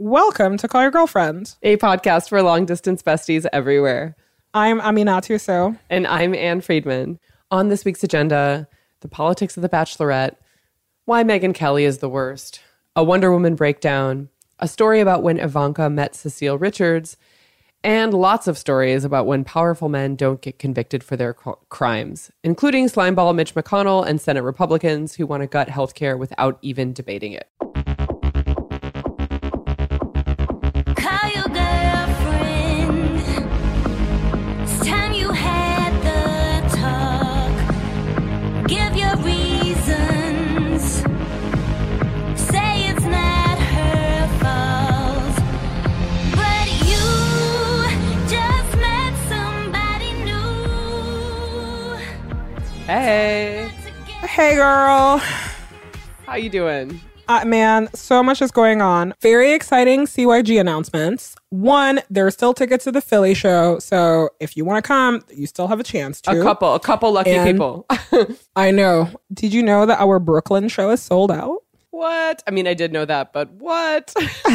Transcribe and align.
Welcome 0.00 0.58
to 0.58 0.68
Call 0.68 0.82
Your 0.82 0.92
Girlfriend. 0.92 1.56
a 1.60 1.76
podcast 1.76 2.28
for 2.28 2.40
long 2.40 2.66
distance 2.66 3.02
besties 3.02 3.46
everywhere. 3.52 4.14
I'm 4.54 4.80
Aminatou 4.80 5.40
Sow. 5.40 5.74
And 5.90 6.06
I'm 6.06 6.36
Ann 6.36 6.60
Friedman. 6.60 7.18
On 7.50 7.68
this 7.68 7.84
week's 7.84 8.04
agenda, 8.04 8.68
the 9.00 9.08
politics 9.08 9.56
of 9.56 9.62
the 9.62 9.68
Bachelorette, 9.68 10.36
why 11.06 11.24
Megyn 11.24 11.52
Kelly 11.52 11.82
is 11.84 11.98
the 11.98 12.08
worst, 12.08 12.60
a 12.94 13.02
Wonder 13.02 13.32
Woman 13.32 13.56
breakdown, 13.56 14.28
a 14.60 14.68
story 14.68 15.00
about 15.00 15.24
when 15.24 15.40
Ivanka 15.40 15.90
met 15.90 16.14
Cecile 16.14 16.58
Richards, 16.58 17.16
and 17.82 18.14
lots 18.14 18.46
of 18.46 18.56
stories 18.56 19.02
about 19.04 19.26
when 19.26 19.42
powerful 19.42 19.88
men 19.88 20.14
don't 20.14 20.40
get 20.40 20.60
convicted 20.60 21.02
for 21.02 21.16
their 21.16 21.34
cr- 21.34 21.50
crimes, 21.70 22.30
including 22.44 22.86
slimeball 22.86 23.34
Mitch 23.34 23.56
McConnell 23.56 24.06
and 24.06 24.20
Senate 24.20 24.44
Republicans 24.44 25.16
who 25.16 25.26
want 25.26 25.42
to 25.42 25.48
gut 25.48 25.66
healthcare 25.66 26.16
without 26.16 26.56
even 26.62 26.92
debating 26.92 27.32
it. 27.32 27.48
Hey, 52.88 53.70
Hey, 54.22 54.54
girl. 54.54 55.18
how 56.24 56.36
you 56.36 56.48
doing? 56.48 56.98
Uh, 57.28 57.44
man, 57.44 57.90
so 57.94 58.22
much 58.22 58.40
is 58.40 58.50
going 58.50 58.80
on. 58.80 59.12
Very 59.20 59.52
exciting 59.52 60.06
CYG 60.06 60.58
announcements. 60.58 61.36
One, 61.50 62.00
there's 62.08 62.32
still 62.32 62.54
tickets 62.54 62.84
to 62.84 62.92
the 62.92 63.02
Philly 63.02 63.34
show. 63.34 63.78
So 63.78 64.30
if 64.40 64.56
you 64.56 64.64
want 64.64 64.82
to 64.82 64.88
come, 64.88 65.22
you 65.30 65.46
still 65.46 65.68
have 65.68 65.78
a 65.78 65.82
chance 65.84 66.22
to. 66.22 66.40
A 66.40 66.42
couple, 66.42 66.74
a 66.74 66.80
couple 66.80 67.12
lucky 67.12 67.32
And- 67.32 67.46
people. 67.58 67.84
I 68.56 68.70
know. 68.70 69.10
Did 69.34 69.52
you 69.52 69.62
know 69.62 69.84
that 69.84 70.00
our 70.00 70.18
Brooklyn 70.18 70.68
show 70.68 70.88
is 70.90 71.02
sold 71.02 71.30
out? 71.30 71.58
What? 71.90 72.42
I 72.46 72.52
mean, 72.52 72.66
I 72.66 72.72
did 72.72 72.90
know 72.90 73.04
that, 73.04 73.34
but 73.34 73.50
what? 73.52 74.14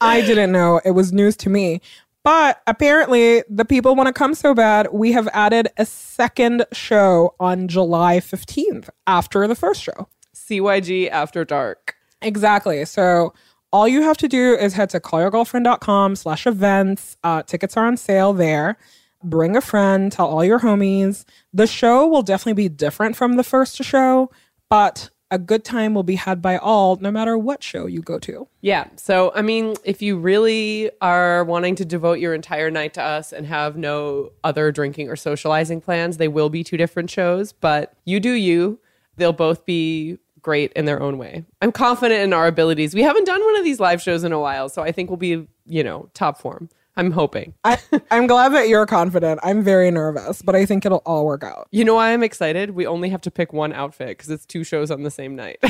I 0.00 0.22
didn't 0.24 0.52
know. 0.52 0.80
It 0.82 0.92
was 0.92 1.12
news 1.12 1.36
to 1.38 1.50
me. 1.50 1.82
But 2.28 2.60
apparently, 2.66 3.42
the 3.48 3.64
people 3.64 3.96
want 3.96 4.08
to 4.08 4.12
come 4.12 4.34
so 4.34 4.52
bad, 4.52 4.88
we 4.92 5.12
have 5.12 5.30
added 5.32 5.68
a 5.78 5.86
second 5.86 6.66
show 6.74 7.34
on 7.40 7.68
July 7.68 8.18
15th 8.18 8.90
after 9.06 9.48
the 9.48 9.54
first 9.54 9.82
show. 9.82 10.10
CYG 10.36 11.08
After 11.08 11.46
Dark. 11.46 11.94
Exactly. 12.20 12.84
So 12.84 13.32
all 13.72 13.88
you 13.88 14.02
have 14.02 14.18
to 14.18 14.28
do 14.28 14.52
is 14.52 14.74
head 14.74 14.90
to 14.90 15.00
callyourgirlfriend.com 15.00 16.16
slash 16.16 16.46
events. 16.46 17.16
Uh, 17.24 17.44
tickets 17.44 17.78
are 17.78 17.86
on 17.86 17.96
sale 17.96 18.34
there. 18.34 18.76
Bring 19.24 19.56
a 19.56 19.62
friend, 19.62 20.12
tell 20.12 20.26
all 20.26 20.44
your 20.44 20.60
homies. 20.60 21.24
The 21.54 21.66
show 21.66 22.06
will 22.06 22.20
definitely 22.20 22.62
be 22.62 22.68
different 22.68 23.16
from 23.16 23.36
the 23.36 23.42
first 23.42 23.82
show, 23.82 24.30
but 24.68 25.08
a 25.30 25.38
good 25.38 25.64
time 25.64 25.94
will 25.94 26.02
be 26.02 26.14
had 26.14 26.40
by 26.40 26.56
all, 26.56 26.96
no 26.96 27.10
matter 27.10 27.36
what 27.36 27.62
show 27.62 27.86
you 27.86 28.00
go 28.00 28.18
to. 28.20 28.48
Yeah. 28.60 28.88
So, 28.96 29.32
I 29.34 29.42
mean, 29.42 29.74
if 29.84 30.00
you 30.00 30.18
really 30.18 30.90
are 31.00 31.44
wanting 31.44 31.74
to 31.76 31.84
devote 31.84 32.18
your 32.18 32.34
entire 32.34 32.70
night 32.70 32.94
to 32.94 33.02
us 33.02 33.32
and 33.32 33.46
have 33.46 33.76
no 33.76 34.32
other 34.42 34.72
drinking 34.72 35.08
or 35.08 35.16
socializing 35.16 35.80
plans, 35.80 36.16
they 36.16 36.28
will 36.28 36.48
be 36.48 36.64
two 36.64 36.76
different 36.76 37.10
shows, 37.10 37.52
but 37.52 37.92
you 38.04 38.20
do 38.20 38.32
you. 38.32 38.80
They'll 39.16 39.32
both 39.32 39.66
be 39.66 40.18
great 40.40 40.72
in 40.72 40.86
their 40.86 41.02
own 41.02 41.18
way. 41.18 41.44
I'm 41.60 41.72
confident 41.72 42.22
in 42.22 42.32
our 42.32 42.46
abilities. 42.46 42.94
We 42.94 43.02
haven't 43.02 43.24
done 43.24 43.44
one 43.44 43.56
of 43.56 43.64
these 43.64 43.80
live 43.80 44.00
shows 44.00 44.24
in 44.24 44.32
a 44.32 44.40
while, 44.40 44.68
so 44.68 44.82
I 44.82 44.92
think 44.92 45.10
we'll 45.10 45.16
be, 45.18 45.46
you 45.66 45.84
know, 45.84 46.08
top 46.14 46.40
form. 46.40 46.70
I'm 46.98 47.12
hoping. 47.12 47.54
I, 47.64 47.78
I'm 48.10 48.26
glad 48.26 48.50
that 48.50 48.68
you're 48.68 48.84
confident. 48.84 49.40
I'm 49.42 49.62
very 49.62 49.90
nervous, 49.90 50.42
but 50.42 50.54
I 50.56 50.66
think 50.66 50.84
it'll 50.84 51.02
all 51.06 51.24
work 51.24 51.44
out. 51.44 51.68
You 51.70 51.84
know 51.84 51.94
why 51.94 52.12
I'm 52.12 52.24
excited? 52.24 52.72
We 52.72 52.86
only 52.86 53.08
have 53.10 53.20
to 53.22 53.30
pick 53.30 53.52
one 53.52 53.72
outfit 53.72 54.08
because 54.08 54.28
it's 54.30 54.44
two 54.44 54.64
shows 54.64 54.90
on 54.90 55.04
the 55.04 55.10
same 55.10 55.36
night. 55.36 55.58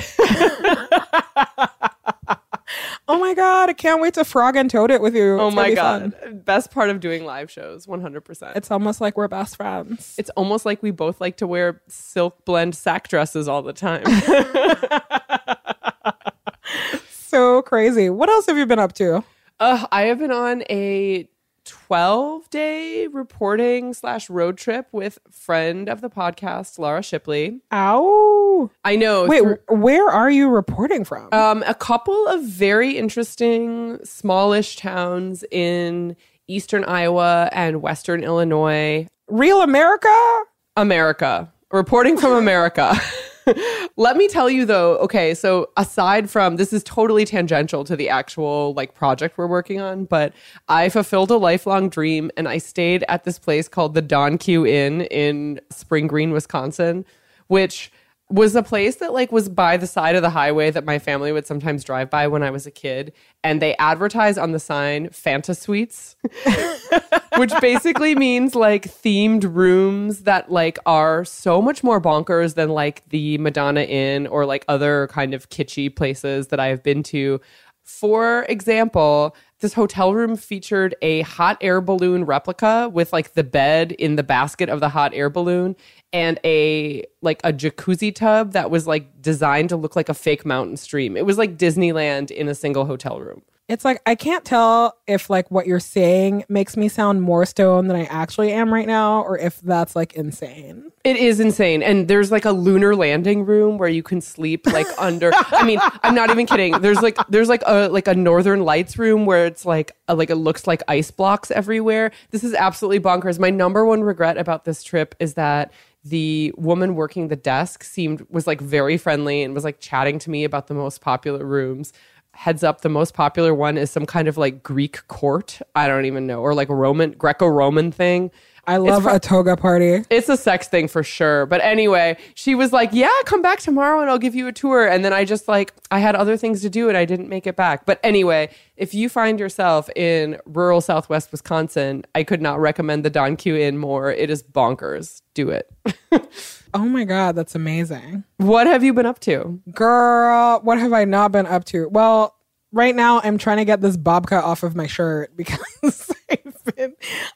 Oh 3.10 3.18
my 3.18 3.32
God, 3.32 3.70
I 3.70 3.72
can't 3.72 4.02
wait 4.02 4.12
to 4.14 4.24
frog 4.24 4.54
and 4.54 4.70
toad 4.70 4.90
it 4.90 5.00
with 5.00 5.16
you. 5.16 5.40
oh 5.40 5.46
It's 5.46 5.54
gonna 5.54 5.56
my 5.56 5.68
be 5.70 5.74
God. 5.76 6.12
fun. 6.14 6.40
Best 6.44 6.70
part 6.70 6.90
of 6.90 7.00
doing 7.00 7.24
live 7.24 7.50
shows, 7.50 7.86
100%. 7.86 8.54
It's 8.54 8.70
almost 8.70 9.00
like 9.00 9.16
we're 9.16 9.28
best 9.28 9.56
friends. 9.56 10.14
It's 10.18 10.28
almost 10.36 10.66
like 10.66 10.82
we 10.82 10.90
both 10.90 11.18
like 11.18 11.38
to 11.38 11.46
wear 11.46 11.80
silk 11.88 12.44
blend 12.44 12.74
sack 12.74 13.08
dresses 13.08 13.48
all 13.48 13.62
the 13.62 13.72
time. 13.72 14.04
so 17.10 17.62
crazy. 17.62 18.10
What 18.10 18.28
else 18.28 18.44
have 18.44 18.58
you 18.58 18.66
been 18.66 18.78
up 18.78 18.92
to? 18.94 19.24
Uh, 19.60 19.86
I 19.90 20.02
have 20.02 20.18
been 20.18 20.30
on 20.32 20.62
a 20.70 21.28
12 21.64 22.48
day 22.50 23.06
reporting 23.08 23.92
slash 23.92 24.30
road 24.30 24.56
trip 24.56 24.86
with 24.92 25.18
friend 25.30 25.88
of 25.88 26.00
the 26.00 26.08
podcast, 26.08 26.78
Laura 26.78 27.02
Shipley. 27.02 27.60
Ow. 27.72 28.70
I 28.84 28.96
know. 28.96 29.26
Wait, 29.26 29.42
where 29.68 30.08
are 30.08 30.30
you 30.30 30.48
reporting 30.48 31.04
from? 31.04 31.28
um, 31.32 31.62
a 31.66 31.74
couple 31.74 32.26
of 32.28 32.42
very 32.42 32.96
interesting 32.96 33.98
smallish 34.04 34.76
towns 34.76 35.44
in 35.50 36.16
eastern 36.46 36.84
Iowa 36.84 37.50
and 37.52 37.82
western 37.82 38.24
Illinois. 38.24 39.06
Real 39.28 39.60
America? 39.60 40.42
America. 40.76 41.52
Reporting 41.70 42.16
from 42.16 42.32
America. 42.32 42.98
Let 43.96 44.16
me 44.16 44.28
tell 44.28 44.50
you 44.50 44.64
though, 44.64 44.96
okay, 44.98 45.34
so 45.34 45.70
aside 45.76 46.30
from 46.30 46.56
this 46.56 46.72
is 46.72 46.82
totally 46.84 47.24
tangential 47.24 47.84
to 47.84 47.96
the 47.96 48.08
actual 48.08 48.74
like 48.74 48.94
project 48.94 49.38
we're 49.38 49.46
working 49.46 49.80
on, 49.80 50.04
but 50.04 50.32
I 50.68 50.88
fulfilled 50.88 51.30
a 51.30 51.36
lifelong 51.36 51.88
dream 51.88 52.30
and 52.36 52.48
I 52.48 52.58
stayed 52.58 53.04
at 53.08 53.24
this 53.24 53.38
place 53.38 53.68
called 53.68 53.94
the 53.94 54.02
Don 54.02 54.38
Q 54.38 54.66
Inn 54.66 55.02
in 55.02 55.60
Spring 55.70 56.06
Green, 56.06 56.30
Wisconsin, 56.30 57.04
which 57.46 57.90
was 58.30 58.54
a 58.54 58.62
place 58.62 58.96
that 58.96 59.12
like 59.12 59.32
was 59.32 59.48
by 59.48 59.76
the 59.76 59.86
side 59.86 60.14
of 60.14 60.22
the 60.22 60.30
highway 60.30 60.70
that 60.70 60.84
my 60.84 60.98
family 60.98 61.32
would 61.32 61.46
sometimes 61.46 61.82
drive 61.82 62.10
by 62.10 62.26
when 62.26 62.42
I 62.42 62.50
was 62.50 62.66
a 62.66 62.70
kid 62.70 63.12
and 63.42 63.62
they 63.62 63.74
advertise 63.76 64.36
on 64.36 64.52
the 64.52 64.58
sign 64.58 65.08
Fanta 65.08 65.56
Suites 65.56 66.16
which 67.38 67.52
basically 67.60 68.14
means 68.14 68.54
like 68.54 68.84
themed 68.84 69.44
rooms 69.54 70.20
that 70.20 70.50
like 70.50 70.78
are 70.84 71.24
so 71.24 71.62
much 71.62 71.84
more 71.84 72.00
bonkers 72.00 72.54
than 72.54 72.68
like 72.68 73.08
the 73.08 73.38
Madonna 73.38 73.82
Inn 73.82 74.26
or 74.26 74.44
like 74.44 74.64
other 74.68 75.06
kind 75.08 75.34
of 75.34 75.48
kitschy 75.48 75.94
places 75.94 76.48
that 76.48 76.60
I 76.60 76.66
have 76.66 76.82
been 76.82 77.02
to. 77.04 77.40
For 77.84 78.44
example, 78.48 79.34
this 79.60 79.72
hotel 79.72 80.14
room 80.14 80.36
featured 80.36 80.94
a 81.02 81.22
hot 81.22 81.58
air 81.60 81.80
balloon 81.80 82.24
replica 82.24 82.88
with 82.92 83.12
like 83.12 83.34
the 83.34 83.44
bed 83.44 83.92
in 83.92 84.16
the 84.16 84.22
basket 84.22 84.68
of 84.68 84.80
the 84.80 84.88
hot 84.88 85.12
air 85.14 85.28
balloon 85.28 85.74
and 86.12 86.38
a 86.44 87.04
like 87.22 87.40
a 87.44 87.52
jacuzzi 87.52 88.14
tub 88.14 88.52
that 88.52 88.70
was 88.70 88.86
like 88.86 89.20
designed 89.20 89.68
to 89.68 89.76
look 89.76 89.96
like 89.96 90.08
a 90.08 90.14
fake 90.14 90.46
mountain 90.46 90.76
stream. 90.76 91.16
It 91.16 91.26
was 91.26 91.38
like 91.38 91.58
Disneyland 91.58 92.30
in 92.30 92.48
a 92.48 92.54
single 92.54 92.84
hotel 92.84 93.20
room. 93.20 93.42
It's 93.68 93.84
like 93.84 94.00
I 94.06 94.14
can't 94.14 94.46
tell 94.46 94.96
if 95.06 95.28
like 95.28 95.50
what 95.50 95.66
you're 95.66 95.78
saying 95.78 96.44
makes 96.48 96.74
me 96.74 96.88
sound 96.88 97.20
more 97.20 97.44
stoned 97.44 97.90
than 97.90 97.98
I 97.98 98.04
actually 98.04 98.50
am 98.50 98.72
right 98.72 98.86
now, 98.86 99.22
or 99.22 99.38
if 99.38 99.60
that's 99.60 99.94
like 99.94 100.14
insane. 100.14 100.90
It 101.04 101.16
is 101.16 101.38
insane. 101.38 101.82
And 101.82 102.08
there's 102.08 102.32
like 102.32 102.46
a 102.46 102.52
lunar 102.52 102.96
landing 102.96 103.44
room 103.44 103.76
where 103.76 103.90
you 103.90 104.02
can 104.02 104.22
sleep 104.22 104.66
like 104.66 104.86
under 104.98 105.32
I 105.34 105.64
mean, 105.64 105.80
I'm 106.02 106.14
not 106.14 106.30
even 106.30 106.46
kidding. 106.46 106.80
There's 106.80 107.02
like 107.02 107.18
there's 107.28 107.50
like 107.50 107.62
a 107.66 107.88
like 107.88 108.08
a 108.08 108.14
northern 108.14 108.64
lights 108.64 108.98
room 108.98 109.26
where 109.26 109.44
it's 109.44 109.66
like 109.66 109.92
a, 110.08 110.14
like 110.14 110.30
it 110.30 110.36
looks 110.36 110.66
like 110.66 110.82
ice 110.88 111.10
blocks 111.10 111.50
everywhere. 111.50 112.10
This 112.30 112.44
is 112.44 112.54
absolutely 112.54 113.00
bonkers. 113.00 113.38
My 113.38 113.50
number 113.50 113.84
one 113.84 114.02
regret 114.02 114.38
about 114.38 114.64
this 114.64 114.82
trip 114.82 115.14
is 115.20 115.34
that 115.34 115.72
the 116.04 116.54
woman 116.56 116.94
working 116.94 117.28
the 117.28 117.36
desk 117.36 117.84
seemed 117.84 118.24
was 118.30 118.46
like 118.46 118.60
very 118.60 118.96
friendly 118.96 119.42
and 119.42 119.52
was 119.52 119.64
like 119.64 119.80
chatting 119.80 120.18
to 120.20 120.30
me 120.30 120.44
about 120.44 120.68
the 120.68 120.74
most 120.74 121.02
popular 121.02 121.44
rooms. 121.44 121.92
Heads 122.38 122.62
up, 122.62 122.82
the 122.82 122.88
most 122.88 123.14
popular 123.14 123.52
one 123.52 123.76
is 123.76 123.90
some 123.90 124.06
kind 124.06 124.28
of 124.28 124.36
like 124.36 124.62
Greek 124.62 125.08
court. 125.08 125.58
I 125.74 125.88
don't 125.88 126.04
even 126.04 126.24
know, 126.24 126.40
or 126.40 126.54
like 126.54 126.68
Roman 126.68 127.10
Greco-Roman 127.10 127.90
thing. 127.90 128.30
I 128.68 128.76
love 128.76 129.06
a 129.06 129.18
toga 129.18 129.56
party. 129.56 130.04
It's 130.10 130.28
a 130.28 130.36
sex 130.36 130.68
thing 130.68 130.88
for 130.88 131.02
sure. 131.02 131.46
But 131.46 131.62
anyway, 131.62 132.18
she 132.34 132.54
was 132.54 132.72
like, 132.72 132.90
Yeah, 132.92 133.08
come 133.24 133.40
back 133.40 133.60
tomorrow 133.60 134.00
and 134.00 134.10
I'll 134.10 134.18
give 134.18 134.34
you 134.34 134.46
a 134.46 134.52
tour. 134.52 134.86
And 134.86 135.04
then 135.04 135.12
I 135.12 135.24
just 135.24 135.48
like, 135.48 135.72
I 135.90 136.00
had 136.00 136.14
other 136.14 136.36
things 136.36 136.60
to 136.62 136.70
do 136.70 136.88
and 136.88 136.96
I 136.96 137.04
didn't 137.04 137.28
make 137.28 137.46
it 137.46 137.56
back. 137.56 137.86
But 137.86 137.98
anyway, 138.04 138.50
if 138.76 138.92
you 138.92 139.08
find 139.08 139.40
yourself 139.40 139.88
in 139.96 140.38
rural 140.44 140.80
southwest 140.82 141.32
Wisconsin, 141.32 142.04
I 142.14 142.22
could 142.24 142.42
not 142.42 142.60
recommend 142.60 143.04
the 143.04 143.10
Don 143.10 143.36
Q 143.36 143.56
Inn 143.56 143.78
more. 143.78 144.12
It 144.12 144.28
is 144.28 144.42
bonkers. 144.42 145.22
Do 145.34 145.50
it. 145.50 145.70
Oh 146.74 146.84
my 146.84 147.04
god, 147.04 147.34
that's 147.34 147.54
amazing. 147.54 148.24
what 148.36 148.66
have 148.66 148.84
you 148.84 148.92
been 148.92 149.06
up 149.06 149.20
to? 149.20 149.58
Girl, 149.72 150.60
what 150.62 150.78
have 150.78 150.92
I 150.92 151.06
not 151.06 151.32
been 151.32 151.46
up 151.46 151.64
to? 151.66 151.88
Well, 151.88 152.36
right 152.72 152.94
now 152.94 153.20
I'm 153.22 153.38
trying 153.38 153.58
to 153.58 153.64
get 153.64 153.80
this 153.80 153.96
babka 153.96 154.42
off 154.42 154.62
of 154.62 154.74
my 154.76 154.86
shirt 154.86 155.36
because 155.36 155.60
I've 156.30 156.74
been 156.76 156.94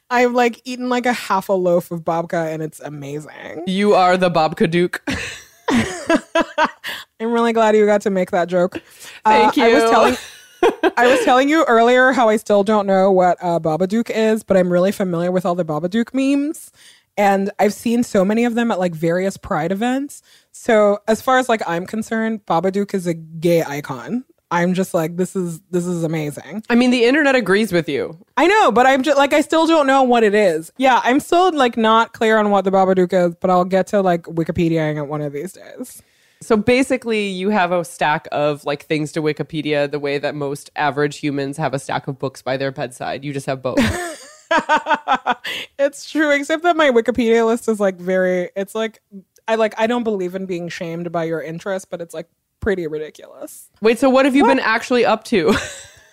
I've 0.09 0.31
like 0.33 0.61
eaten 0.65 0.89
like 0.89 1.05
a 1.05 1.13
half 1.13 1.49
a 1.49 1.53
loaf 1.53 1.91
of 1.91 2.01
babka 2.01 2.53
and 2.53 2.61
it's 2.61 2.79
amazing. 2.79 3.63
You 3.67 3.93
are 3.93 4.17
the 4.17 4.29
Bob 4.29 4.55
duke. 4.57 5.03
I'm 5.69 7.31
really 7.31 7.53
glad 7.53 7.75
you 7.75 7.85
got 7.85 8.01
to 8.01 8.09
make 8.09 8.31
that 8.31 8.47
joke. 8.47 8.81
Thank 9.25 9.57
Uh, 9.57 9.61
I 9.61 9.73
was 9.73 9.83
you. 9.83 9.89
telling 9.89 10.17
I 10.97 11.07
was 11.07 11.23
telling 11.25 11.49
you 11.49 11.65
earlier 11.67 12.11
how 12.13 12.29
I 12.29 12.37
still 12.37 12.63
don't 12.63 12.87
know 12.87 13.11
what 13.11 13.37
uh, 13.41 13.59
Babadook 13.59 14.09
is, 14.09 14.43
but 14.43 14.55
I'm 14.55 14.71
really 14.71 14.91
familiar 14.91 15.31
with 15.31 15.45
all 15.45 15.55
the 15.55 15.65
Babadook 15.65 16.13
memes. 16.13 16.71
And 17.17 17.51
I've 17.59 17.73
seen 17.73 18.03
so 18.03 18.25
many 18.25 18.43
of 18.45 18.55
them 18.55 18.71
at 18.71 18.79
like 18.79 18.95
various 18.95 19.37
pride 19.37 19.71
events. 19.71 20.21
So 20.51 20.99
as 21.07 21.21
far 21.21 21.37
as 21.37 21.47
like 21.49 21.61
I'm 21.67 21.85
concerned, 21.85 22.45
Babadook 22.45 22.93
is 22.93 23.05
a 23.07 23.13
gay 23.13 23.61
icon. 23.63 24.23
I'm 24.53 24.75
just 24.75 24.93
like, 24.93 25.17
this 25.17 25.35
is 25.35 25.59
this 25.71 25.87
is 25.87 26.03
amazing. 26.03 26.63
I 26.69 26.75
mean, 26.75 26.91
the 26.91 27.05
internet 27.05 27.35
agrees 27.35 27.73
with 27.73 27.89
you. 27.89 28.15
I 28.37 28.45
know, 28.45 28.71
but 28.71 28.85
I'm 28.85 29.01
just 29.01 29.17
like 29.17 29.33
I 29.33 29.41
still 29.41 29.65
don't 29.65 29.87
know 29.87 30.03
what 30.03 30.23
it 30.23 30.35
is. 30.35 30.71
Yeah, 30.77 31.01
I'm 31.03 31.19
still 31.19 31.51
like 31.51 31.75
not 31.75 32.13
clear 32.13 32.37
on 32.37 32.51
what 32.51 32.63
the 32.63 32.71
Babadook 32.71 33.13
is, 33.13 33.35
but 33.35 33.49
I'll 33.49 33.65
get 33.65 33.87
to 33.87 34.01
like 34.01 34.23
Wikipediaing 34.23 34.97
it 34.97 35.07
one 35.07 35.21
of 35.21 35.33
these 35.33 35.53
days. 35.53 36.03
So 36.39 36.55
basically, 36.55 37.29
you 37.29 37.49
have 37.49 37.71
a 37.71 37.83
stack 37.83 38.27
of 38.31 38.63
like 38.63 38.85
things 38.85 39.11
to 39.13 39.23
Wikipedia 39.23 39.89
the 39.89 39.99
way 39.99 40.19
that 40.19 40.35
most 40.35 40.69
average 40.75 41.17
humans 41.17 41.57
have 41.57 41.73
a 41.73 41.79
stack 41.79 42.07
of 42.07 42.19
books 42.19 42.43
by 42.43 42.55
their 42.55 42.71
bedside. 42.71 43.25
You 43.25 43.33
just 43.33 43.47
have 43.47 43.63
both. 43.63 43.79
it's 45.79 46.11
true, 46.11 46.29
except 46.29 46.61
that 46.61 46.75
my 46.75 46.91
Wikipedia 46.91 47.43
list 47.43 47.67
is 47.67 47.79
like 47.79 47.95
very 47.95 48.51
it's 48.55 48.75
like 48.75 49.01
I 49.47 49.55
like 49.55 49.73
I 49.79 49.87
don't 49.87 50.03
believe 50.03 50.35
in 50.35 50.45
being 50.45 50.69
shamed 50.69 51.11
by 51.11 51.23
your 51.23 51.41
interest, 51.41 51.89
but 51.89 52.01
it's 52.01 52.13
like 52.13 52.27
pretty 52.63 52.87
ridiculous. 52.87 53.69
Wait, 53.81 53.99
so 53.99 54.09
what 54.09 54.25
have 54.25 54.35
you 54.35 54.45
been 54.45 54.59
actually 54.59 55.05
up 55.05 55.23
to? 55.25 55.53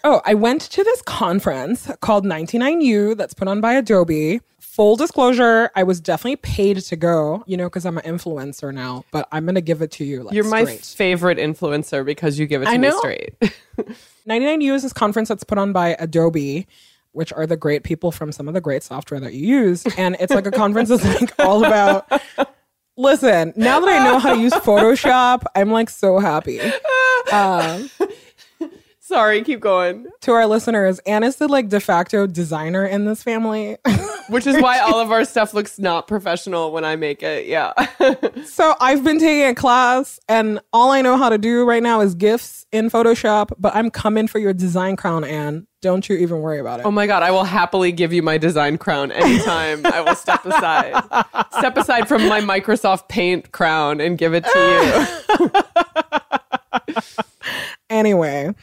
Oh, 0.03 0.23
I 0.25 0.33
went 0.33 0.63
to 0.63 0.83
this 0.83 1.03
conference 1.03 1.87
called 2.01 2.25
99U 2.25 3.19
that's 3.19 3.35
put 3.35 3.49
on 3.49 3.61
by 3.61 3.75
Adobe. 3.75 4.41
Full 4.59 4.97
disclosure, 4.97 5.71
I 5.77 5.83
was 5.83 6.01
definitely 6.01 6.37
paid 6.37 6.79
to 6.79 6.97
go, 6.97 7.45
you 7.47 7.59
know, 7.59 7.65
because 7.67 7.85
I'm 7.85 7.99
an 7.99 8.05
influencer 8.05 8.73
now, 8.73 9.05
but 9.11 9.29
I'm 9.31 9.45
going 9.45 9.57
to 9.57 9.61
give 9.61 9.83
it 9.83 9.91
to 9.93 10.05
you. 10.07 10.23
Like, 10.23 10.35
You're 10.35 10.45
my 10.49 10.65
straight. 10.65 10.87
favorite 10.87 11.37
influencer 11.37 12.03
because 12.03 12.39
you 12.39 12.47
give 12.47 12.63
it 12.63 12.65
to 12.65 12.71
I 12.71 12.79
me 12.79 12.89
know. 12.89 12.99
straight. 12.99 13.35
99U 14.27 14.73
is 14.73 14.83
this 14.85 14.95
conference 14.95 15.29
that's 15.29 15.45
put 15.45 15.59
on 15.59 15.75
by 15.75 15.97
Adobe, 15.99 16.67
which 17.13 17.31
are 17.35 17.47
the 17.47 17.59
great 17.59 17.83
people 17.83 18.11
from 18.11 18.33
some 18.33 18.49
of 18.49 18.55
the 18.55 18.61
great 18.63 18.83
software 18.83 19.21
that 19.21 19.35
you 19.35 19.47
use. 19.47 19.85
And 19.99 20.17
it's 20.19 20.33
like 20.33 20.47
a 20.47 20.51
conference 20.51 20.89
that's 20.89 21.05
like 21.05 21.35
all 21.41 21.63
about. 21.63 22.11
Listen, 23.01 23.55
now 23.57 23.81
that 23.81 23.89
I 23.89 24.05
know 24.05 24.19
how 24.19 24.35
to 24.35 24.41
use 24.41 24.53
Photoshop, 24.57 25.45
I'm 25.57 25.71
like 25.71 25.89
so 25.91 26.19
happy. 26.19 26.61
Um, 27.33 27.91
Sorry, 28.99 29.43
keep 29.43 29.61
going. 29.61 30.07
to 30.23 30.33
our 30.33 30.47
listeners, 30.47 30.99
Anna's 31.01 31.37
the 31.37 31.49
like 31.49 31.69
de 31.69 31.79
facto 31.81 32.27
designer 32.27 32.87
in 32.87 33.05
this 33.05 33.23
family. 33.23 33.77
Which 34.31 34.47
is 34.47 34.61
why 34.61 34.79
all 34.79 34.99
of 35.01 35.13
our 35.13 35.25
stuff 35.27 35.53
looks 35.53 35.79
not 35.79 36.09
professional 36.09 36.73
when 36.73 36.85
I 36.85 36.97
make 36.97 37.23
it. 37.23 37.47
Yeah. 37.47 37.73
so 38.47 38.75
I've 38.81 39.05
been 39.05 39.19
taking 39.19 39.47
a 39.49 39.55
class, 39.55 40.19
and 40.29 40.61
all 40.73 40.93
I 40.93 41.03
know 41.03 41.17
how 41.19 41.29
to 41.29 41.39
do 41.39 41.65
right 41.65 41.83
now 41.83 42.01
is 42.01 42.15
GIFs 42.15 42.65
in 42.73 42.89
Photoshop. 42.89 43.51
But 43.59 43.77
I'm 43.77 43.91
coming 43.91 44.27
for 44.27 44.39
your 44.39 44.55
design 44.55 44.97
crown, 44.97 45.25
Ann. 45.25 45.67
Don't 45.83 46.09
you 46.09 46.17
even 46.17 46.41
worry 46.41 46.59
about 46.59 46.81
it. 46.81 46.87
oh 46.87 46.91
my 46.91 47.07
God, 47.07 47.23
I 47.23 47.31
will 47.31 47.45
happily 47.45 47.91
give 47.91 48.13
you 48.13 48.23
my 48.23 48.37
design 48.37 48.77
crown 48.77 49.11
anytime. 49.13 49.87
I 49.87 50.03
will 50.03 50.15
step 50.15 50.45
aside. 50.45 51.03
Step 51.59 51.77
aside 51.79 52.07
from 52.07 52.29
my 52.29 52.41
Microsoft 52.41 53.09
Paint 53.09 53.53
crown 53.53 54.01
and 54.01 54.19
give 54.19 54.35
it 54.35 54.45
to 54.45 55.09
you. 55.41 56.97
anyway, 57.91 58.55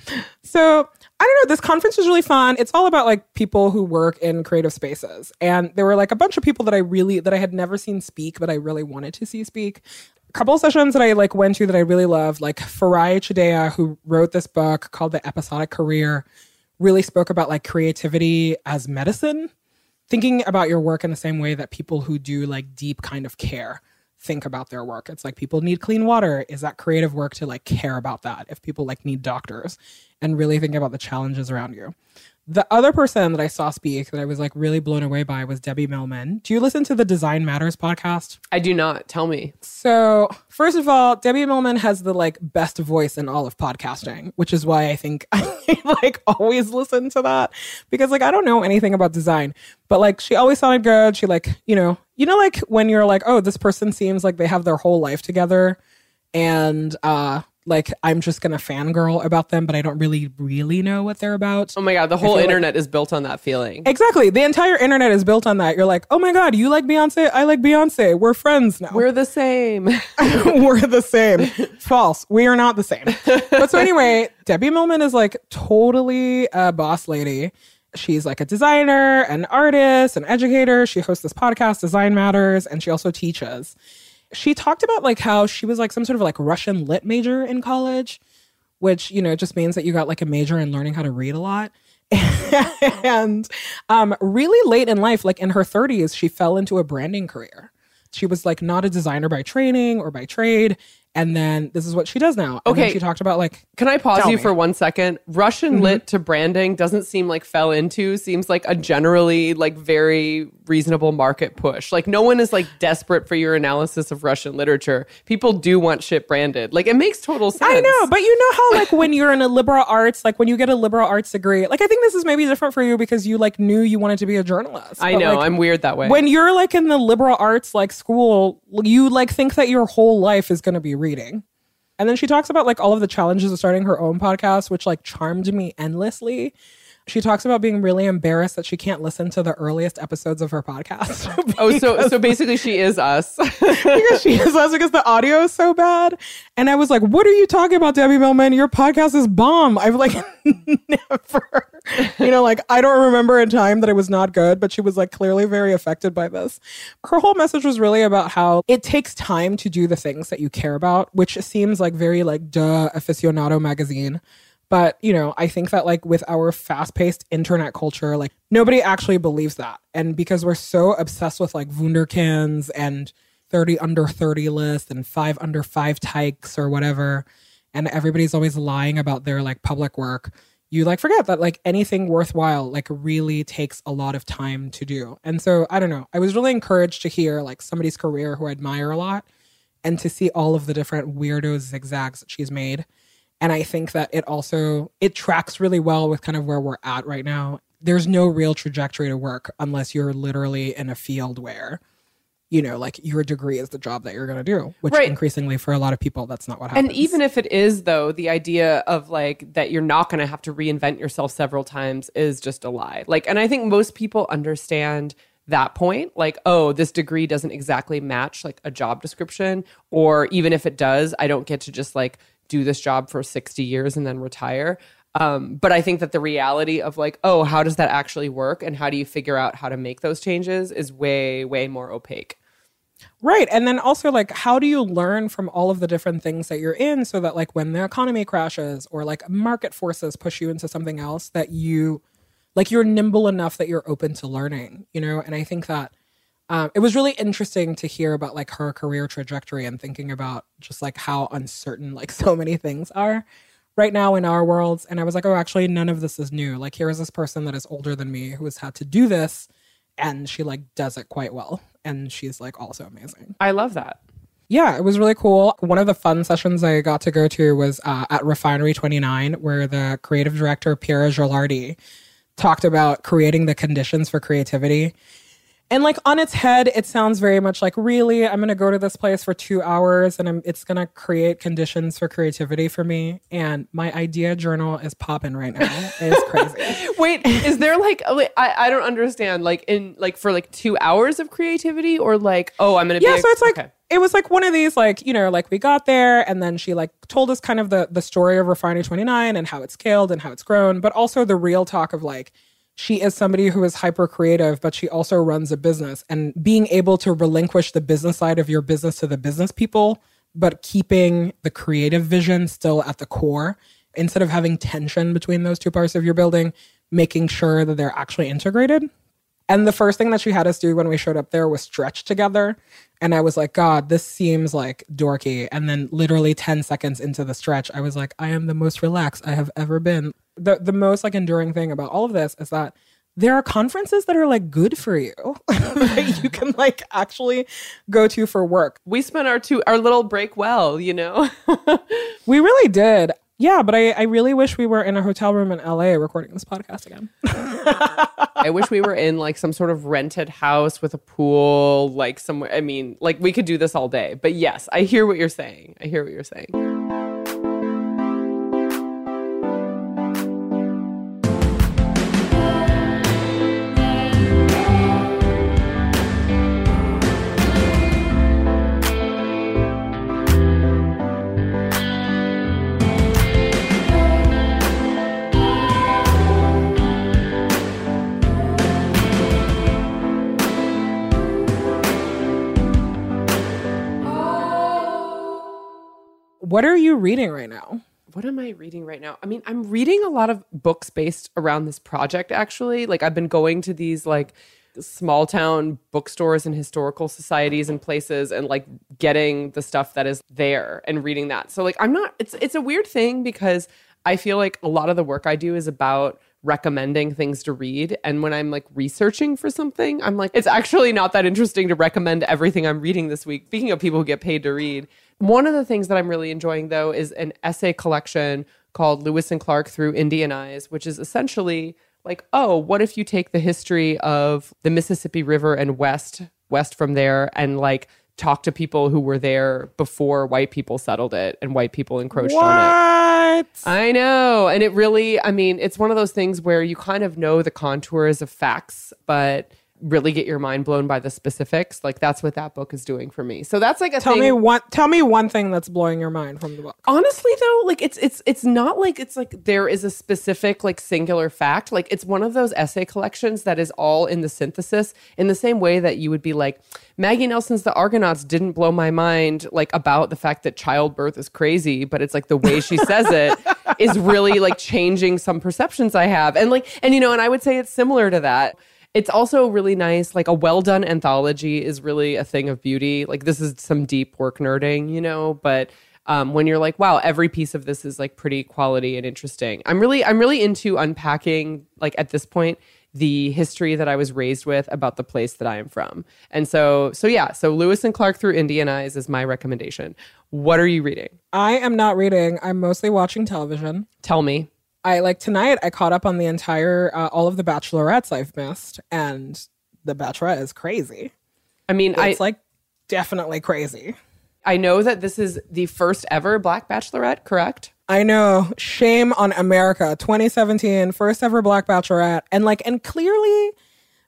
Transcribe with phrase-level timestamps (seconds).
[0.44, 0.88] so
[1.20, 1.54] I don't know.
[1.54, 2.56] This conference was really fun.
[2.60, 6.16] It's all about like people who work in creative spaces, and there were like a
[6.16, 8.84] bunch of people that I really that I had never seen speak, but I really
[8.84, 9.82] wanted to see speak.
[10.30, 13.18] A couple of sessions that I like went to that I really loved, like Farai
[13.18, 16.26] Chideya, who wrote this book called The Episodic Career,
[16.80, 19.50] really spoke about like creativity as medicine
[20.10, 23.26] thinking about your work in the same way that people who do like deep kind
[23.26, 23.82] of care
[24.20, 25.10] think about their work.
[25.10, 26.46] It's like people need clean water.
[26.50, 28.48] Is that creative work to like care about that?
[28.50, 29.78] If people like need doctors
[30.22, 31.94] and really think about the challenges around you.
[32.50, 35.44] The other person that I saw speak that I was like really blown away by
[35.44, 36.38] was Debbie Millman.
[36.46, 38.40] Do you listen to the Design Matters podcast?
[38.54, 39.10] I do not.
[39.10, 39.54] Tell me.
[39.60, 44.32] So, first of all, Debbie Millman has the like best voice in all of podcasting,
[44.38, 47.52] which is why I think I like always listen to that
[47.90, 49.54] because like I don't know anything about design,
[49.90, 51.18] but like she always sounded good.
[51.18, 54.38] She like, you know, you know like when you're like, "Oh, this person seems like
[54.38, 55.80] they have their whole life together."
[56.34, 61.04] And uh like I'm just to fangirl about them, but I don't really really know
[61.04, 61.74] what they're about.
[61.78, 63.84] Oh my God, the whole feel like- internet is built on that feeling.
[63.86, 64.30] Exactly.
[64.30, 65.76] The entire internet is built on that.
[65.76, 67.30] You're like, "Oh my god, you like Beyonce?
[67.34, 68.18] I like Beyonce.
[68.20, 69.86] We're friends now." We're the same.
[70.46, 71.46] we're the same.
[71.80, 72.26] False.
[72.30, 73.06] We are not the same.
[73.52, 77.52] But so anyway, Debbie Millman is like totally a boss lady.
[77.96, 80.86] She's like a designer, an artist, an educator.
[80.86, 83.76] She hosts this podcast, Design Matters, and she also teaches.
[84.34, 87.44] She talked about like how she was like some sort of like Russian lit major
[87.44, 88.20] in college,
[88.80, 91.12] which, you know, just means that you got like a major in learning how to
[91.12, 91.72] read a lot.
[93.04, 93.48] and
[93.90, 97.72] um, really late in life, like in her 30s, she fell into a branding career.
[98.12, 100.78] She was like not a designer by training or by trade.
[101.18, 102.62] And then this is what she does now.
[102.66, 102.92] Okay.
[102.92, 104.42] she talked about like, Can I pause you me.
[104.42, 105.18] for one second?
[105.28, 105.84] Russian mm-hmm.
[105.84, 111.12] lit to branding doesn't seem like fell into, seems like a generally like very reasonable
[111.12, 111.92] market push.
[111.92, 115.08] Like no one is like desperate for your analysis of Russian literature.
[115.26, 116.74] People do want shit branded.
[116.74, 117.72] Like it makes total sense.
[117.72, 120.48] I know, but you know how like when you're in a liberal arts, like when
[120.48, 122.98] you get a liberal arts degree, like I think this is maybe different for you
[122.98, 125.02] because you like knew you wanted to be a journalist.
[125.02, 126.10] I But, know, like, I'm weird that way.
[126.10, 130.20] when you're like in the liberal arts like school, you like think that your whole
[130.20, 131.44] life is going to be reading.
[132.00, 134.70] And then she talks about like all of the challenges of starting her own podcast,
[134.70, 136.54] which like charmed me endlessly.
[137.08, 140.52] She talks about being really embarrassed that she can't listen to the earliest episodes of
[140.52, 141.56] her podcast.
[141.58, 143.36] oh, so so basically she is us.
[143.60, 146.20] because she is us because the audio is so bad.
[146.58, 148.52] And I was like, what are you talking about, Debbie Millman?
[148.52, 149.78] Your podcast is bomb.
[149.78, 150.12] I've like
[150.46, 151.68] never,
[152.20, 154.82] you know, like I don't remember a time that it was not good, but she
[154.82, 156.60] was like clearly very affected by this.
[157.06, 160.42] Her whole message was really about how it takes time to do the things that
[160.42, 164.20] you care about, which seems like very like duh aficionado magazine.
[164.70, 168.82] But, you know, I think that like with our fast paced internet culture, like nobody
[168.82, 169.80] actually believes that.
[169.94, 173.14] And because we're so obsessed with like Wunderkinds and
[173.50, 177.26] 30 under 30 list and five under five tykes or whatever,
[177.74, 180.32] and everybody's always lying about their like public work,
[180.70, 184.84] you like forget that like anything worthwhile like really takes a lot of time to
[184.86, 185.18] do.
[185.24, 186.08] And so I don't know.
[186.14, 189.26] I was really encouraged to hear like somebody's career who I admire a lot
[189.84, 192.86] and to see all of the different weirdo zigzags that she's made
[193.40, 196.78] And I think that it also it tracks really well with kind of where we're
[196.84, 197.60] at right now.
[197.80, 201.80] There's no real trajectory to work unless you're literally in a field where
[202.50, 205.10] you know, like your degree is the job that you're going to do, which Right.
[205.10, 206.88] increasingly for a lot of people, that's not what happens.
[206.88, 210.26] And even if it is, though, the idea of like that you're not going to
[210.26, 213.04] have to reinvent yourself several times is just a lie.
[213.06, 215.14] Like, and I think most people understand
[215.48, 216.14] that point.
[216.16, 219.66] Like, oh, this degree doesn't exactly match like a job description.
[219.92, 223.24] Or even if it does, I don't get to just like do this job for
[223.24, 224.78] 60 years and then retire.
[225.16, 228.62] Um, but I think that the reality of like, oh, how does that actually work?
[228.62, 231.92] And how do you figure out how to make those changes is way, way more
[231.92, 232.38] opaque.
[233.22, 233.48] Right.
[233.52, 236.60] And then also, like, how do you learn from all of the different things that
[236.60, 240.50] you're in so that, like, when the economy crashes or like market forces push you
[240.50, 242.02] into something else, that you,
[242.56, 245.22] like, you're nimble enough that you're open to learning, you know?
[245.22, 245.94] And I think that
[246.50, 250.46] um, it was really interesting to hear about, like, her career trajectory and thinking about
[250.60, 253.26] just, like, how uncertain, like, so many things are
[253.76, 254.86] right now in our worlds.
[254.86, 256.58] And I was like, oh, actually, none of this is new.
[256.58, 259.08] Like, here is this person that is older than me who has had to do
[259.08, 259.48] this,
[259.98, 261.62] and she, like, does it quite well.
[261.84, 263.36] And she's, like, also amazing.
[263.40, 264.00] I love that.
[264.50, 265.58] Yeah, it was really cool.
[265.60, 269.34] One of the fun sessions I got to go to was uh, at Refinery 29,
[269.34, 271.78] where the creative director, Piera Gelardi,
[272.38, 274.94] talked about creating the conditions for creativity.
[275.70, 278.72] And like on its head, it sounds very much like, really, I'm going to go
[278.72, 282.68] to this place for two hours and I'm, it's going to create conditions for creativity
[282.70, 283.20] for me.
[283.32, 285.68] And my idea journal is popping right now.
[286.00, 286.88] It's crazy.
[286.98, 290.52] Wait, is there like oh, wait, I, I don't understand like in like for like
[290.52, 293.58] two hours of creativity or like oh I'm gonna yeah be a- so it's like
[293.58, 293.72] okay.
[293.90, 296.58] it was like one of these like you know like we got there and then
[296.58, 299.74] she like told us kind of the the story of refinery 29 and how it's
[299.74, 302.32] scaled and how it's grown but also the real talk of like
[302.78, 306.68] she is somebody who is hyper creative but she also runs a business and being
[306.68, 310.02] able to relinquish the business side of your business to the business people
[310.36, 313.58] but keeping the creative vision still at the core
[313.96, 316.54] instead of having tension between those two parts of your building
[316.92, 318.90] making sure that they're actually integrated
[319.50, 321.62] and the first thing that she had us do when we showed up there was
[321.62, 322.58] stretch together.
[323.00, 325.48] And I was like, God, this seems like dorky.
[325.52, 328.82] And then literally 10 seconds into the stretch, I was like, I am the most
[328.82, 330.12] relaxed I have ever been.
[330.38, 332.76] The the most like enduring thing about all of this is that
[333.16, 335.14] there are conferences that are like good for you
[335.48, 337.48] that you can like actually
[337.90, 338.80] go to for work.
[338.86, 341.28] we spent our two our little break well you know
[342.28, 343.14] We really did.
[343.40, 346.34] Yeah, but I, I really wish we were in a hotel room in LA recording
[346.34, 347.10] this podcast again.
[348.36, 352.20] I wish we were in like some sort of rented house with a pool like
[352.20, 355.18] somewhere I mean like we could do this all day but yes I hear what
[355.18, 356.67] you're saying I hear what you're saying
[386.58, 387.82] What are you reading right now?
[388.14, 389.20] what am I reading right now?
[389.22, 392.88] I mean, I'm reading a lot of books based around this project actually.
[392.88, 394.34] Like I've been going to these like
[394.80, 398.66] small town bookstores and historical societies and places and like
[398.98, 401.52] getting the stuff that is there and reading that.
[401.52, 403.68] So like I'm not it's it's a weird thing because
[404.04, 407.54] I feel like a lot of the work I do is about recommending things to
[407.54, 411.68] read and when I'm like researching for something, I'm like it's actually not that interesting
[411.68, 413.46] to recommend everything I'm reading this week.
[413.48, 414.88] Speaking of people who get paid to read,
[415.20, 419.30] one of the things that I'm really enjoying though is an essay collection called Lewis
[419.30, 421.76] and Clark Through Indian Eyes, which is essentially
[422.06, 426.76] like, oh, what if you take the history of the Mississippi River and west west
[426.76, 431.38] from there and like talk to people who were there before white people settled it
[431.42, 433.46] and white people encroached on it.
[433.46, 433.48] What?
[433.66, 434.48] I know.
[434.48, 437.42] And it really, I mean, it's one of those things where you kind of know
[437.42, 441.84] the contours of facts, but really get your mind blown by the specifics.
[441.84, 443.44] Like that's what that book is doing for me.
[443.44, 444.22] So that's like a Tell thing.
[444.22, 444.62] me one.
[444.72, 446.76] Tell me one thing that's blowing your mind from the book.
[446.88, 450.80] honestly though like it's it's it's not like it's like there is a specific like
[450.80, 454.94] singular fact like it's one of those essay collections that is all in the synthesis
[455.18, 456.60] in the same way that you would be like
[456.98, 461.30] maggie nelson's the argonauts didn't blow my mind like about the fact that childbirth is
[461.30, 463.38] crazy but it's like the way she says it
[463.80, 467.30] is really like changing some perceptions i have and like and you know and i
[467.30, 468.58] would say it's similar to that
[468.94, 470.16] it's also really nice.
[470.16, 473.06] Like a well done anthology is really a thing of beauty.
[473.06, 475.70] Like this is some deep work nerding, you know, but
[476.08, 479.62] um, when you're like, wow, every piece of this is like pretty quality and interesting.
[479.66, 482.58] I'm really, I'm really into unpacking, like at this point,
[482.94, 486.06] the history that I was raised with about the place that I am from.
[486.32, 489.96] And so, so yeah, so Lewis and Clark through Indian Eyes is my recommendation.
[490.30, 491.10] What are you reading?
[491.34, 492.40] I am not reading.
[492.42, 493.86] I'm mostly watching television.
[494.02, 494.50] Tell me.
[494.88, 495.60] I like tonight.
[495.62, 499.38] I caught up on the entire uh, all of the Bachelorettes I've missed, and
[499.84, 501.12] the Bachelorette is crazy.
[501.68, 502.40] I mean, I It's like
[502.88, 503.96] definitely crazy.
[504.46, 507.74] I know that this is the first ever Black Bachelorette, correct?
[507.90, 508.50] I know.
[508.58, 509.98] Shame on America.
[510.00, 512.22] 2017, first ever Black Bachelorette.
[512.32, 513.52] And like, and clearly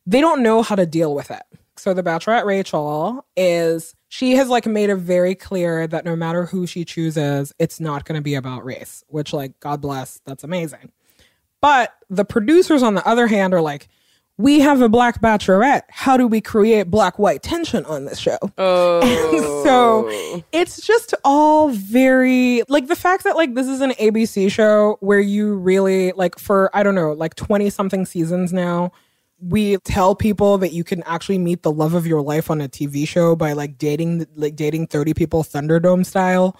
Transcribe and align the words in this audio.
they 0.05 0.21
don't 0.21 0.41
know 0.41 0.61
how 0.61 0.75
to 0.75 0.85
deal 0.85 1.13
with 1.13 1.29
it. 1.29 1.43
So 1.79 1.93
the 1.93 2.03
Bachelorette 2.03 2.45
Rachel 2.45 3.25
is, 3.37 3.95
she 4.09 4.33
has 4.33 4.49
like 4.49 4.65
made 4.65 4.89
it 4.89 4.95
very 4.97 5.33
clear 5.33 5.87
that 5.87 6.05
no 6.05 6.15
matter 6.15 6.45
who 6.45 6.67
she 6.67 6.83
chooses, 6.85 7.53
it's 7.57 7.79
not 7.79 8.05
going 8.05 8.17
to 8.17 8.21
be 8.21 8.35
about 8.35 8.65
race, 8.65 9.03
which 9.07 9.33
like, 9.33 9.59
God 9.59 9.81
bless, 9.81 10.19
that's 10.25 10.43
amazing. 10.43 10.91
But 11.61 11.93
the 12.09 12.25
producers, 12.25 12.83
on 12.83 12.95
the 12.95 13.07
other 13.07 13.27
hand, 13.27 13.53
are 13.53 13.61
like, 13.61 13.87
we 14.37 14.61
have 14.61 14.79
a 14.81 14.87
black 14.87 15.21
bachelorette. 15.21 15.81
How 15.89 16.15
do 16.15 16.25
we 16.25 16.39
create 16.39 16.89
black 16.89 17.19
white 17.19 17.43
tension 17.43 17.83
on 17.85 18.05
this 18.05 18.17
show? 18.17 18.37
Oh. 18.57 19.63
so 19.63 20.43
it's 20.51 20.85
just 20.85 21.13
all 21.23 21.69
very 21.69 22.63
like 22.67 22.87
the 22.87 22.95
fact 22.95 23.23
that 23.23 23.35
like 23.35 23.53
this 23.53 23.67
is 23.67 23.81
an 23.81 23.91
ABC 23.91 24.51
show 24.51 24.97
where 25.01 25.19
you 25.19 25.55
really 25.55 26.11
like 26.13 26.37
for 26.39 26.69
I 26.73 26.83
don't 26.83 26.95
know 26.95 27.13
like 27.13 27.35
20 27.35 27.69
something 27.69 28.05
seasons 28.05 28.53
now 28.53 28.91
we 29.41 29.77
tell 29.77 30.15
people 30.15 30.57
that 30.57 30.73
you 30.73 30.83
can 30.83 31.03
actually 31.03 31.37
meet 31.37 31.63
the 31.63 31.71
love 31.71 31.93
of 31.93 32.05
your 32.05 32.21
life 32.21 32.49
on 32.49 32.61
a 32.61 32.67
TV 32.67 33.07
show 33.07 33.35
by 33.35 33.53
like 33.53 33.77
dating 33.77 34.25
like 34.35 34.55
dating 34.55 34.87
30 34.87 35.13
people 35.13 35.43
Thunderdome 35.43 36.05
style. 36.05 36.57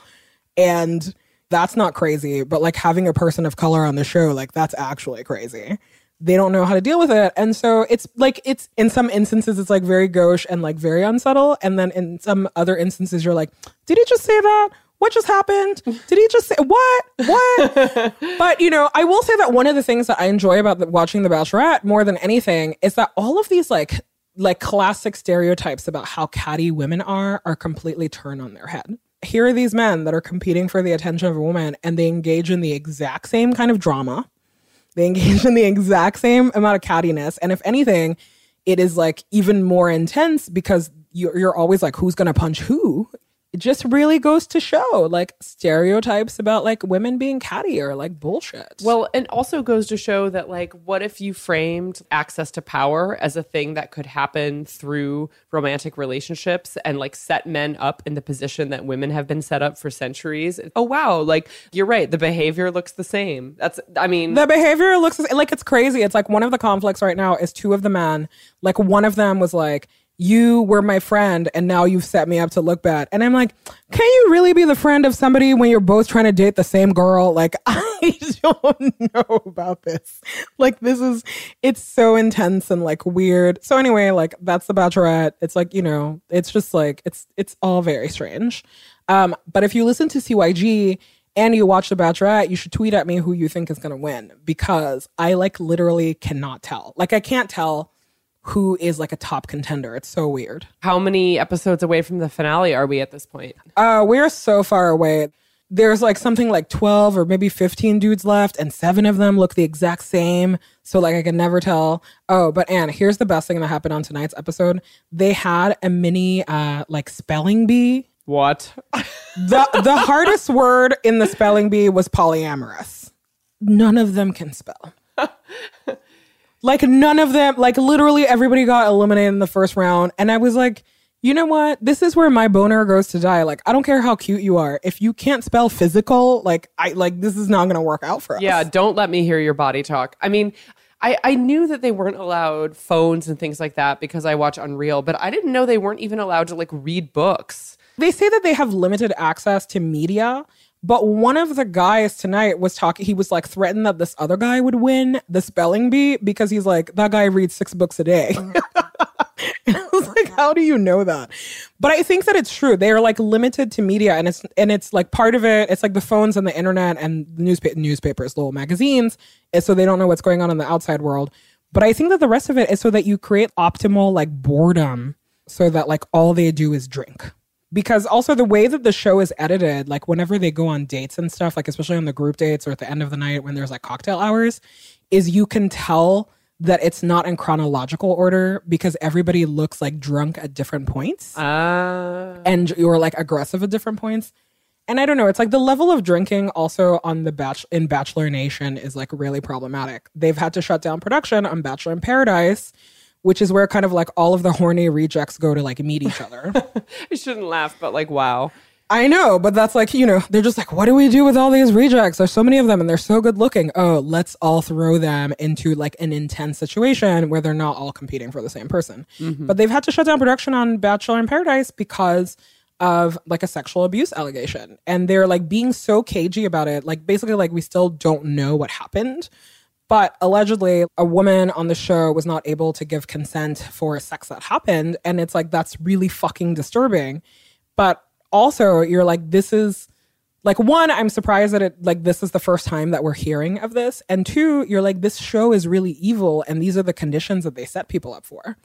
And 0.56 1.14
that's 1.50 1.76
not 1.76 1.96
crazy 1.96 2.44
but 2.44 2.62
like 2.62 2.76
having 2.76 3.08
a 3.08 3.14
person 3.14 3.44
of 3.44 3.56
color 3.56 3.84
on 3.84 3.96
the 3.96 4.04
show 4.04 4.32
like 4.32 4.52
that's 4.52 4.76
actually 4.78 5.24
crazy. 5.24 5.78
They 6.22 6.36
don't 6.36 6.52
know 6.52 6.66
how 6.66 6.74
to 6.74 6.82
deal 6.82 7.00
with 7.00 7.12
it. 7.12 7.32
And 7.38 7.56
so 7.56 7.86
it's 7.90 8.08
like 8.16 8.42
it's 8.44 8.70
in 8.78 8.90
some 8.90 9.10
instances 9.10 9.58
it's 9.58 9.70
like 9.70 9.84
very 9.84 10.08
gauche 10.08 10.46
and 10.50 10.62
like 10.62 10.76
very 10.76 11.04
unsubtle. 11.04 11.58
And 11.62 11.80
then 11.80 11.92
in 11.92 12.20
some 12.20 12.48
other 12.56 12.78
instances 12.78 13.26
you're 13.26 13.34
like 13.34 13.52
did 13.86 13.98
he 13.98 14.06
just 14.08 14.24
say 14.24 14.40
that 14.40 14.70
what 15.00 15.12
just 15.12 15.28
happened 15.28 15.82
did 15.84 16.18
he 16.18 16.28
just 16.32 16.48
say 16.48 16.56
what 16.58 17.04
what 17.26 18.16
but 18.38 18.62
you 18.62 18.70
know 18.70 18.90
i 18.96 19.04
will 19.04 19.24
say 19.24 19.36
that 19.38 19.52
one 19.54 19.68
of 19.68 19.76
the 19.76 19.84
things 19.84 20.08
that 20.08 20.20
i 20.20 20.26
enjoy 20.26 20.60
about 20.60 20.80
the, 20.80 20.88
watching 20.88 21.24
the 21.24 21.30
bachelorette 21.30 21.84
more 21.84 22.04
than 22.04 22.18
anything 22.18 22.76
is 22.82 22.96
that 22.96 23.12
all 23.16 23.40
of 23.40 23.50
these 23.50 23.70
like 23.72 24.02
like 24.36 24.60
classic 24.60 25.16
stereotypes 25.16 25.88
about 25.88 26.06
how 26.06 26.28
catty 26.28 26.72
women 26.72 27.02
are 27.02 27.42
are 27.46 27.56
completely 27.56 28.08
turned 28.08 28.42
on 28.42 28.54
their 28.54 28.68
head 28.68 28.98
here 29.22 29.46
are 29.46 29.54
these 29.54 29.74
men 29.74 30.06
that 30.06 30.14
are 30.14 30.22
competing 30.22 30.68
for 30.68 30.82
the 30.82 30.94
attention 30.94 31.28
of 31.28 31.36
a 31.36 31.42
woman 31.42 31.76
and 31.84 31.98
they 31.98 32.08
engage 32.08 32.50
in 32.50 32.62
the 32.62 32.72
exact 32.72 33.28
same 33.28 33.54
kind 33.54 33.70
of 33.72 33.80
drama 33.80 34.30
they 34.96 35.06
engage 35.06 35.46
in 35.46 35.54
the 35.54 35.64
exact 35.64 36.20
same 36.20 36.52
amount 36.56 36.76
of 36.76 36.82
cattiness. 36.82 37.38
And 37.42 37.52
if 37.52 37.62
anything, 37.64 38.18
it 38.66 38.80
is 38.80 38.98
like 38.98 39.24
even 39.32 39.64
more 39.64 39.90
intense 39.90 40.50
because 40.50 40.92
you're, 41.12 41.38
you're 41.38 41.56
always 41.56 41.82
like, 41.82 41.96
who's 41.96 42.16
going 42.16 42.28
to 42.28 42.34
punch 42.34 42.60
who? 42.60 43.10
It 43.52 43.58
just 43.58 43.84
really 43.86 44.20
goes 44.20 44.46
to 44.48 44.60
show 44.60 45.08
like 45.10 45.34
stereotypes 45.42 46.38
about 46.38 46.64
like 46.64 46.84
women 46.84 47.18
being 47.18 47.40
catty 47.40 47.82
or 47.82 47.96
like 47.96 48.20
bullshit. 48.20 48.80
Well, 48.84 49.10
and 49.12 49.26
also 49.30 49.64
goes 49.64 49.88
to 49.88 49.98
show 49.98 50.30
that, 50.30 50.50
like, 50.50 50.72
what 50.86 51.02
if 51.02 51.20
you 51.20 51.34
framed 51.34 52.02
access 52.12 52.52
to 52.52 52.62
power 52.62 53.18
as 53.20 53.36
a 53.36 53.42
thing 53.42 53.74
that 53.74 53.90
could 53.90 54.06
happen 54.06 54.66
through 54.66 55.32
romantic 55.52 55.98
relationships 55.98 56.78
and 56.86 57.00
like 57.00 57.16
set 57.16 57.48
men 57.48 57.76
up 57.80 58.04
in 58.06 58.14
the 58.14 58.22
position 58.22 58.70
that 58.70 58.86
women 58.86 59.10
have 59.10 59.26
been 59.26 59.42
set 59.42 59.64
up 59.64 59.80
for 59.80 59.90
centuries? 59.90 60.60
Oh, 60.76 60.84
wow. 60.84 61.20
Like, 61.20 61.50
you're 61.72 61.88
right. 61.88 62.12
The 62.12 62.20
behavior 62.20 62.70
looks 62.70 62.92
the 62.92 63.04
same. 63.04 63.56
That's, 63.58 63.80
I 63.98 64.06
mean, 64.06 64.36
the 64.36 64.46
behavior 64.46 64.96
looks 64.98 65.18
like 65.18 65.52
it's 65.52 65.64
crazy. 65.64 66.04
It's 66.04 66.14
like 66.14 66.30
one 66.30 66.44
of 66.44 66.52
the 66.52 66.60
conflicts 66.60 67.02
right 67.02 67.18
now 67.18 67.36
is 67.36 67.52
two 67.52 67.74
of 67.74 67.82
the 67.82 67.90
men. 67.90 68.30
Like 68.62 68.78
one 68.78 69.06
of 69.06 69.16
them 69.16 69.40
was 69.40 69.56
like, 69.56 69.88
you 70.20 70.64
were 70.64 70.82
my 70.82 71.00
friend 71.00 71.50
and 71.56 71.66
now 71.66 71.86
you've 71.86 72.04
set 72.04 72.28
me 72.28 72.40
up 72.40 72.52
to 72.52 72.62
look 72.62 72.84
bad. 72.84 73.08
And 73.14 73.24
I'm 73.24 73.32
like, 73.34 73.56
can 73.90 74.06
you 74.06 74.28
really 74.30 74.52
be 74.52 74.66
the 74.66 74.76
friend 74.76 75.06
of 75.06 75.16
somebody 75.16 75.54
when 75.54 75.72
you're 75.72 75.80
both 75.80 76.10
trying 76.10 76.26
to 76.26 76.34
date 76.34 76.58
the 76.58 76.64
same 76.64 76.92
girl? 76.92 77.32
Like, 77.32 77.56
I 77.66 78.20
don't 78.44 79.14
know 79.14 79.42
about 79.46 79.84
this. 79.84 80.20
Like, 80.58 80.82
this 80.82 81.00
is, 81.00 81.24
it's 81.64 81.82
so 81.82 82.18
intense 82.18 82.70
and 82.70 82.84
like 82.84 83.06
weird. 83.06 83.64
So, 83.64 83.78
anyway, 83.78 84.12
like, 84.12 84.36
that's 84.42 84.68
the 84.68 84.74
Bachelorette. 84.74 85.32
It's 85.42 85.56
like, 85.56 85.74
you 85.74 85.82
know, 85.82 86.20
it's 86.30 86.52
just 86.52 86.74
like, 86.74 87.02
it's, 87.06 87.26
it's 87.38 87.56
all 87.62 87.82
very 87.82 88.10
strange. 88.10 88.66
Um, 89.08 89.38
but 89.50 89.64
if 89.64 89.74
you 89.74 89.86
listen 89.86 90.10
to 90.10 90.20
CYG, 90.20 91.00
and 91.36 91.56
you 91.56 91.66
watch 91.66 91.88
The 91.88 91.96
Bachelorette, 91.96 92.50
you 92.50 92.58
should 92.58 92.74
tweet 92.74 92.94
at 92.94 93.08
me 93.08 93.18
who 93.18 93.32
you 93.32 93.48
think 93.48 93.70
is 93.70 93.80
going 93.80 93.92
to 93.92 93.96
win 93.96 94.34
because 94.44 95.08
I 95.18 95.36
like 95.36 95.58
literally 95.60 96.16
cannot 96.16 96.62
tell. 96.62 96.92
Like, 96.98 97.14
I 97.14 97.22
can't 97.22 97.50
tell 97.50 97.94
who 98.42 98.78
is 98.80 99.00
like 99.00 99.12
a 99.12 99.18
top 99.18 99.48
contender. 99.48 99.96
It's 99.96 100.08
so 100.08 100.28
weird. 100.28 100.66
how 100.80 100.98
many 101.00 101.38
episodes 101.38 101.84
away 101.84 102.02
from 102.02 102.20
the 102.20 102.30
finale 102.30 102.74
are 102.74 102.88
we 102.88 103.02
at 103.02 103.12
this 103.12 103.26
point? 103.26 103.56
Uh, 103.76 104.04
we're 104.08 104.30
so 104.30 104.64
far 104.64 104.90
away. 104.90 105.30
There's 105.70 106.02
like 106.02 106.18
something 106.18 106.50
like 106.50 106.68
12 106.70 107.16
or 107.16 107.26
maybe 107.26 107.48
15 107.48 108.00
dudes 108.00 108.26
left, 108.26 108.58
and 108.58 108.74
seven 108.74 109.06
of 109.06 109.18
them 109.18 109.38
look 109.38 109.54
the 109.54 109.64
exact 109.64 110.02
same. 110.04 110.58
So, 110.82 111.00
like, 111.00 111.14
I 111.16 111.22
can 111.22 111.38
never 111.38 111.60
tell. 111.60 112.02
Oh, 112.28 112.52
but 112.52 112.68
Ann, 112.72 112.90
here's 112.90 113.18
the 113.18 113.26
best 113.26 113.48
thing 113.48 113.60
that 113.60 113.68
happened 113.68 113.94
on 113.94 114.02
tonight's 114.02 114.34
episode. 114.36 114.82
They 115.12 115.32
had 115.34 115.78
a 115.84 115.90
mini, 115.90 116.44
uh, 116.48 116.86
like, 116.88 117.08
spelling 117.08 117.68
bee. 117.68 118.08
What? 118.26 118.74
The, 119.36 119.68
the 119.84 119.96
hardest 119.98 120.50
word 120.50 120.96
in 121.04 121.20
the 121.20 121.28
spelling 121.28 121.70
bee 121.70 121.90
was 121.90 122.08
polyamorous. 122.08 123.12
None 123.62 123.98
of 124.00 124.16
them 124.16 124.34
can 124.34 124.54
spell. 124.54 124.94
like, 126.62 126.82
none 126.84 127.20
of 127.20 127.34
them, 127.34 127.56
like, 127.58 127.78
literally 127.78 128.26
everybody 128.26 128.66
got 128.66 128.88
eliminated 128.88 129.30
in 129.30 129.40
the 129.40 129.48
first 129.48 129.76
round. 129.76 130.12
And 130.18 130.32
I 130.32 130.38
was 130.38 130.56
like, 130.56 130.84
you 131.22 131.34
know 131.34 131.46
what? 131.46 131.78
This 131.82 132.02
is 132.02 132.16
where 132.16 132.30
my 132.30 132.48
boner 132.48 132.86
goes 132.86 133.08
to 133.10 133.20
die. 133.20 133.44
Like, 133.44 133.62
I 133.66 133.72
don't 133.72 133.84
care 133.84 134.02
how 134.02 134.16
cute 134.16 134.42
you 134.42 134.58
are. 134.58 134.80
If 134.84 135.02
you 135.02 135.14
can't 135.14 135.44
spell 135.44 135.68
physical, 135.68 136.42
like, 136.44 136.70
I, 136.78 136.94
like, 136.94 137.20
this 137.20 137.36
is 137.36 137.50
not 137.50 137.66
going 137.66 137.76
to 137.76 137.82
work 137.82 138.04
out 138.04 138.24
for 138.24 138.38
us. 138.38 138.42
Yeah, 138.42 138.64
don't 138.64 138.96
let 138.96 139.10
me 139.10 139.24
hear 139.24 139.40
your 139.40 139.54
body 139.54 139.84
talk. 139.84 140.16
I 140.22 140.30
mean, 140.30 140.54
I, 141.02 141.18
I 141.24 141.36
knew 141.36 141.68
that 141.68 141.82
they 141.82 141.92
weren't 141.92 142.18
allowed 142.18 142.76
phones 142.76 143.28
and 143.28 143.40
things 143.40 143.60
like 143.60 143.76
that 143.76 144.00
because 144.00 144.26
I 144.26 144.36
watch 144.36 144.58
Unreal, 144.58 145.02
but 145.02 145.20
I 145.20 145.30
didn't 145.30 145.52
know 145.52 145.66
they 145.66 145.78
weren't 145.78 146.02
even 146.02 146.20
allowed 146.20 146.48
to 146.50 146.56
like 146.56 146.70
read 146.72 147.14
books. 147.14 147.78
They 147.98 148.12
say 148.12 148.28
that 148.30 148.44
they 148.44 148.54
have 148.54 148.74
limited 148.74 149.14
access 149.18 149.66
to 149.68 149.80
media, 149.80 150.46
but 150.82 151.08
one 151.08 151.36
of 151.36 151.56
the 151.56 151.66
guys 151.66 152.16
tonight 152.18 152.60
was 152.60 152.76
talking. 152.76 153.06
He 153.06 153.14
was 153.14 153.32
like 153.32 153.48
threatened 153.48 153.86
that 153.86 153.98
this 153.98 154.16
other 154.18 154.38
guy 154.38 154.62
would 154.62 154.76
win 154.76 155.20
the 155.28 155.42
spelling 155.42 155.90
bee 155.90 156.18
because 156.18 156.50
he's 156.50 156.66
like, 156.66 156.96
that 156.96 157.12
guy 157.12 157.26
reads 157.26 157.54
six 157.54 157.74
books 157.74 158.00
a 158.00 158.04
day. 158.04 158.34
and 158.38 158.56
I 159.68 159.88
was 159.92 160.08
like, 160.08 160.30
how 160.38 160.54
do 160.54 160.62
you 160.62 160.78
know 160.78 161.04
that? 161.04 161.32
But 161.82 161.92
I 161.92 162.02
think 162.02 162.26
that 162.26 162.38
it's 162.38 162.56
true. 162.56 162.78
They 162.78 162.92
are 162.92 163.02
like 163.02 163.20
limited 163.20 163.74
to 163.74 163.82
media, 163.82 164.16
and 164.16 164.28
it's 164.28 164.44
and 164.56 164.72
it's 164.72 164.94
like 164.94 165.12
part 165.12 165.36
of 165.36 165.44
it. 165.44 165.70
It's 165.70 165.84
like 165.84 165.94
the 165.94 166.02
phones 166.02 166.38
and 166.38 166.48
the 166.48 166.58
internet 166.58 166.98
and 166.98 167.28
the 167.36 167.44
newspa- 167.44 167.76
newspapers, 167.76 168.38
little 168.38 168.54
magazines, 168.54 169.18
is 169.52 169.66
so 169.66 169.74
they 169.74 169.86
don't 169.86 170.00
know 170.00 170.08
what's 170.08 170.22
going 170.22 170.42
on 170.42 170.50
in 170.50 170.58
the 170.58 170.70
outside 170.70 171.02
world. 171.02 171.30
But 171.74 171.84
I 171.84 171.92
think 171.92 172.10
that 172.10 172.22
the 172.22 172.28
rest 172.30 172.50
of 172.50 172.58
it 172.58 172.70
is 172.72 172.80
so 172.80 172.90
that 172.90 173.06
you 173.06 173.18
create 173.18 173.52
optimal 173.58 174.14
like 174.14 174.30
boredom, 174.32 175.16
so 175.48 175.70
that 175.70 175.90
like 175.90 176.06
all 176.14 176.34
they 176.34 176.52
do 176.54 176.72
is 176.72 176.88
drink 176.88 177.34
because 177.72 178.06
also 178.06 178.34
the 178.36 178.46
way 178.46 178.68
that 178.68 178.84
the 178.84 178.92
show 178.92 179.20
is 179.20 179.34
edited 179.38 179.88
like 179.88 180.08
whenever 180.08 180.38
they 180.40 180.52
go 180.52 180.68
on 180.68 180.86
dates 180.86 181.18
and 181.18 181.32
stuff 181.32 181.56
like 181.56 181.68
especially 181.68 181.96
on 181.98 182.06
the 182.06 182.14
group 182.14 182.38
dates 182.38 182.68
or 182.68 182.72
at 182.72 182.80
the 182.80 182.90
end 182.90 183.04
of 183.04 183.10
the 183.10 183.18
night 183.18 183.44
when 183.44 183.56
there's 183.56 183.72
like 183.72 183.82
cocktail 183.82 184.20
hours 184.20 184.60
is 185.12 185.30
you 185.30 185.46
can 185.46 185.70
tell 185.70 186.30
that 186.60 186.80
it's 186.84 187.02
not 187.02 187.26
in 187.26 187.38
chronological 187.38 188.12
order 188.12 188.62
because 188.68 188.98
everybody 189.00 189.46
looks 189.46 189.82
like 189.82 190.00
drunk 190.00 190.38
at 190.38 190.54
different 190.54 190.88
points 190.88 191.38
Uh, 191.38 192.38
and 192.46 192.72
you're 192.72 193.00
like 193.00 193.14
aggressive 193.18 193.64
at 193.64 193.70
different 193.70 194.00
points. 194.00 194.34
And 194.88 195.00
i 195.00 195.06
don't 195.06 195.18
know 195.18 195.28
it's 195.28 195.38
like 195.38 195.52
the 195.52 195.60
level 195.60 195.92
of 195.92 196.04
drinking 196.04 196.50
also 196.50 197.00
on 197.04 197.24
the 197.24 197.32
batch 197.32 197.64
in 197.72 197.86
bachelor 197.86 198.30
nation 198.30 198.76
is 198.76 198.96
like 198.96 199.10
really 199.14 199.40
problematic. 199.40 200.10
They've 200.16 200.36
had 200.36 200.52
to 200.56 200.62
shut 200.64 200.82
down 200.82 201.00
production 201.00 201.46
on 201.46 201.62
bachelor 201.62 201.94
in 201.94 202.02
paradise 202.02 202.74
which 203.22 203.42
is 203.42 203.52
where 203.52 203.68
kind 203.68 203.86
of 203.86 203.92
like 203.92 204.10
all 204.16 204.34
of 204.34 204.44
the 204.44 204.52
horny 204.52 204.90
rejects 204.90 205.38
go 205.38 205.54
to 205.54 205.62
like 205.62 205.80
meet 205.80 206.04
each 206.04 206.22
other 206.22 206.52
I 207.12 207.16
shouldn't 207.16 207.46
laugh, 207.46 207.76
but 207.80 207.94
like, 207.94 208.10
wow. 208.10 208.52
I 208.92 209.08
know, 209.08 209.38
but 209.38 209.54
that's 209.54 209.76
like, 209.76 209.94
you 209.94 210.06
know, 210.06 210.24
they're 210.32 210.42
just 210.42 210.58
like, 210.58 210.72
what 210.72 210.86
do 210.86 210.96
we 210.96 211.10
do 211.10 211.24
with 211.24 211.38
all 211.38 211.52
these 211.52 211.72
rejects? 211.72 212.18
There's 212.18 212.32
so 212.32 212.44
many 212.44 212.58
of 212.58 212.66
them 212.66 212.82
and 212.82 212.90
they're 212.90 212.98
so 212.98 213.22
good 213.22 213.38
looking. 213.38 213.70
Oh, 213.76 214.00
let's 214.00 214.36
all 214.42 214.64
throw 214.64 214.98
them 214.98 215.32
into 215.38 215.76
like 215.76 215.96
an 216.00 216.12
intense 216.12 216.58
situation 216.58 217.30
where 217.30 217.40
they're 217.40 217.54
not 217.54 217.78
all 217.78 217.92
competing 217.92 218.32
for 218.32 218.42
the 218.42 218.50
same 218.50 218.68
person. 218.68 219.06
Mm-hmm. 219.20 219.46
But 219.46 219.58
they've 219.58 219.70
had 219.70 219.84
to 219.84 219.92
shut 219.92 220.08
down 220.08 220.18
production 220.18 220.56
on 220.56 220.78
Bachelor 220.78 221.20
in 221.20 221.28
Paradise 221.28 221.70
because 221.70 222.36
of 222.80 223.16
like 223.28 223.44
a 223.44 223.48
sexual 223.48 223.84
abuse 223.84 224.12
allegation. 224.14 224.80
And 224.88 225.08
they're 225.08 225.28
like 225.28 225.48
being 225.48 225.72
so 225.72 226.02
cagey 226.02 226.46
about 226.46 226.68
it. 226.68 226.84
Like 226.84 227.06
basically 227.06 227.36
like 227.36 227.52
we 227.52 227.62
still 227.62 227.90
don't 227.90 228.26
know 228.26 228.56
what 228.56 228.72
happened. 228.72 229.30
But 229.90 230.16
allegedly, 230.22 230.86
a 230.98 231.04
woman 231.04 231.50
on 231.50 231.68
the 231.68 231.76
show 231.76 232.12
was 232.12 232.26
not 232.26 232.48
able 232.48 232.72
to 232.74 232.86
give 232.86 233.08
consent 233.08 233.58
for 233.58 234.00
sex 234.00 234.30
that 234.30 234.44
happened. 234.44 234.98
And 235.04 235.20
it's 235.20 235.36
like, 235.36 235.50
that's 235.52 235.82
really 235.82 236.08
fucking 236.08 236.54
disturbing. 236.54 237.24
But 237.76 238.02
also, 238.32 238.82
you're 238.82 239.04
like, 239.04 239.32
this 239.32 239.52
is 239.52 239.88
like, 240.44 240.60
one, 240.60 240.92
I'm 240.92 241.10
surprised 241.10 241.54
that 241.56 241.64
it, 241.64 241.84
like, 241.84 242.04
this 242.04 242.22
is 242.22 242.32
the 242.32 242.40
first 242.40 242.68
time 242.68 242.92
that 242.92 243.04
we're 243.04 243.14
hearing 243.14 243.58
of 243.60 243.74
this. 243.74 244.04
And 244.08 244.28
two, 244.28 244.64
you're 244.70 244.84
like, 244.84 245.02
this 245.02 245.18
show 245.18 245.52
is 245.52 245.68
really 245.68 245.94
evil. 245.94 246.46
And 246.48 246.62
these 246.62 246.78
are 246.78 246.84
the 246.84 246.94
conditions 246.94 247.44
that 247.44 247.56
they 247.56 247.66
set 247.66 247.88
people 247.88 248.14
up 248.14 248.28
for. 248.28 248.58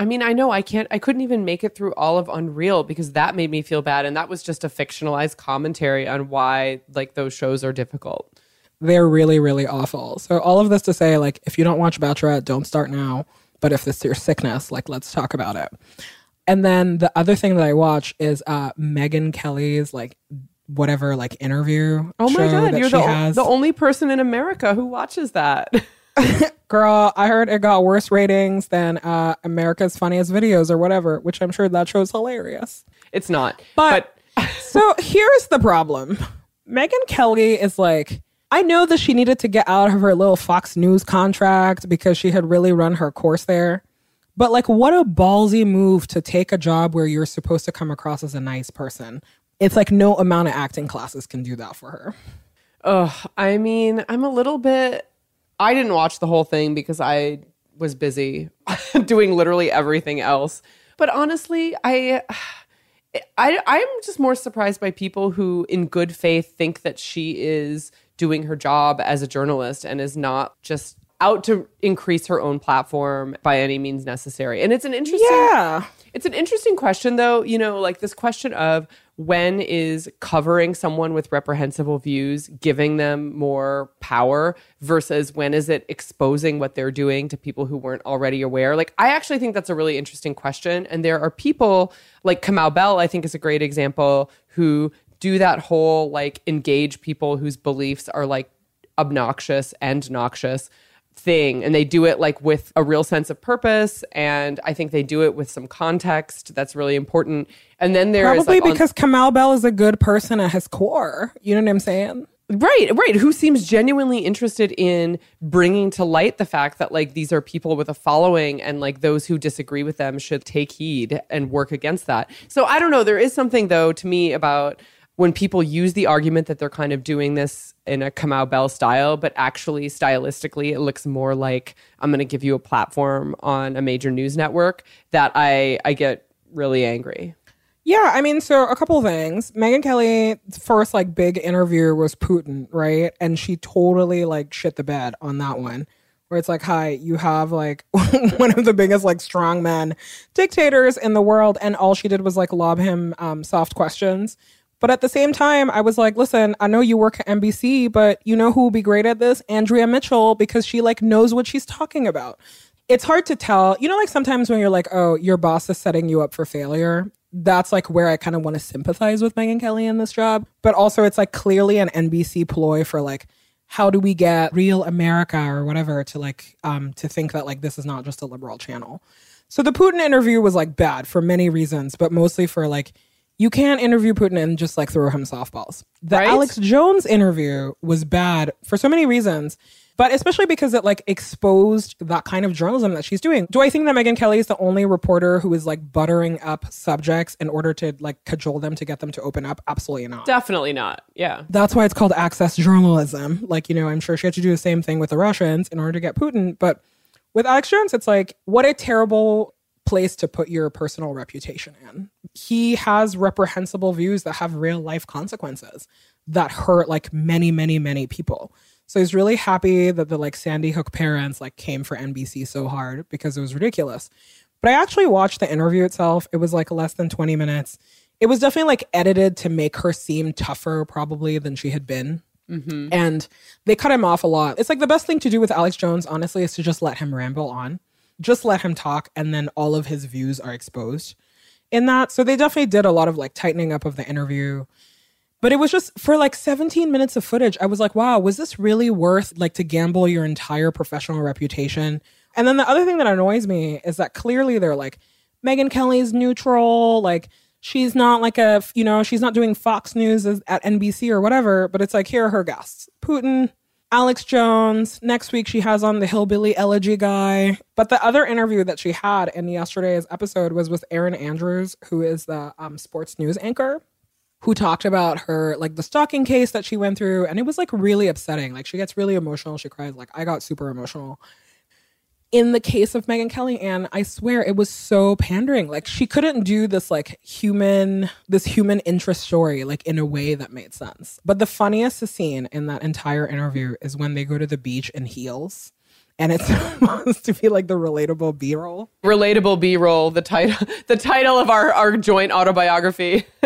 I 0.00 0.04
mean, 0.04 0.22
I 0.22 0.32
know 0.32 0.50
I 0.50 0.60
can't, 0.60 0.88
I 0.90 0.98
couldn't 0.98 1.22
even 1.22 1.44
make 1.44 1.62
it 1.62 1.76
through 1.76 1.94
all 1.94 2.18
of 2.18 2.28
Unreal 2.28 2.82
because 2.82 3.12
that 3.12 3.36
made 3.36 3.50
me 3.50 3.62
feel 3.62 3.80
bad. 3.80 4.06
And 4.06 4.16
that 4.16 4.28
was 4.28 4.42
just 4.42 4.64
a 4.64 4.68
fictionalized 4.68 5.36
commentary 5.36 6.08
on 6.08 6.30
why, 6.30 6.80
like, 6.92 7.14
those 7.14 7.32
shows 7.32 7.62
are 7.62 7.72
difficult. 7.72 8.40
They're 8.84 9.08
really, 9.08 9.40
really 9.40 9.66
awful. 9.66 10.18
So, 10.18 10.38
all 10.40 10.60
of 10.60 10.68
this 10.68 10.82
to 10.82 10.94
say, 10.94 11.16
like, 11.18 11.40
if 11.44 11.56
you 11.58 11.64
don't 11.64 11.78
watch 11.78 11.98
Bachelorette, 12.00 12.44
don't 12.44 12.66
start 12.66 12.90
now. 12.90 13.24
But 13.60 13.72
if 13.72 13.84
this 13.84 13.96
is 13.98 14.04
your 14.04 14.14
sickness, 14.14 14.70
like, 14.70 14.88
let's 14.88 15.10
talk 15.12 15.32
about 15.32 15.56
it. 15.56 15.68
And 16.46 16.64
then 16.64 16.98
the 16.98 17.10
other 17.16 17.34
thing 17.34 17.56
that 17.56 17.64
I 17.64 17.72
watch 17.72 18.14
is 18.18 18.42
uh 18.46 18.72
Megyn 18.78 19.32
Kelly's 19.32 19.94
like 19.94 20.16
whatever 20.66 21.16
like 21.16 21.36
interview. 21.40 22.10
Oh 22.18 22.28
my 22.28 22.34
show 22.34 22.50
God, 22.50 22.74
that 22.74 22.78
you're 22.78 22.90
she 22.90 22.96
the, 22.96 23.02
has. 23.02 23.34
the 23.36 23.44
only 23.44 23.72
person 23.72 24.10
in 24.10 24.20
America 24.20 24.74
who 24.74 24.84
watches 24.84 25.32
that. 25.32 25.72
Girl, 26.68 27.12
I 27.16 27.28
heard 27.28 27.48
it 27.48 27.60
got 27.60 27.84
worse 27.84 28.10
ratings 28.10 28.68
than 28.68 28.98
uh 28.98 29.34
America's 29.44 29.96
Funniest 29.96 30.30
Videos 30.30 30.70
or 30.70 30.76
whatever, 30.76 31.20
which 31.20 31.40
I'm 31.40 31.50
sure 31.50 31.68
that 31.68 31.88
show's 31.88 32.10
hilarious. 32.10 32.84
it's 33.12 33.30
not. 33.30 33.62
But, 33.76 34.16
so 34.60 34.94
here's 34.98 35.46
the 35.48 35.58
problem. 35.58 36.18
Megyn 36.68 37.06
Kelly 37.08 37.54
is 37.54 37.78
like, 37.78 38.20
I 38.54 38.62
know 38.62 38.86
that 38.86 39.00
she 39.00 39.14
needed 39.14 39.40
to 39.40 39.48
get 39.48 39.68
out 39.68 39.92
of 39.92 40.00
her 40.00 40.14
little 40.14 40.36
Fox 40.36 40.76
News 40.76 41.02
contract 41.02 41.88
because 41.88 42.16
she 42.16 42.30
had 42.30 42.48
really 42.48 42.70
run 42.70 42.94
her 42.94 43.10
course 43.10 43.46
there. 43.46 43.82
But 44.36 44.52
like, 44.52 44.68
what 44.68 44.94
a 44.94 45.02
ballsy 45.02 45.66
move 45.66 46.06
to 46.06 46.22
take 46.22 46.52
a 46.52 46.56
job 46.56 46.94
where 46.94 47.04
you're 47.04 47.26
supposed 47.26 47.64
to 47.64 47.72
come 47.72 47.90
across 47.90 48.22
as 48.22 48.32
a 48.32 48.38
nice 48.38 48.70
person. 48.70 49.24
It's 49.58 49.74
like 49.74 49.90
no 49.90 50.14
amount 50.14 50.46
of 50.46 50.54
acting 50.54 50.86
classes 50.86 51.26
can 51.26 51.42
do 51.42 51.56
that 51.56 51.74
for 51.74 51.90
her. 51.90 52.14
Ugh, 52.84 53.28
I 53.36 53.58
mean, 53.58 54.04
I'm 54.08 54.22
a 54.22 54.30
little 54.30 54.58
bit. 54.58 55.10
I 55.58 55.74
didn't 55.74 55.94
watch 55.94 56.20
the 56.20 56.28
whole 56.28 56.44
thing 56.44 56.76
because 56.76 57.00
I 57.00 57.40
was 57.76 57.96
busy 57.96 58.50
doing 59.04 59.32
literally 59.32 59.72
everything 59.72 60.20
else. 60.20 60.62
But 60.96 61.08
honestly, 61.10 61.74
I, 61.82 62.22
I, 63.36 63.58
I'm 63.66 63.88
just 64.04 64.20
more 64.20 64.36
surprised 64.36 64.80
by 64.80 64.92
people 64.92 65.32
who, 65.32 65.66
in 65.68 65.88
good 65.88 66.14
faith, 66.14 66.56
think 66.56 66.82
that 66.82 67.00
she 67.00 67.42
is 67.42 67.90
doing 68.16 68.44
her 68.44 68.56
job 68.56 69.00
as 69.02 69.22
a 69.22 69.26
journalist 69.26 69.84
and 69.84 70.00
is 70.00 70.16
not 70.16 70.60
just 70.62 70.96
out 71.20 71.44
to 71.44 71.68
increase 71.80 72.26
her 72.26 72.40
own 72.40 72.58
platform 72.58 73.36
by 73.42 73.60
any 73.60 73.78
means 73.78 74.04
necessary. 74.04 74.62
And 74.62 74.72
it's 74.72 74.84
an 74.84 74.94
interesting. 74.94 75.28
Yeah. 75.30 75.84
It's 76.12 76.26
an 76.26 76.34
interesting 76.34 76.76
question, 76.76 77.16
though. 77.16 77.42
You 77.42 77.58
know, 77.58 77.80
like 77.80 78.00
this 78.00 78.14
question 78.14 78.52
of 78.52 78.86
when 79.16 79.60
is 79.60 80.10
covering 80.20 80.74
someone 80.74 81.14
with 81.14 81.30
reprehensible 81.30 81.98
views 81.98 82.48
giving 82.60 82.96
them 82.96 83.36
more 83.36 83.90
power 84.00 84.56
versus 84.80 85.32
when 85.34 85.54
is 85.54 85.68
it 85.68 85.84
exposing 85.88 86.58
what 86.58 86.74
they're 86.74 86.90
doing 86.90 87.28
to 87.28 87.36
people 87.36 87.66
who 87.66 87.76
weren't 87.76 88.02
already 88.04 88.42
aware? 88.42 88.76
Like, 88.76 88.92
I 88.98 89.08
actually 89.08 89.38
think 89.38 89.54
that's 89.54 89.70
a 89.70 89.74
really 89.74 89.98
interesting 89.98 90.34
question. 90.34 90.86
And 90.86 91.04
there 91.04 91.20
are 91.20 91.30
people 91.30 91.92
like 92.22 92.42
Kamau 92.42 92.74
Bell, 92.74 92.98
I 92.98 93.06
think 93.06 93.24
is 93.24 93.34
a 93.34 93.38
great 93.38 93.62
example, 93.62 94.30
who 94.48 94.92
do 95.24 95.38
that 95.38 95.58
whole 95.58 96.10
like 96.10 96.42
engage 96.46 97.00
people 97.00 97.38
whose 97.38 97.56
beliefs 97.56 98.10
are 98.10 98.26
like 98.26 98.50
obnoxious 98.98 99.72
and 99.80 100.10
noxious 100.10 100.68
thing. 101.16 101.64
And 101.64 101.74
they 101.74 101.82
do 101.84 102.04
it 102.04 102.20
like 102.20 102.42
with 102.42 102.72
a 102.76 102.82
real 102.82 103.04
sense 103.04 103.30
of 103.30 103.40
purpose 103.40 104.04
and 104.12 104.60
i 104.64 104.74
think 104.74 104.90
they 104.90 105.04
do 105.04 105.22
it 105.22 105.34
with 105.34 105.48
some 105.50 105.66
context 105.66 106.54
that's 106.54 106.76
really 106.76 106.94
important. 106.94 107.48
And 107.78 107.94
then 107.96 108.12
there 108.12 108.26
is 108.34 108.44
Probably 108.44 108.60
like, 108.60 108.66
on- 108.68 108.72
because 108.72 108.92
Kamau 108.92 109.32
Bell 109.32 109.54
is 109.54 109.64
a 109.64 109.72
good 109.72 109.98
person 109.98 110.40
at 110.40 110.52
his 110.52 110.68
core. 110.68 111.32
You 111.40 111.54
know 111.54 111.62
what 111.62 111.70
I'm 111.70 111.80
saying? 111.80 112.26
right 112.50 112.90
right. 112.94 113.16
Who 113.16 113.32
seems 113.32 113.66
genuinely 113.66 114.18
interested 114.18 114.74
in 114.76 115.18
bringing 115.40 115.88
to 115.92 116.04
light 116.04 116.36
the 116.36 116.44
fact 116.44 116.78
that 116.78 116.92
like 116.92 117.14
these 117.14 117.32
are 117.32 117.40
people 117.40 117.74
with 117.74 117.88
a 117.88 117.94
following 117.94 118.60
and 118.60 118.80
like 118.80 119.00
those 119.00 119.24
who 119.24 119.38
disagree 119.38 119.82
with 119.82 119.96
them 119.96 120.18
should 120.18 120.44
take 120.44 120.70
heed 120.72 121.20
and 121.30 121.50
work 121.50 121.72
against 121.72 122.04
that. 122.06 122.30
So 122.48 122.66
i 122.66 122.78
don't 122.78 122.90
know. 122.90 123.02
There 123.04 123.18
is 123.18 123.32
something 123.32 123.68
though 123.68 123.92
to 123.94 124.06
me 124.06 124.34
about 124.34 124.82
when 125.16 125.32
people 125.32 125.62
use 125.62 125.92
the 125.92 126.06
argument 126.06 126.46
that 126.48 126.58
they're 126.58 126.70
kind 126.70 126.92
of 126.92 127.04
doing 127.04 127.34
this 127.34 127.72
in 127.86 128.02
a 128.02 128.10
Kamau 128.10 128.48
Bell 128.48 128.68
style, 128.68 129.16
but 129.16 129.32
actually 129.36 129.86
stylistically 129.86 130.72
it 130.72 130.80
looks 130.80 131.06
more 131.06 131.34
like 131.34 131.76
I'm 132.00 132.10
going 132.10 132.18
to 132.18 132.24
give 132.24 132.42
you 132.42 132.54
a 132.54 132.58
platform 132.58 133.36
on 133.40 133.76
a 133.76 133.82
major 133.82 134.10
news 134.10 134.36
network 134.36 134.82
that 135.12 135.32
I 135.34 135.78
I 135.84 135.92
get 135.92 136.26
really 136.52 136.84
angry. 136.84 137.34
Yeah, 137.84 138.12
I 138.14 138.22
mean, 138.22 138.40
so 138.40 138.66
a 138.66 138.74
couple 138.74 139.00
things. 139.02 139.52
Megyn 139.52 139.82
Kelly's 139.82 140.38
first 140.58 140.94
like 140.94 141.14
big 141.14 141.38
interview 141.38 141.94
was 141.94 142.14
Putin, 142.14 142.66
right? 142.72 143.12
And 143.20 143.38
she 143.38 143.56
totally 143.56 144.24
like 144.24 144.54
shit 144.54 144.76
the 144.76 144.84
bed 144.84 145.14
on 145.20 145.38
that 145.38 145.58
one. 145.58 145.86
Where 146.28 146.38
it's 146.38 146.48
like, 146.48 146.62
hi, 146.62 146.88
you 146.88 147.16
have 147.18 147.52
like 147.52 147.84
one 147.92 148.58
of 148.58 148.64
the 148.64 148.72
biggest 148.72 149.04
like 149.04 149.18
strongman 149.18 149.94
dictators 150.32 150.96
in 150.96 151.12
the 151.12 151.20
world, 151.20 151.58
and 151.60 151.76
all 151.76 151.94
she 151.94 152.08
did 152.08 152.22
was 152.22 152.36
like 152.36 152.52
lob 152.52 152.78
him 152.78 153.14
um, 153.18 153.44
soft 153.44 153.74
questions. 153.74 154.38
But 154.80 154.90
at 154.90 155.00
the 155.00 155.08
same 155.08 155.32
time, 155.32 155.70
I 155.70 155.80
was 155.80 155.96
like, 155.96 156.16
listen, 156.16 156.54
I 156.60 156.66
know 156.66 156.80
you 156.80 156.96
work 156.96 157.20
at 157.20 157.26
NBC, 157.26 157.90
but 157.90 158.20
you 158.24 158.36
know 158.36 158.52
who 158.52 158.62
will 158.62 158.70
be 158.70 158.82
great 158.82 159.06
at 159.06 159.18
this? 159.18 159.40
Andrea 159.48 159.86
Mitchell, 159.86 160.34
because 160.34 160.66
she 160.66 160.80
like 160.80 161.00
knows 161.02 161.32
what 161.32 161.46
she's 161.46 161.64
talking 161.64 162.06
about. 162.06 162.38
It's 162.88 163.04
hard 163.04 163.24
to 163.26 163.36
tell. 163.36 163.76
You 163.80 163.88
know, 163.88 163.96
like 163.96 164.08
sometimes 164.08 164.50
when 164.50 164.58
you're 164.58 164.68
like, 164.68 164.88
oh, 164.92 165.14
your 165.16 165.36
boss 165.36 165.70
is 165.70 165.78
setting 165.78 166.08
you 166.08 166.20
up 166.20 166.34
for 166.34 166.44
failure. 166.44 167.10
That's 167.32 167.72
like 167.72 167.88
where 167.88 168.08
I 168.08 168.16
kind 168.16 168.36
of 168.36 168.42
want 168.42 168.54
to 168.54 168.60
sympathize 168.60 169.22
with 169.22 169.34
Megyn 169.34 169.58
Kelly 169.58 169.86
in 169.86 169.98
this 169.98 170.12
job. 170.12 170.46
But 170.62 170.74
also, 170.74 171.04
it's 171.04 171.18
like 171.18 171.32
clearly 171.32 171.78
an 171.78 171.88
NBC 171.88 172.46
ploy 172.46 172.84
for 172.84 173.00
like, 173.00 173.26
how 173.66 173.90
do 173.90 173.98
we 173.98 174.14
get 174.14 174.52
real 174.52 174.84
America 174.84 175.38
or 175.38 175.64
whatever 175.64 176.04
to 176.04 176.18
like, 176.18 176.56
um, 176.62 176.92
to 176.94 177.08
think 177.08 177.32
that 177.32 177.46
like 177.46 177.62
this 177.62 177.78
is 177.78 177.86
not 177.86 178.04
just 178.04 178.22
a 178.22 178.26
liberal 178.26 178.58
channel. 178.58 179.02
So 179.48 179.62
the 179.62 179.72
Putin 179.72 180.00
interview 180.00 180.40
was 180.40 180.54
like 180.54 180.76
bad 180.76 181.06
for 181.06 181.22
many 181.22 181.48
reasons, 181.48 181.96
but 181.96 182.12
mostly 182.12 182.46
for 182.46 182.68
like, 182.68 182.92
you 183.38 183.50
can't 183.50 183.80
interview 183.80 184.14
Putin 184.14 184.40
and 184.40 184.56
just 184.56 184.78
like 184.78 184.90
throw 184.90 185.10
him 185.10 185.24
softballs. 185.24 185.84
The 186.02 186.16
Right? 186.16 186.28
Alex 186.28 186.56
Jones 186.56 187.04
interview 187.04 187.72
was 187.82 188.04
bad 188.04 188.52
for 188.64 188.76
so 188.76 188.88
many 188.88 189.06
reasons, 189.06 189.56
but 189.96 190.12
especially 190.12 190.46
because 190.46 190.72
it 190.72 190.84
like 190.84 191.02
exposed 191.06 191.96
that 192.00 192.24
kind 192.24 192.44
of 192.44 192.52
journalism 192.52 192.94
that 192.94 193.04
she's 193.04 193.20
doing. 193.20 193.46
Do 193.50 193.60
I 193.60 193.70
think 193.70 193.86
that 193.86 193.94
Megyn 193.94 194.16
Kelly 194.16 194.38
is 194.38 194.46
the 194.46 194.56
only 194.58 194.86
reporter 194.86 195.40
who 195.40 195.52
is 195.52 195.66
like 195.66 195.92
buttering 195.92 196.40
up 196.42 196.72
subjects 196.72 197.36
in 197.40 197.48
order 197.48 197.74
to 197.74 197.94
like 197.98 198.24
cajole 198.24 198.60
them 198.60 198.76
to 198.76 198.84
get 198.84 199.00
them 199.00 199.10
to 199.12 199.20
open 199.22 199.44
up? 199.44 199.60
Absolutely 199.66 200.08
not. 200.08 200.26
Definitely 200.26 200.72
not. 200.72 201.02
Yeah. 201.14 201.42
That's 201.50 201.74
why 201.74 201.84
it's 201.84 201.94
called 201.94 202.12
access 202.12 202.56
journalism. 202.56 203.44
Like, 203.48 203.68
you 203.68 203.74
know, 203.74 203.88
I'm 203.88 204.00
sure 204.00 204.16
she 204.16 204.26
had 204.28 204.34
to 204.34 204.40
do 204.40 204.50
the 204.50 204.56
same 204.56 204.80
thing 204.80 205.00
with 205.00 205.10
the 205.10 205.18
Russians 205.18 205.68
in 205.68 205.80
order 205.80 205.92
to 205.92 206.00
get 206.00 206.14
Putin. 206.14 206.56
But 206.58 206.82
with 207.34 207.46
Alex 207.46 207.68
Jones, 207.68 207.92
it's 207.92 208.06
like, 208.06 208.36
what 208.44 208.64
a 208.64 208.74
terrible 208.74 209.54
place 209.86 210.16
to 210.16 210.28
put 210.28 210.48
your 210.48 210.70
personal 210.70 211.12
reputation 211.12 211.74
in. 211.88 212.10
He 212.34 212.74
has 212.76 213.16
reprehensible 213.16 213.92
views 213.92 214.22
that 214.22 214.34
have 214.34 214.54
real 214.56 214.80
life 214.80 215.06
consequences 215.06 215.86
that 216.26 216.50
hurt 216.50 216.88
like 216.88 217.12
many, 217.12 217.50
many, 217.50 217.78
many 217.78 218.06
people. 218.06 218.52
So 218.86 218.98
he's 218.98 219.14
really 219.14 219.36
happy 219.36 219.90
that 219.90 220.08
the 220.08 220.18
like 220.18 220.36
Sandy 220.36 220.70
Hook 220.70 220.92
parents 220.92 221.40
like 221.40 221.56
came 221.56 221.84
for 221.84 221.96
NBC 221.96 222.46
so 222.46 222.68
hard 222.68 223.08
because 223.08 223.36
it 223.36 223.40
was 223.40 223.54
ridiculous. 223.54 224.10
But 224.60 224.72
I 224.72 224.82
actually 224.82 225.06
watched 225.06 225.40
the 225.40 225.52
interview 225.52 225.84
itself. 225.84 226.26
It 226.32 226.38
was 226.38 226.54
like 226.54 226.70
less 226.70 226.94
than 226.94 227.08
20 227.08 227.36
minutes. 227.36 227.78
It 228.20 228.26
was 228.26 228.38
definitely 228.38 228.68
like 228.68 228.84
edited 228.94 229.36
to 229.38 229.48
make 229.48 229.76
her 229.78 229.92
seem 229.92 230.32
tougher 230.32 230.84
probably 230.86 231.38
than 231.38 231.56
she 231.56 231.70
had 231.70 231.86
been. 231.86 232.22
Mm-hmm. 232.50 232.88
And 232.92 233.26
they 233.64 233.74
cut 233.76 233.92
him 233.92 234.04
off 234.04 234.22
a 234.22 234.26
lot. 234.26 234.58
It's 234.58 234.68
like 234.68 234.78
the 234.78 234.86
best 234.86 235.06
thing 235.06 235.18
to 235.20 235.30
do 235.30 235.40
with 235.40 235.50
Alex 235.50 235.76
Jones, 235.76 236.06
honestly, 236.06 236.42
is 236.42 236.54
to 236.54 236.62
just 236.62 236.82
let 236.82 236.98
him 236.98 237.14
ramble 237.14 237.48
on. 237.50 237.80
Just 238.20 238.44
let 238.44 238.62
him 238.62 238.74
talk, 238.74 239.08
and 239.16 239.34
then 239.34 239.48
all 239.56 239.74
of 239.74 239.86
his 239.86 240.04
views 240.04 240.38
are 240.40 240.52
exposed 240.52 241.16
in 241.70 241.86
that. 241.86 242.12
So 242.12 242.22
they 242.24 242.36
definitely 242.36 242.66
did 242.66 242.84
a 242.84 242.92
lot 242.92 243.08
of 243.08 243.16
like 243.16 243.34
tightening 243.34 243.72
up 243.72 243.84
of 243.84 243.96
the 243.96 244.06
interview. 244.06 244.64
But 245.40 245.52
it 245.52 245.56
was 245.56 245.70
just 245.70 245.98
for 245.98 246.16
like 246.16 246.34
17 246.34 246.90
minutes 246.90 247.16
of 247.16 247.24
footage. 247.24 247.58
I 247.60 247.66
was 247.66 247.78
like, 247.78 247.94
wow, 247.94 248.18
was 248.18 248.38
this 248.38 248.58
really 248.58 248.88
worth 248.88 249.36
like 249.36 249.52
to 249.54 249.64
gamble 249.64 250.08
your 250.08 250.24
entire 250.24 250.70
professional 250.70 251.20
reputation? 251.20 252.00
And 252.34 252.48
then 252.48 252.56
the 252.56 252.68
other 252.68 252.84
thing 252.86 252.96
that 252.98 253.06
annoys 253.06 253.46
me 253.46 253.80
is 253.84 253.98
that 253.98 254.14
clearly 254.14 254.58
they're 254.58 254.74
like, 254.74 254.98
Megyn 255.46 255.70
Kelly's 255.70 256.14
neutral. 256.14 257.02
Like, 257.02 257.28
she's 257.60 257.94
not 257.94 258.22
like 258.22 258.38
a, 258.38 258.62
you 258.74 258.84
know, 258.84 259.02
she's 259.02 259.20
not 259.20 259.34
doing 259.34 259.54
Fox 259.54 259.94
News 259.94 260.24
at 260.24 260.64
NBC 260.64 261.10
or 261.10 261.20
whatever. 261.20 261.68
But 261.68 261.82
it's 261.82 261.92
like, 261.92 262.06
here 262.06 262.24
are 262.24 262.30
her 262.30 262.44
guests 262.44 262.88
Putin, 263.02 263.52
Alex 263.94 264.24
Jones. 264.24 264.98
Next 265.02 265.30
week, 265.30 265.46
she 265.46 265.60
has 265.60 265.84
on 265.84 266.00
the 266.00 266.06
Hillbilly 266.08 266.56
Elegy 266.56 266.96
guy. 266.96 267.58
But 267.76 267.90
the 267.90 268.04
other 268.04 268.26
interview 268.26 268.64
that 268.64 268.80
she 268.80 268.90
had 268.90 269.28
in 269.36 269.46
yesterday's 269.46 270.04
episode 270.10 270.50
was 270.50 270.68
with 270.68 270.84
Erin 270.90 271.14
Andrews, 271.14 271.76
who 271.84 272.02
is 272.02 272.24
the 272.24 272.52
um, 272.58 272.76
sports 272.76 273.20
news 273.20 273.38
anchor 273.40 273.80
who 274.40 274.52
talked 274.52 274.84
about 274.84 275.20
her 275.20 275.56
like 275.58 275.76
the 275.76 275.82
stalking 275.82 276.24
case 276.24 276.50
that 276.50 276.64
she 276.64 276.76
went 276.76 276.98
through 276.98 277.24
and 277.26 277.38
it 277.38 277.46
was 277.46 277.56
like 277.56 277.72
really 277.72 278.08
upsetting. 278.08 278.52
Like 278.52 278.66
she 278.66 278.76
gets 278.76 278.96
really 278.96 279.14
emotional, 279.14 279.58
she 279.58 279.68
cries 279.68 279.94
like 279.94 280.10
I 280.12 280.24
got 280.24 280.42
super 280.42 280.70
emotional. 280.70 281.20
In 282.34 282.50
the 282.50 282.58
case 282.58 282.96
of 282.96 283.06
Megyn 283.06 283.30
Kelly 283.30 283.60
and 283.60 283.88
I 283.92 284.02
swear 284.02 284.42
it 284.42 284.56
was 284.56 284.68
so 284.68 285.14
pandering. 285.14 285.68
Like 285.68 285.86
she 285.86 286.04
couldn't 286.04 286.42
do 286.42 286.66
this 286.66 286.90
like 286.90 287.20
human 287.22 288.10
this 288.28 288.44
human 288.44 288.80
interest 288.80 289.20
story 289.20 289.62
like 289.62 289.86
in 289.86 290.00
a 290.00 290.04
way 290.04 290.34
that 290.34 290.52
made 290.52 290.74
sense. 290.74 291.20
But 291.24 291.38
the 291.38 291.46
funniest 291.46 292.04
scene 292.08 292.48
in 292.50 292.66
that 292.66 292.82
entire 292.82 293.24
interview 293.24 293.76
is 293.80 293.96
when 293.96 294.14
they 294.14 294.24
go 294.24 294.36
to 294.36 294.48
the 294.48 294.58
beach 294.58 294.90
in 294.90 295.06
heels 295.06 295.72
and 296.18 296.32
it's 296.32 296.46
supposed 296.78 297.24
to 297.24 297.32
be 297.34 297.48
like 297.48 297.66
the 297.66 297.74
relatable 297.74 298.38
B-roll. 298.38 298.90
Relatable 299.04 299.58
B-roll, 299.58 300.10
the 300.10 300.22
title 300.22 300.66
the 300.86 300.96
title 300.96 301.38
of 301.38 301.50
our, 301.50 301.72
our 301.72 301.96
joint 301.96 302.32
autobiography. 302.32 303.26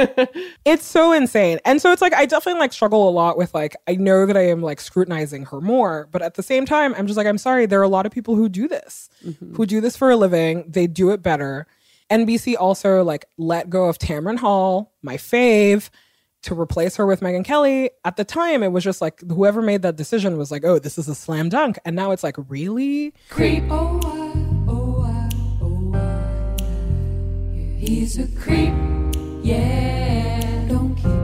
it's 0.64 0.84
so 0.84 1.12
insane. 1.12 1.60
And 1.64 1.80
so 1.80 1.92
it's 1.92 2.02
like 2.02 2.14
I 2.14 2.26
definitely 2.26 2.60
like 2.60 2.72
struggle 2.72 3.08
a 3.08 3.10
lot 3.10 3.38
with 3.38 3.54
like 3.54 3.76
I 3.86 3.94
know 3.94 4.26
that 4.26 4.36
I 4.36 4.48
am 4.48 4.62
like 4.62 4.80
scrutinizing 4.80 5.46
her 5.46 5.60
more, 5.60 6.08
but 6.12 6.22
at 6.22 6.34
the 6.34 6.42
same 6.42 6.66
time 6.66 6.94
I'm 6.96 7.06
just 7.06 7.16
like 7.16 7.26
I'm 7.26 7.38
sorry 7.38 7.66
there 7.66 7.80
are 7.80 7.84
a 7.84 7.88
lot 7.88 8.06
of 8.06 8.12
people 8.12 8.36
who 8.36 8.48
do 8.48 8.68
this. 8.68 9.08
Mm-hmm. 9.24 9.54
Who 9.54 9.66
do 9.66 9.80
this 9.80 9.96
for 9.96 10.10
a 10.10 10.16
living. 10.16 10.64
They 10.68 10.86
do 10.86 11.10
it 11.10 11.22
better. 11.22 11.66
NBC 12.10 12.54
also 12.58 13.02
like 13.02 13.26
let 13.36 13.68
go 13.68 13.86
of 13.86 13.98
Tamron 13.98 14.38
Hall, 14.38 14.92
my 15.02 15.16
fave, 15.16 15.90
to 16.42 16.58
replace 16.58 16.96
her 16.96 17.06
with 17.06 17.20
Megyn 17.20 17.44
Kelly. 17.44 17.90
At 18.04 18.16
the 18.16 18.24
time 18.24 18.62
it 18.62 18.72
was 18.72 18.84
just 18.84 19.00
like 19.00 19.20
whoever 19.22 19.60
made 19.62 19.82
that 19.82 19.96
decision 19.96 20.38
was 20.38 20.50
like, 20.50 20.64
"Oh, 20.64 20.78
this 20.78 20.98
is 20.98 21.08
a 21.08 21.14
slam 21.14 21.48
dunk." 21.48 21.78
And 21.84 21.96
now 21.96 22.10
it's 22.12 22.22
like, 22.22 22.36
"Really?" 22.48 23.14
Creep, 23.28 23.64
oh 23.70 24.00
I, 24.04 24.32
oh 24.70 25.02
I, 25.02 25.28
oh 25.62 25.92
I. 25.94 26.56
Yeah, 27.54 27.78
he's 27.78 28.18
a 28.18 28.28
creep, 28.38 28.74
yeah. 29.42 30.66
Don't 30.68 30.94
keep 30.94 31.17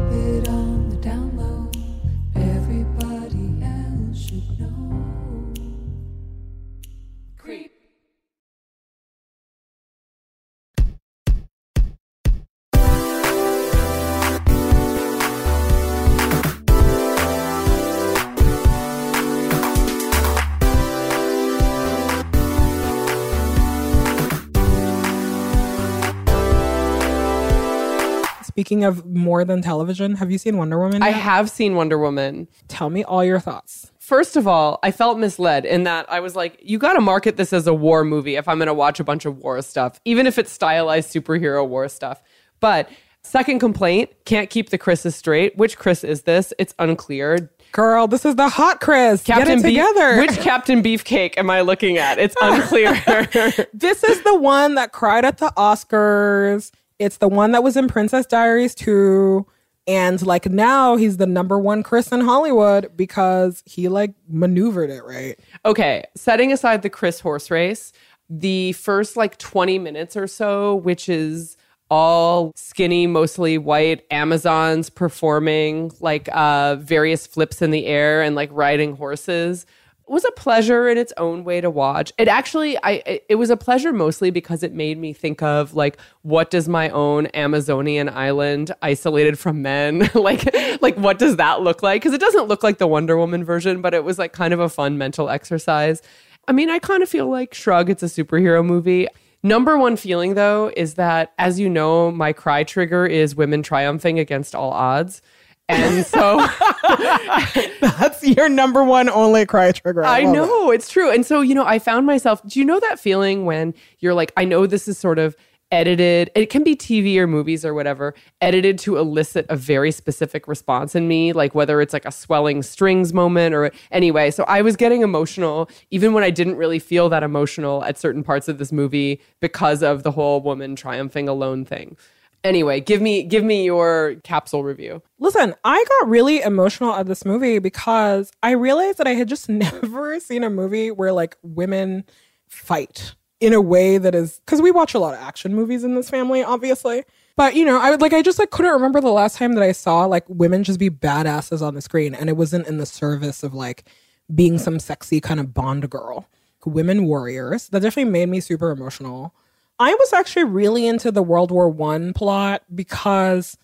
Speaking 28.55 28.85
of 28.85 29.05
more 29.05 29.45
than 29.45 29.63
television, 29.63 30.15
have 30.15 30.31
you 30.31 30.39
seen 30.39 30.57
Wonder 30.57 30.79
Woman? 30.79 31.03
I 31.03 31.09
have 31.09 31.51
seen 31.51 31.75
Wonder 31.75 31.99
Woman. 31.99 32.47
Tell 32.69 32.89
me 32.89 33.03
all 33.03 33.25
your 33.25 33.41
thoughts. 33.41 33.91
First 33.99 34.37
of 34.37 34.47
all, 34.47 34.79
I 34.85 34.93
felt 34.93 35.19
misled 35.19 35.65
in 35.65 35.83
that 35.83 36.07
I 36.09 36.21
was 36.21 36.37
like, 36.37 36.61
you 36.63 36.79
got 36.79 36.93
to 36.93 37.01
market 37.01 37.37
this 37.37 37.53
as 37.53 37.67
a 37.67 37.75
war 37.75 38.05
movie 38.05 38.37
if 38.37 38.47
I'm 38.47 38.59
going 38.59 38.69
to 38.69 38.75
watch 38.75 39.01
a 39.01 39.05
bunch 39.05 39.25
of 39.25 39.39
war 39.39 39.61
stuff, 39.63 39.99
even 40.05 40.29
if 40.29 40.39
it's 40.39 40.53
stylized 40.53 41.13
superhero 41.13 41.67
war 41.67 41.89
stuff. 41.89 42.23
But 42.61 42.89
second 43.25 43.59
complaint, 43.59 44.11
can't 44.25 44.51
keep 44.51 44.71
the 44.71 44.79
Chris's 44.79 45.17
straight. 45.17 45.57
Which 45.57 45.77
Chris 45.77 46.05
is 46.05 46.23
this? 46.23 46.55
It's 46.57 46.77
unclear. 46.79 47.51
Girl, 47.73 48.07
this 48.07 48.25
is 48.25 48.37
the 48.37 48.49
hot 48.49 48.81
Chris. 48.81 49.25
Get 49.25 49.49
it 49.49 49.57
Beef- 49.57 49.63
together. 49.65 50.19
which 50.19 50.39
Captain 50.39 50.81
Beefcake 50.81 51.37
am 51.39 51.51
I 51.51 51.63
looking 51.63 51.99
at? 51.99 52.21
It's 52.21 52.37
unclear. 52.41 52.93
this 53.75 54.05
is 54.05 54.23
the 54.23 54.39
one 54.39 54.77
that 54.77 54.93
cried 54.93 55.25
at 55.25 55.39
the 55.39 55.53
Oscars. 55.57 56.71
It's 56.99 57.19
the 57.19 57.29
one 57.29 57.53
that 57.53 57.63
was 57.63 57.77
in 57.77 57.89
Princess 57.89 58.27
Diaries 58.27 58.75
2. 58.75 59.47
And 59.87 60.25
like 60.25 60.47
now 60.47 60.97
he's 60.97 61.19
the 61.19 61.27
number 61.27 61.59
one 61.59 61.83
Chris 61.83 62.11
in 62.11 62.21
Hollywood 62.21 62.97
because 62.97 63.63
he 63.67 63.89
like 63.89 64.15
maneuvered 64.29 64.91
it 64.91 65.05
right. 65.05 65.39
Okay, 65.67 66.05
setting 66.15 66.53
aside 66.53 66.83
the 66.83 66.89
Chris 66.89 67.21
horse 67.21 67.51
race, 67.51 67.93
the 68.31 68.73
first 68.73 69.17
like 69.17 69.37
20 69.39 69.79
minutes 69.79 70.17
or 70.17 70.27
so, 70.27 70.77
which 70.77 71.09
is 71.09 71.59
all 71.91 72.53
skinny, 72.57 73.07
mostly 73.07 73.59
white 73.59 74.07
Amazons 74.11 74.89
performing 74.89 75.93
like 76.01 76.29
uh, 76.33 76.77
various 76.77 77.27
flips 77.27 77.61
in 77.61 77.71
the 77.71 77.87
air 77.87 78.23
and 78.23 78.35
like 78.35 78.49
riding 78.53 78.97
horses 78.97 79.67
was 80.07 80.25
a 80.25 80.31
pleasure 80.33 80.89
in 80.89 80.99
its 80.99 81.13
own 81.17 81.45
way 81.45 81.61
to 81.61 81.71
watch. 81.71 82.13
It 82.19 82.29
actually 82.29 82.77
I 82.83 83.03
it- 83.07 83.25
it 83.31 83.35
was 83.37 83.51
a 83.51 83.57
pleasure 83.57 83.93
mostly 83.93 84.31
because 84.31 84.63
it 84.63 84.73
made 84.73 84.99
me 84.99 85.13
think 85.13 85.43
of 85.43 85.75
like 85.75 85.97
what 86.23 86.51
does 86.51 86.69
my 86.69 86.91
own 86.91 87.27
Amazonian 87.35 88.09
island 88.09 88.73
isolated 88.83 89.39
from 89.39 89.63
men 89.63 90.11
like 90.15 90.45
like 90.83 90.97
what 90.97 91.19
does 91.19 91.37
that 91.37 91.63
look 91.63 91.83
like? 91.83 92.03
Cuz 92.03 92.13
it 92.13 92.21
doesn't 92.21 92.49
look 92.49 92.63
like 92.63 92.79
the 92.79 92.87
Wonder 92.87 93.17
Woman 93.17 93.45
version, 93.45 93.81
but 93.81 93.95
it 93.95 94.05
was 94.05 94.19
like 94.19 94.33
kind 94.33 94.53
of 94.53 94.61
a 94.61 94.69
fun 94.69 94.99
mental 94.99 95.29
exercise. 95.31 96.03
I 96.47 96.53
mean, 96.53 96.69
I 96.69 96.79
kind 96.79 97.03
of 97.03 97.09
feel 97.09 97.29
like 97.29 97.55
shrug 97.55 97.89
it's 97.89 98.03
a 98.03 98.07
superhero 98.07 98.65
movie. 98.65 99.09
Number 99.43 99.77
one 99.79 99.97
feeling 99.97 100.35
though 100.35 100.71
is 100.77 100.95
that 100.95 101.33
as 101.39 101.61
you 101.61 101.69
know, 101.71 102.11
my 102.11 102.33
cry 102.33 102.65
trigger 102.65 103.07
is 103.07 103.35
women 103.37 103.63
triumphing 103.63 104.19
against 104.19 104.55
all 104.55 104.71
odds. 104.71 105.23
And 105.69 106.05
so 106.05 106.47
That's 107.81 108.23
your 108.23 108.49
number 108.49 108.85
one 108.85 109.09
only 109.09 109.47
cry 109.47 109.73
trigger. 109.73 110.05
I 110.05 110.21
it. 110.21 110.27
know 110.27 110.71
it's 110.71 110.91
true. 110.91 111.11
And 111.11 111.25
so, 111.25 111.41
you 111.41 111.55
know, 111.55 111.65
I 111.65 111.79
found 111.79 112.07
myself, 112.07 112.47
do 112.47 112.59
you 112.59 112.65
know 112.65 112.81
that 112.81 112.99
feeling 112.99 113.45
when 113.45 113.75
you're 114.01 114.15
like, 114.15 114.33
I 114.37 114.45
know 114.45 114.67
this 114.67 114.89
is 114.89 114.99
sort 114.99 115.19
of 115.19 115.37
edited, 115.71 116.31
it 116.35 116.51
can 116.51 116.63
be 116.63 116.77
TV 116.77 117.17
or 117.17 117.27
movies 117.27 117.65
or 117.65 117.75
whatever, 117.75 118.15
edited 118.41 118.79
to 118.79 118.97
elicit 118.97 119.47
a 119.49 119.57
very 119.57 119.91
specific 119.91 120.47
response 120.47 120.95
in 120.95 121.09
me, 121.09 121.33
like 121.33 121.55
whether 121.55 121.81
it's 121.81 121.93
like 121.93 122.05
a 122.05 122.13
swelling 122.13 122.63
strings 122.63 123.13
moment 123.13 123.55
or 123.55 123.71
anyway. 123.91 124.31
So 124.31 124.45
I 124.45 124.63
was 124.63 124.77
getting 124.77 125.03
emotional 125.03 125.69
even 125.91 126.13
when 126.13 126.23
I 126.23 126.31
didn't 126.31 126.57
really 126.57 126.79
feel 126.79 127.09
that 127.09 127.23
emotional 127.23 127.83
at 127.85 127.99
certain 127.99 128.23
parts 128.23 128.47
of 128.49 128.59
this 128.59 128.71
movie 128.71 129.21
because 129.41 129.83
of 129.83 130.03
the 130.05 130.13
whole 130.13 130.41
woman 130.41 130.77
triumphing 130.77 131.29
alone 131.29 131.65
thing. 131.65 131.97
Anyway, 132.45 132.79
give 132.79 133.01
me 133.01 133.23
give 133.23 133.43
me 133.43 133.65
your 133.65 134.17
capsule 134.23 134.63
review. 134.63 135.03
Listen, 135.19 135.55
I 135.65 135.83
got 135.89 136.09
really 136.11 136.43
emotional 136.43 136.93
at 136.93 137.07
this 137.07 137.25
movie 137.25 137.59
because 137.59 138.31
I 138.43 138.51
realized 138.51 138.99
that 138.99 139.07
I 139.07 139.15
had 139.15 139.29
just 139.29 139.49
never 139.49 140.21
seen 140.21 140.45
a 140.45 140.51
movie 140.51 140.91
where 140.91 141.13
like 141.13 141.37
women 141.43 142.05
fight 142.47 143.15
in 143.41 143.55
a 143.55 143.61
way 143.61 143.97
that 143.97 144.15
is 144.15 144.41
because 144.45 144.61
we 144.61 144.71
watch 144.71 144.93
a 144.93 144.99
lot 144.99 145.15
of 145.15 145.21
action 145.21 145.55
movies 145.55 145.85
in 145.85 145.95
this 145.95 146.11
family, 146.11 146.45
obviously. 146.45 147.05
But 147.35 147.55
you 147.55 147.65
know, 147.65 147.81
I 147.81 147.91
would 147.91 148.03
like 148.03 148.13
I 148.13 148.21
just 148.21 148.39
like 148.39 148.51
couldn't 148.51 148.73
remember 148.73 149.01
the 149.01 149.09
last 149.09 149.39
time 149.39 149.55
that 149.55 149.63
I 149.63 149.73
saw 149.73 150.05
like 150.05 150.25
women 150.29 150.65
just 150.65 150.79
be 150.79 150.91
badasses 150.91 151.63
on 151.63 151.75
the 151.75 151.81
screen, 151.81 152.15
and 152.15 152.29
it 152.29 152.37
wasn't 152.37 152.67
in 152.67 152.77
the 152.77 152.87
service 152.87 153.43
of 153.43 153.55
like 153.55 153.89
being 154.35 154.59
some 154.59 154.79
sexy 154.79 155.19
kind 155.21 155.41
of 155.41 155.55
Bond 155.55 155.89
girl. 155.89 156.29
Women 156.67 157.07
warriors 157.07 157.69
that 157.69 157.81
definitely 157.81 158.11
made 158.11 158.29
me 158.29 158.41
super 158.41 158.71
emotional. 158.71 159.35
I 159.79 159.95
was 159.95 160.13
actually 160.13 160.45
really 160.45 160.87
into 160.87 161.11
the 161.11 161.23
World 161.23 161.51
War 161.51 161.69
One 161.69 162.13
plot 162.13 162.63
because 162.75 163.57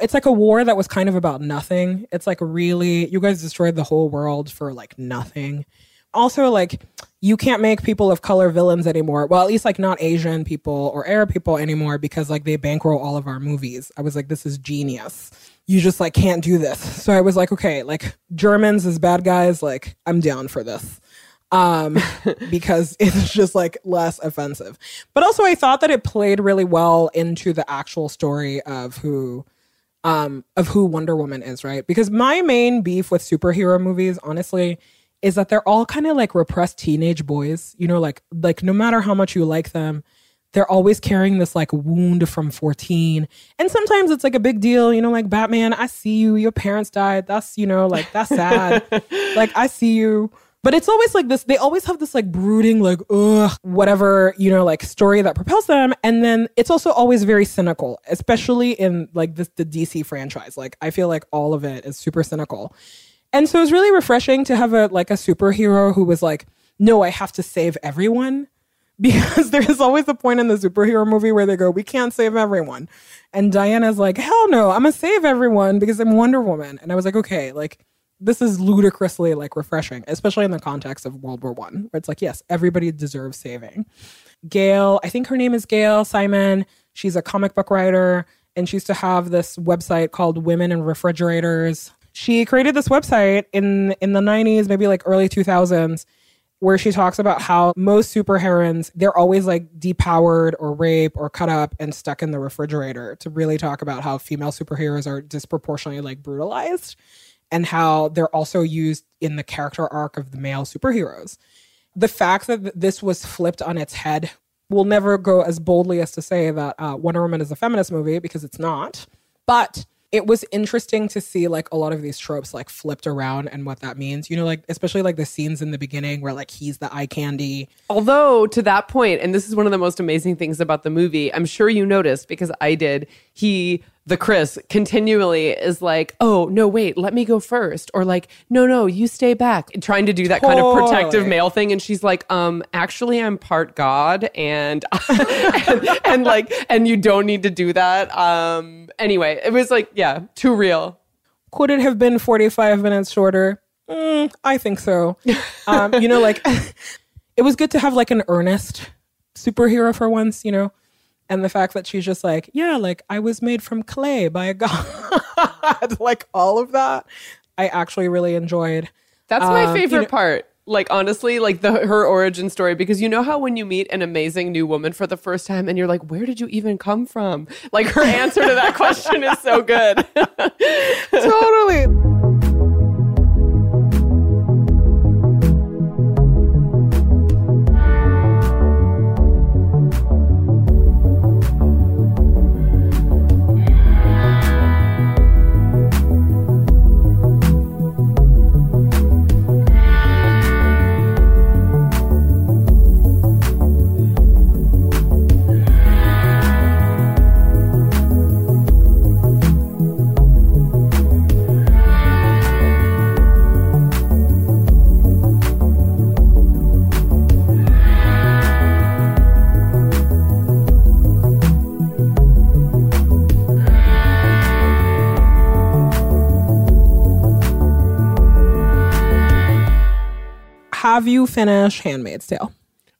it's 0.00 0.14
like 0.14 0.26
a 0.26 0.32
war 0.32 0.64
that 0.64 0.76
was 0.76 0.88
kind 0.88 1.08
of 1.08 1.14
about 1.14 1.40
nothing. 1.40 2.06
It's 2.12 2.26
like 2.26 2.38
really, 2.40 3.08
you 3.08 3.20
guys 3.20 3.40
destroyed 3.40 3.76
the 3.76 3.84
whole 3.84 4.08
world 4.08 4.50
for 4.50 4.72
like 4.72 4.98
nothing. 4.98 5.64
Also, 6.12 6.48
like, 6.48 6.80
you 7.20 7.36
can't 7.36 7.62
make 7.62 7.82
people 7.82 8.10
of 8.10 8.22
color 8.22 8.50
villains 8.50 8.86
anymore. 8.86 9.26
Well, 9.26 9.40
at 9.40 9.48
least 9.48 9.64
like 9.64 9.78
not 9.78 10.00
Asian 10.00 10.44
people 10.44 10.92
or 10.94 11.06
Arab 11.06 11.32
people 11.32 11.56
anymore 11.56 11.98
because 11.98 12.28
like 12.28 12.44
they 12.44 12.56
bankroll 12.56 13.00
all 13.00 13.16
of 13.16 13.26
our 13.26 13.40
movies. 13.40 13.90
I 13.96 14.02
was 14.02 14.14
like, 14.14 14.28
this 14.28 14.44
is 14.44 14.58
genius. 14.58 15.30
You 15.66 15.80
just 15.80 15.98
like 15.98 16.12
can't 16.12 16.44
do 16.44 16.58
this. 16.58 16.78
So 17.02 17.12
I 17.12 17.22
was 17.22 17.36
like, 17.36 17.50
okay, 17.50 17.82
like 17.82 18.16
Germans 18.34 18.84
as 18.84 18.98
bad 18.98 19.24
guys, 19.24 19.62
like 19.62 19.96
I'm 20.04 20.20
down 20.20 20.48
for 20.48 20.62
this 20.62 21.00
um 21.54 21.98
because 22.50 22.96
it's 23.00 23.32
just 23.32 23.54
like 23.54 23.78
less 23.84 24.18
offensive. 24.18 24.78
But 25.14 25.22
also 25.22 25.44
i 25.44 25.54
thought 25.54 25.80
that 25.80 25.90
it 25.90 26.04
played 26.04 26.40
really 26.40 26.64
well 26.64 27.08
into 27.14 27.52
the 27.52 27.68
actual 27.70 28.08
story 28.08 28.60
of 28.62 28.98
who 28.98 29.46
um 30.02 30.44
of 30.56 30.68
who 30.68 30.84
wonder 30.84 31.16
woman 31.16 31.42
is 31.42 31.64
right? 31.64 31.86
Because 31.86 32.10
my 32.10 32.42
main 32.42 32.82
beef 32.82 33.10
with 33.10 33.22
superhero 33.22 33.80
movies 33.80 34.18
honestly 34.22 34.78
is 35.22 35.36
that 35.36 35.48
they're 35.48 35.66
all 35.66 35.86
kind 35.86 36.06
of 36.06 36.16
like 36.16 36.34
repressed 36.34 36.76
teenage 36.76 37.24
boys 37.24 37.74
you 37.78 37.88
know 37.88 37.98
like 37.98 38.22
like 38.30 38.62
no 38.62 38.72
matter 38.72 39.00
how 39.00 39.14
much 39.14 39.34
you 39.34 39.44
like 39.44 39.70
them 39.72 40.04
they're 40.52 40.70
always 40.70 41.00
carrying 41.00 41.38
this 41.38 41.56
like 41.56 41.72
wound 41.72 42.28
from 42.28 42.50
14 42.50 43.26
and 43.58 43.70
sometimes 43.70 44.10
it's 44.10 44.22
like 44.22 44.34
a 44.34 44.40
big 44.40 44.60
deal 44.60 44.92
you 44.92 45.00
know 45.00 45.10
like 45.10 45.30
batman 45.30 45.72
i 45.72 45.86
see 45.86 46.18
you 46.18 46.36
your 46.36 46.52
parents 46.52 46.90
died 46.90 47.26
that's 47.26 47.56
you 47.56 47.66
know 47.66 47.86
like 47.86 48.10
that's 48.12 48.28
sad. 48.28 48.84
Like 49.34 49.50
i 49.56 49.66
see 49.66 49.94
you 49.94 50.30
but 50.64 50.72
it's 50.72 50.88
always 50.88 51.14
like 51.14 51.28
this 51.28 51.44
they 51.44 51.58
always 51.58 51.84
have 51.84 51.98
this 52.00 52.14
like 52.14 52.32
brooding 52.32 52.80
like 52.80 52.98
ugh 53.10 53.52
whatever 53.62 54.34
you 54.38 54.50
know 54.50 54.64
like 54.64 54.82
story 54.82 55.20
that 55.20 55.34
propels 55.34 55.66
them 55.66 55.92
and 56.02 56.24
then 56.24 56.48
it's 56.56 56.70
also 56.70 56.90
always 56.90 57.22
very 57.22 57.44
cynical 57.44 58.00
especially 58.08 58.72
in 58.72 59.06
like 59.12 59.36
this 59.36 59.48
the 59.56 59.64
dc 59.64 60.04
franchise 60.06 60.56
like 60.56 60.76
i 60.80 60.90
feel 60.90 61.06
like 61.06 61.24
all 61.30 61.54
of 61.54 61.62
it 61.64 61.84
is 61.84 61.96
super 61.96 62.24
cynical 62.24 62.74
and 63.32 63.48
so 63.48 63.62
it's 63.62 63.70
really 63.70 63.92
refreshing 63.92 64.42
to 64.42 64.56
have 64.56 64.72
a 64.72 64.86
like 64.86 65.10
a 65.10 65.14
superhero 65.14 65.94
who 65.94 66.02
was 66.02 66.22
like 66.22 66.46
no 66.78 67.02
i 67.02 67.10
have 67.10 67.30
to 67.30 67.42
save 67.42 67.76
everyone 67.82 68.48
because 69.00 69.50
there's 69.50 69.80
always 69.80 70.06
a 70.06 70.14
point 70.14 70.38
in 70.38 70.46
the 70.46 70.54
superhero 70.54 71.04
movie 71.04 71.32
where 71.32 71.46
they 71.46 71.56
go, 71.56 71.68
"We 71.68 71.82
can't 71.82 72.14
save 72.14 72.36
everyone," 72.36 72.88
and 73.32 73.50
Diana's 73.50 73.98
like, 73.98 74.18
"Hell 74.18 74.48
no, 74.50 74.70
I'm 74.70 74.84
gonna 74.84 74.92
save 74.92 75.24
everyone 75.24 75.80
because 75.80 75.98
I'm 75.98 76.12
Wonder 76.12 76.40
Woman." 76.40 76.78
And 76.80 76.92
I 76.92 76.94
was 76.94 77.04
like, 77.04 77.16
"Okay, 77.16 77.50
like." 77.50 77.84
This 78.24 78.40
is 78.40 78.58
ludicrously 78.58 79.34
like 79.34 79.54
refreshing, 79.54 80.02
especially 80.08 80.46
in 80.46 80.50
the 80.50 80.58
context 80.58 81.04
of 81.04 81.22
World 81.22 81.42
War 81.42 81.52
One, 81.52 81.88
where 81.90 81.98
it's 81.98 82.08
like, 82.08 82.22
yes, 82.22 82.42
everybody 82.48 82.90
deserves 82.90 83.36
saving. 83.36 83.84
Gail, 84.48 84.98
I 85.04 85.10
think 85.10 85.26
her 85.26 85.36
name 85.36 85.52
is 85.52 85.66
Gail 85.66 86.06
Simone. 86.06 86.64
She's 86.94 87.16
a 87.16 87.22
comic 87.22 87.54
book 87.54 87.70
writer 87.70 88.24
and 88.56 88.66
she 88.66 88.76
used 88.76 88.86
to 88.86 88.94
have 88.94 89.28
this 89.28 89.58
website 89.58 90.12
called 90.12 90.38
Women 90.38 90.72
in 90.72 90.82
Refrigerators. 90.82 91.92
She 92.12 92.46
created 92.46 92.74
this 92.74 92.88
website 92.88 93.44
in 93.52 93.92
in 94.00 94.14
the 94.14 94.20
90s, 94.20 94.68
maybe 94.68 94.86
like 94.86 95.02
early 95.04 95.28
2000s, 95.28 96.06
where 96.60 96.78
she 96.78 96.92
talks 96.92 97.18
about 97.18 97.42
how 97.42 97.74
most 97.76 98.14
superheroines, 98.14 98.90
they're 98.94 99.16
always 99.16 99.44
like 99.44 99.68
depowered 99.78 100.54
or 100.58 100.72
raped 100.72 101.18
or 101.18 101.28
cut 101.28 101.50
up 101.50 101.74
and 101.78 101.94
stuck 101.94 102.22
in 102.22 102.30
the 102.30 102.38
refrigerator 102.38 103.16
to 103.16 103.28
really 103.28 103.58
talk 103.58 103.82
about 103.82 104.02
how 104.02 104.16
female 104.16 104.50
superheroes 104.50 105.06
are 105.06 105.20
disproportionately 105.20 106.00
like 106.00 106.22
brutalized 106.22 106.96
and 107.54 107.64
how 107.66 108.08
they're 108.08 108.34
also 108.34 108.60
used 108.60 109.04
in 109.20 109.36
the 109.36 109.44
character 109.44 109.90
arc 109.92 110.18
of 110.18 110.30
the 110.32 110.38
male 110.38 110.64
superheroes 110.64 111.38
the 111.96 112.08
fact 112.08 112.46
that 112.46 112.78
this 112.78 113.02
was 113.02 113.24
flipped 113.24 113.62
on 113.62 113.78
its 113.78 113.94
head 113.94 114.30
will 114.70 114.84
never 114.84 115.18
go 115.18 115.42
as 115.42 115.58
boldly 115.58 116.00
as 116.00 116.12
to 116.12 116.22
say 116.22 116.50
that 116.50 116.74
uh, 116.78 116.96
Wonder 116.98 117.22
Woman 117.22 117.40
is 117.40 117.50
a 117.50 117.56
feminist 117.56 117.92
movie 117.92 118.18
because 118.18 118.44
it's 118.44 118.58
not. 118.58 119.06
But 119.46 119.84
it 120.10 120.26
was 120.26 120.44
interesting 120.52 121.08
to 121.08 121.20
see 121.20 121.48
like 121.48 121.68
a 121.72 121.76
lot 121.76 121.92
of 121.92 122.00
these 122.00 122.18
tropes 122.18 122.54
like 122.54 122.70
flipped 122.70 123.06
around 123.06 123.48
and 123.48 123.66
what 123.66 123.80
that 123.80 123.98
means. 123.98 124.30
You 124.30 124.36
know, 124.36 124.44
like 124.44 124.64
especially 124.68 125.02
like 125.02 125.16
the 125.16 125.26
scenes 125.26 125.60
in 125.60 125.70
the 125.70 125.78
beginning 125.78 126.20
where 126.20 126.32
like 126.32 126.50
he's 126.50 126.78
the 126.78 126.92
eye 126.94 127.06
candy. 127.06 127.68
Although 127.90 128.46
to 128.48 128.62
that 128.62 128.88
point, 128.88 129.20
and 129.20 129.34
this 129.34 129.48
is 129.48 129.54
one 129.54 129.66
of 129.66 129.72
the 129.72 129.78
most 129.78 130.00
amazing 130.00 130.36
things 130.36 130.60
about 130.60 130.82
the 130.82 130.90
movie, 130.90 131.32
I'm 131.34 131.46
sure 131.46 131.68
you 131.68 131.84
noticed 131.84 132.28
because 132.28 132.50
I 132.60 132.74
did. 132.74 133.06
He, 133.32 133.82
the 134.06 134.16
Chris, 134.16 134.58
continually 134.68 135.50
is 135.50 135.80
like, 135.80 136.14
"Oh 136.20 136.46
no, 136.46 136.68
wait, 136.68 136.98
let 136.98 137.14
me 137.14 137.24
go 137.24 137.40
first. 137.40 137.90
or 137.94 138.04
like, 138.04 138.28
"No, 138.50 138.66
no, 138.66 138.86
you 138.86 139.06
stay 139.06 139.32
back," 139.34 139.70
trying 139.80 140.06
to 140.06 140.12
do 140.12 140.28
that 140.28 140.42
kind 140.42 140.60
of 140.60 140.74
protective 140.74 141.26
male 141.26 141.48
thing. 141.48 141.72
And 141.72 141.80
she's 141.80 142.02
like, 142.02 142.30
"Um, 142.30 142.62
actually, 142.74 143.22
I'm 143.22 143.38
part 143.38 143.74
God, 143.76 144.28
and 144.34 144.84
and, 145.08 145.88
and 146.04 146.24
like, 146.24 146.52
and 146.68 146.86
you 146.86 146.96
don't 146.96 147.24
need 147.24 147.42
to 147.44 147.50
do 147.50 147.72
that." 147.72 148.14
Um, 148.16 148.88
anyway, 148.98 149.40
it 149.44 149.52
was 149.52 149.70
like, 149.70 149.88
yeah, 149.94 150.20
too 150.34 150.54
real. 150.54 151.00
Could 151.50 151.70
it 151.70 151.80
have 151.80 151.98
been 151.98 152.18
45 152.18 152.82
minutes 152.82 153.10
shorter? 153.10 153.62
Mm, 153.88 154.32
I 154.42 154.58
think 154.58 154.78
so. 154.78 155.16
Um, 155.66 155.94
you 155.94 156.08
know, 156.08 156.20
like 156.20 156.42
it 157.38 157.42
was 157.42 157.56
good 157.56 157.70
to 157.70 157.78
have 157.78 157.94
like 157.94 158.10
an 158.10 158.22
earnest 158.28 158.90
superhero 159.34 159.94
for 159.94 160.10
once, 160.10 160.44
you 160.44 160.52
know? 160.52 160.72
And 161.30 161.42
the 161.44 161.48
fact 161.48 161.72
that 161.74 161.86
she's 161.86 162.04
just 162.04 162.22
like, 162.22 162.50
yeah, 162.52 162.76
like 162.76 163.02
I 163.08 163.18
was 163.18 163.40
made 163.40 163.62
from 163.62 163.82
clay 163.82 164.28
by 164.28 164.44
a 164.46 164.54
god. 164.54 165.98
like 166.00 166.26
all 166.34 166.58
of 166.58 166.72
that, 166.72 167.06
I 167.56 167.68
actually 167.68 168.08
really 168.08 168.34
enjoyed. 168.34 168.90
That's 169.28 169.44
my 169.44 169.64
Um, 169.64 169.74
you 169.74 169.82
favorite 169.82 170.00
know- 170.02 170.06
part. 170.08 170.46
Like 170.66 170.86
honestly, 170.90 171.40
like 171.40 171.60
the 171.60 171.72
her 171.86 172.06
origin 172.06 172.48
story 172.48 172.74
because 172.74 172.98
you 173.02 173.06
know 173.10 173.22
how 173.22 173.38
when 173.38 173.54
you 173.58 173.66
meet 173.66 173.86
an 173.90 174.00
amazing 174.00 174.50
new 174.50 174.66
woman 174.66 174.94
for 174.94 175.06
the 175.06 175.18
first 175.18 175.46
time 175.46 175.68
and 175.68 175.76
you're 175.76 175.86
like, 175.86 176.10
where 176.10 176.24
did 176.24 176.40
you 176.40 176.46
even 176.46 176.78
come 176.78 177.04
from? 177.04 177.48
Like 177.70 177.86
her 177.88 178.02
answer 178.02 178.40
to 178.40 178.54
that 178.54 178.74
question 178.76 179.22
is 179.24 179.38
so 179.40 179.60
good. 179.60 180.06
totally. 181.10 182.23
Have 230.94 231.08
you 231.08 231.26
finished 231.26 231.82
Handmaid's 231.82 232.28
Tale? 232.28 232.52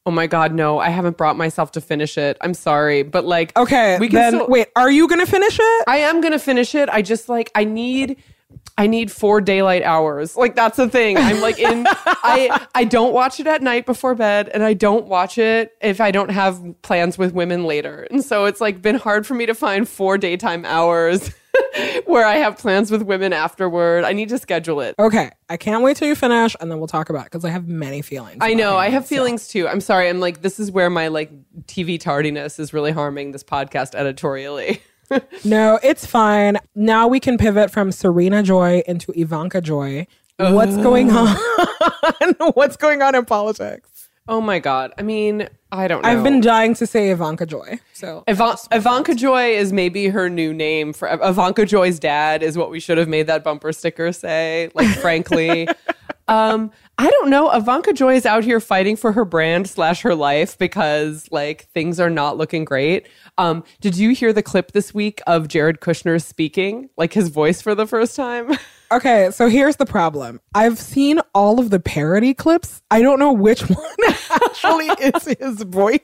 oh 0.07 0.11
my 0.11 0.27
god, 0.27 0.53
no, 0.53 0.79
I 0.81 0.89
haven't 0.91 1.17
brought 1.17 1.37
myself 1.37 1.71
to 1.73 1.81
finish 1.81 2.19
it. 2.19 2.37
I'm 2.41 2.53
sorry, 2.55 3.05
but 3.05 3.25
like, 3.25 3.57
Okay, 3.57 3.97
we 4.01 4.09
can 4.09 4.17
then 4.17 4.33
still- 4.35 4.49
wait. 4.49 4.67
Are 4.75 4.91
you 4.91 5.07
gonna 5.09 5.25
finish 5.27 5.57
it? 5.61 5.85
I 5.87 5.99
am 5.99 6.21
gonna 6.21 6.41
finish 6.41 6.75
it. 6.75 6.89
I 6.91 7.03
just 7.03 7.29
like 7.29 7.53
I 7.55 7.63
need 7.63 8.17
I 8.77 8.89
need 8.89 9.13
four 9.13 9.41
daylight 9.41 9.85
hours. 9.85 10.37
Like 10.37 10.57
that's 10.57 10.77
the 10.77 10.89
thing. 10.89 11.17
I'm 11.19 11.41
like 11.41 11.61
in 11.61 11.87
I 12.07 12.67
I 12.75 12.83
don't 12.83 13.15
watch 13.15 13.39
it 13.39 13.47
at 13.47 13.63
night 13.63 13.87
before 13.87 14.17
bed 14.17 14.49
and 14.53 14.65
I 14.65 14.75
don't 14.75 15.07
watch 15.07 15.39
it 15.39 15.73
if 15.81 16.01
I 16.01 16.11
don't 16.11 16.31
have 16.33 16.61
plans 16.83 17.17
with 17.17 17.33
women 17.33 17.63
later. 17.65 18.09
And 18.11 18.25
so 18.25 18.45
it's 18.47 18.61
like 18.61 18.83
been 18.83 18.97
hard 18.97 19.25
for 19.25 19.35
me 19.35 19.47
to 19.47 19.55
find 19.55 19.89
four 19.89 20.19
daytime 20.19 20.65
hours 20.65 21.31
where 22.07 22.27
I 22.27 22.37
have 22.37 22.59
plans 22.59 22.91
with 22.91 23.03
women 23.03 23.33
afterward. 23.33 24.05
I 24.05 24.13
need 24.13 24.29
to 24.31 24.39
schedule 24.39 24.81
it. 24.81 24.95
Okay, 24.99 25.31
I 25.49 25.57
can't 25.57 25.83
wait 25.83 25.97
till 25.97 26.09
you 26.09 26.15
finish, 26.15 26.57
and 26.61 26.71
then 26.71 26.79
we'll 26.79 26.87
talk 26.87 27.11
about 27.11 27.23
it 27.23 27.33
because 27.33 27.45
I 27.45 27.51
have 27.51 27.69
many 27.69 28.03
feelings. 28.03 28.39
I 28.41 28.55
know. 28.55 28.77
I 28.77 28.89
have 28.91 29.07
feelings 29.07 29.49
too. 29.49 29.69
I'm 29.69 29.81
sorry. 29.81 30.09
I'm 30.09 30.21
like 30.21 30.43
this 30.43 30.61
is 30.61 30.71
where 30.71 30.91
my 30.91 31.09
like 31.09 31.31
TV 31.67 31.99
tardiness 31.99 32.59
is 32.59 32.73
really 32.73 32.93
harming 32.93 33.33
this 33.33 33.45
podcast 33.45 33.95
editorially. 33.95 34.83
No, 35.45 35.79
it's 35.83 36.07
fine. 36.07 36.59
Now 36.75 37.07
we 37.07 37.21
can 37.21 37.37
pivot 37.37 37.71
from 37.71 37.93
Serena 37.93 38.43
Joy 38.43 38.83
into 38.87 39.13
Ivanka 39.13 39.61
Joy. 39.61 40.07
What's 40.39 40.77
going 40.77 41.11
oh. 41.13 41.79
on? 42.21 42.35
What's 42.55 42.77
going 42.77 43.03
on 43.03 43.15
in 43.15 43.25
politics? 43.25 43.94
Oh 44.29 44.41
my 44.41 44.59
god. 44.59 44.93
I 44.99 45.03
mean, 45.03 45.49
I 45.71 45.89
don't 45.89 46.03
know. 46.03 46.09
I've 46.09 46.23
been 46.23 46.41
dying 46.41 46.75
to 46.75 46.87
say 46.87 47.11
Ivanka 47.11 47.47
Joy. 47.47 47.81
So 47.93 48.25
Ivan- 48.29 48.57
Ivanka 48.73 49.15
Joy 49.15 49.51
is 49.51 49.73
maybe 49.73 50.09
her 50.09 50.31
new 50.31 50.53
name 50.55 50.93
for 50.93 51.09
Ivanka 51.09 51.67
Joy's 51.67 51.99
dad 51.99 52.43
is 52.43 52.57
what 52.57 52.71
we 52.71 52.81
should 52.81 52.99
have 52.99 53.09
made 53.09 53.27
that 53.27 53.43
bumper 53.43 53.73
sticker 53.73 54.13
say. 54.13 54.71
Like, 54.75 54.89
frankly, 55.01 55.69
um, 56.29 56.71
I 56.97 57.11
don't 57.11 57.29
know. 57.29 57.51
Ivanka 57.51 57.93
Joy 57.93 58.15
is 58.15 58.25
out 58.25 58.45
here 58.45 58.61
fighting 58.61 58.97
for 58.97 59.13
her 59.13 59.25
brand 59.25 59.69
slash 59.69 60.03
her 60.03 60.15
life 60.15 60.57
because 60.57 61.29
like 61.31 61.67
things 61.75 61.99
are 61.99 62.11
not 62.11 62.37
looking 62.37 62.65
great. 62.65 63.09
Um, 63.37 63.65
did 63.81 63.97
you 63.97 64.11
hear 64.11 64.33
the 64.33 64.43
clip 64.43 64.73
this 64.73 64.95
week 64.95 65.21
of 65.27 65.49
Jared 65.49 65.81
Kushner 65.81 66.23
speaking, 66.23 66.89
like 66.97 67.13
his 67.13 67.29
voice 67.29 67.61
for 67.61 67.75
the 67.75 67.87
first 67.87 68.15
time? 68.15 68.53
Okay, 68.95 69.33
so 69.33 69.49
here's 69.49 69.75
the 69.75 69.87
problem. 69.87 70.41
I've 70.55 70.79
seen 70.79 71.19
all 71.35 71.59
of 71.59 71.71
the 71.71 71.81
parody 71.81 72.33
clips. 72.33 72.81
I 72.93 73.03
don't 73.03 73.19
know 73.19 73.33
which 73.33 73.61
one 73.69 74.15
actually 74.31 74.87
is 74.87 75.37
his 75.37 75.63
voice. 75.63 75.99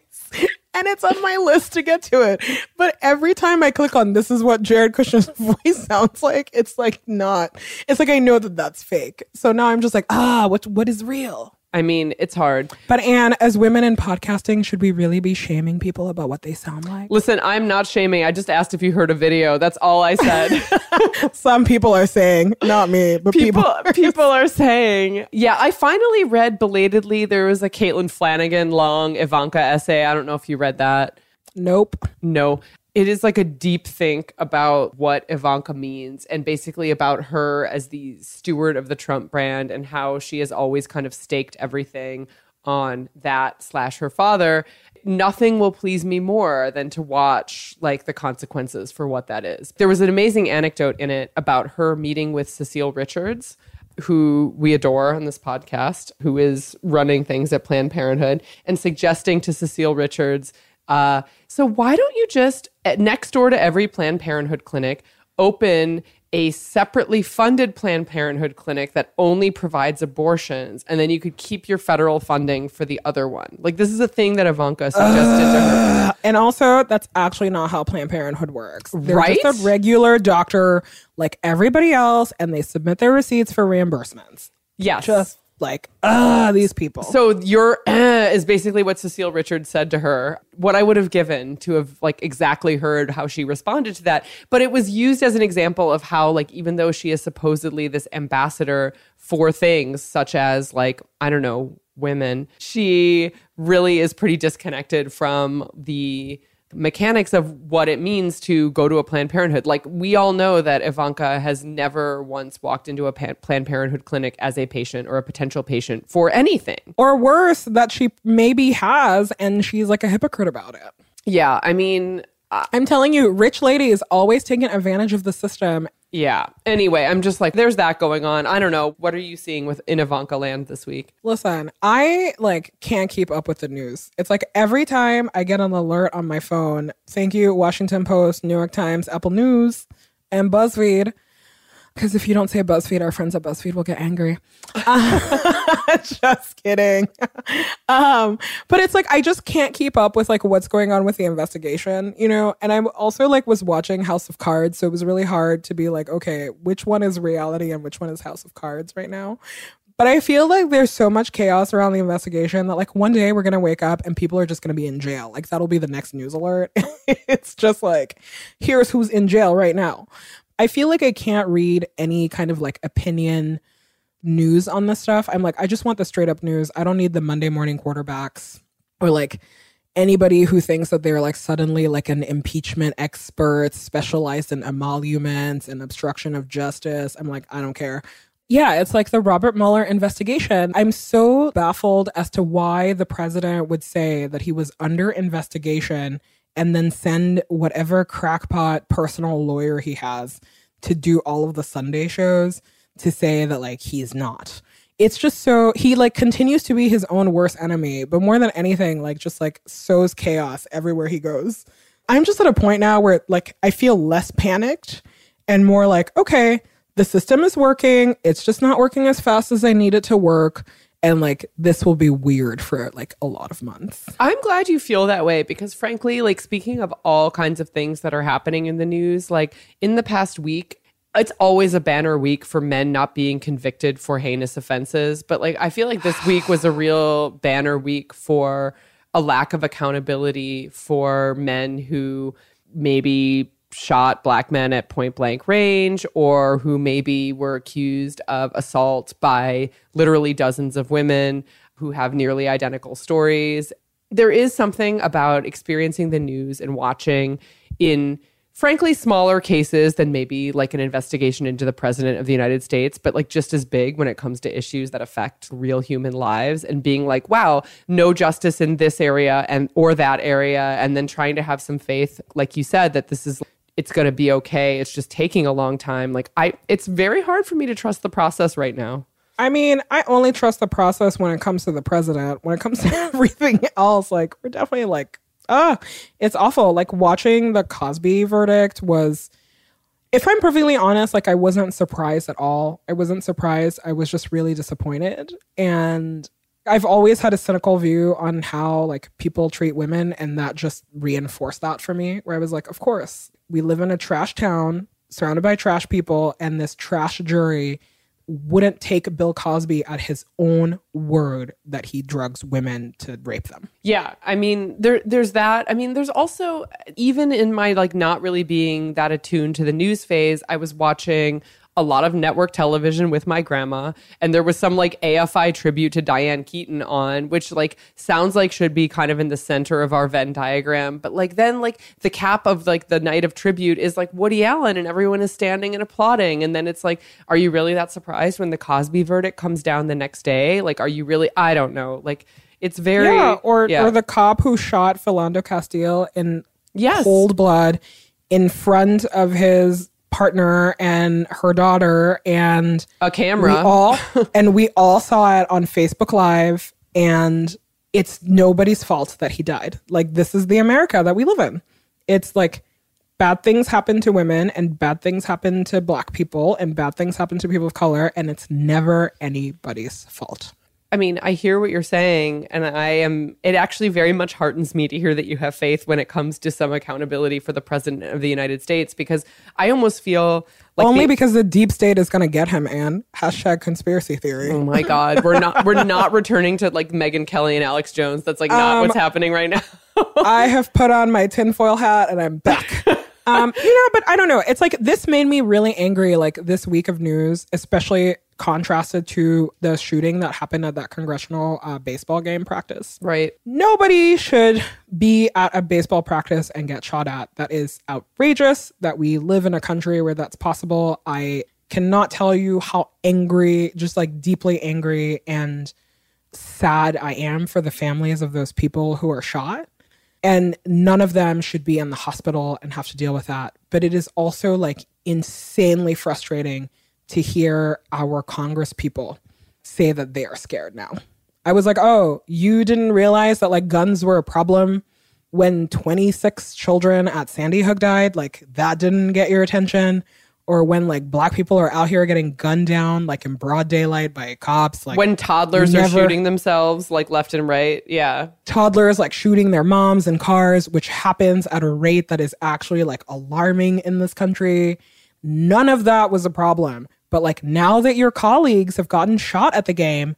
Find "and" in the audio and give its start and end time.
0.75-0.89, 36.27-36.45, 39.71-39.87, 58.65-58.79, 70.87-71.01, 76.23-76.37, 82.39-82.53, 119.33-119.65, 140.33-140.51, 152.63-152.73, 157.71-157.85, 164.07-164.17, 185.67-185.81, 196.57-196.75, 215.49-215.65, 221.03-221.21, 256.61-256.75, 266.65-266.83, 269.49-269.71, 270.81-270.97, 295.57-296.29, 300.13-300.39, 306.41-306.61, 324.21-324.35, 334.77-334.87, 335.75-335.83, 336.45-336.55, 350.79-351.27, 352.27-352.85, 354.35-354.55, 356.95-357.57, 364.51-364.79, 366.57-366.75, 368.17-368.31, 372.51-372.67, 382.67-383.05, 387.55-387.65, 392.11-392.21, 406.51-406.67, 415.27-415.73, 420.23-420.57, 422.63-422.73, 447.35-447.47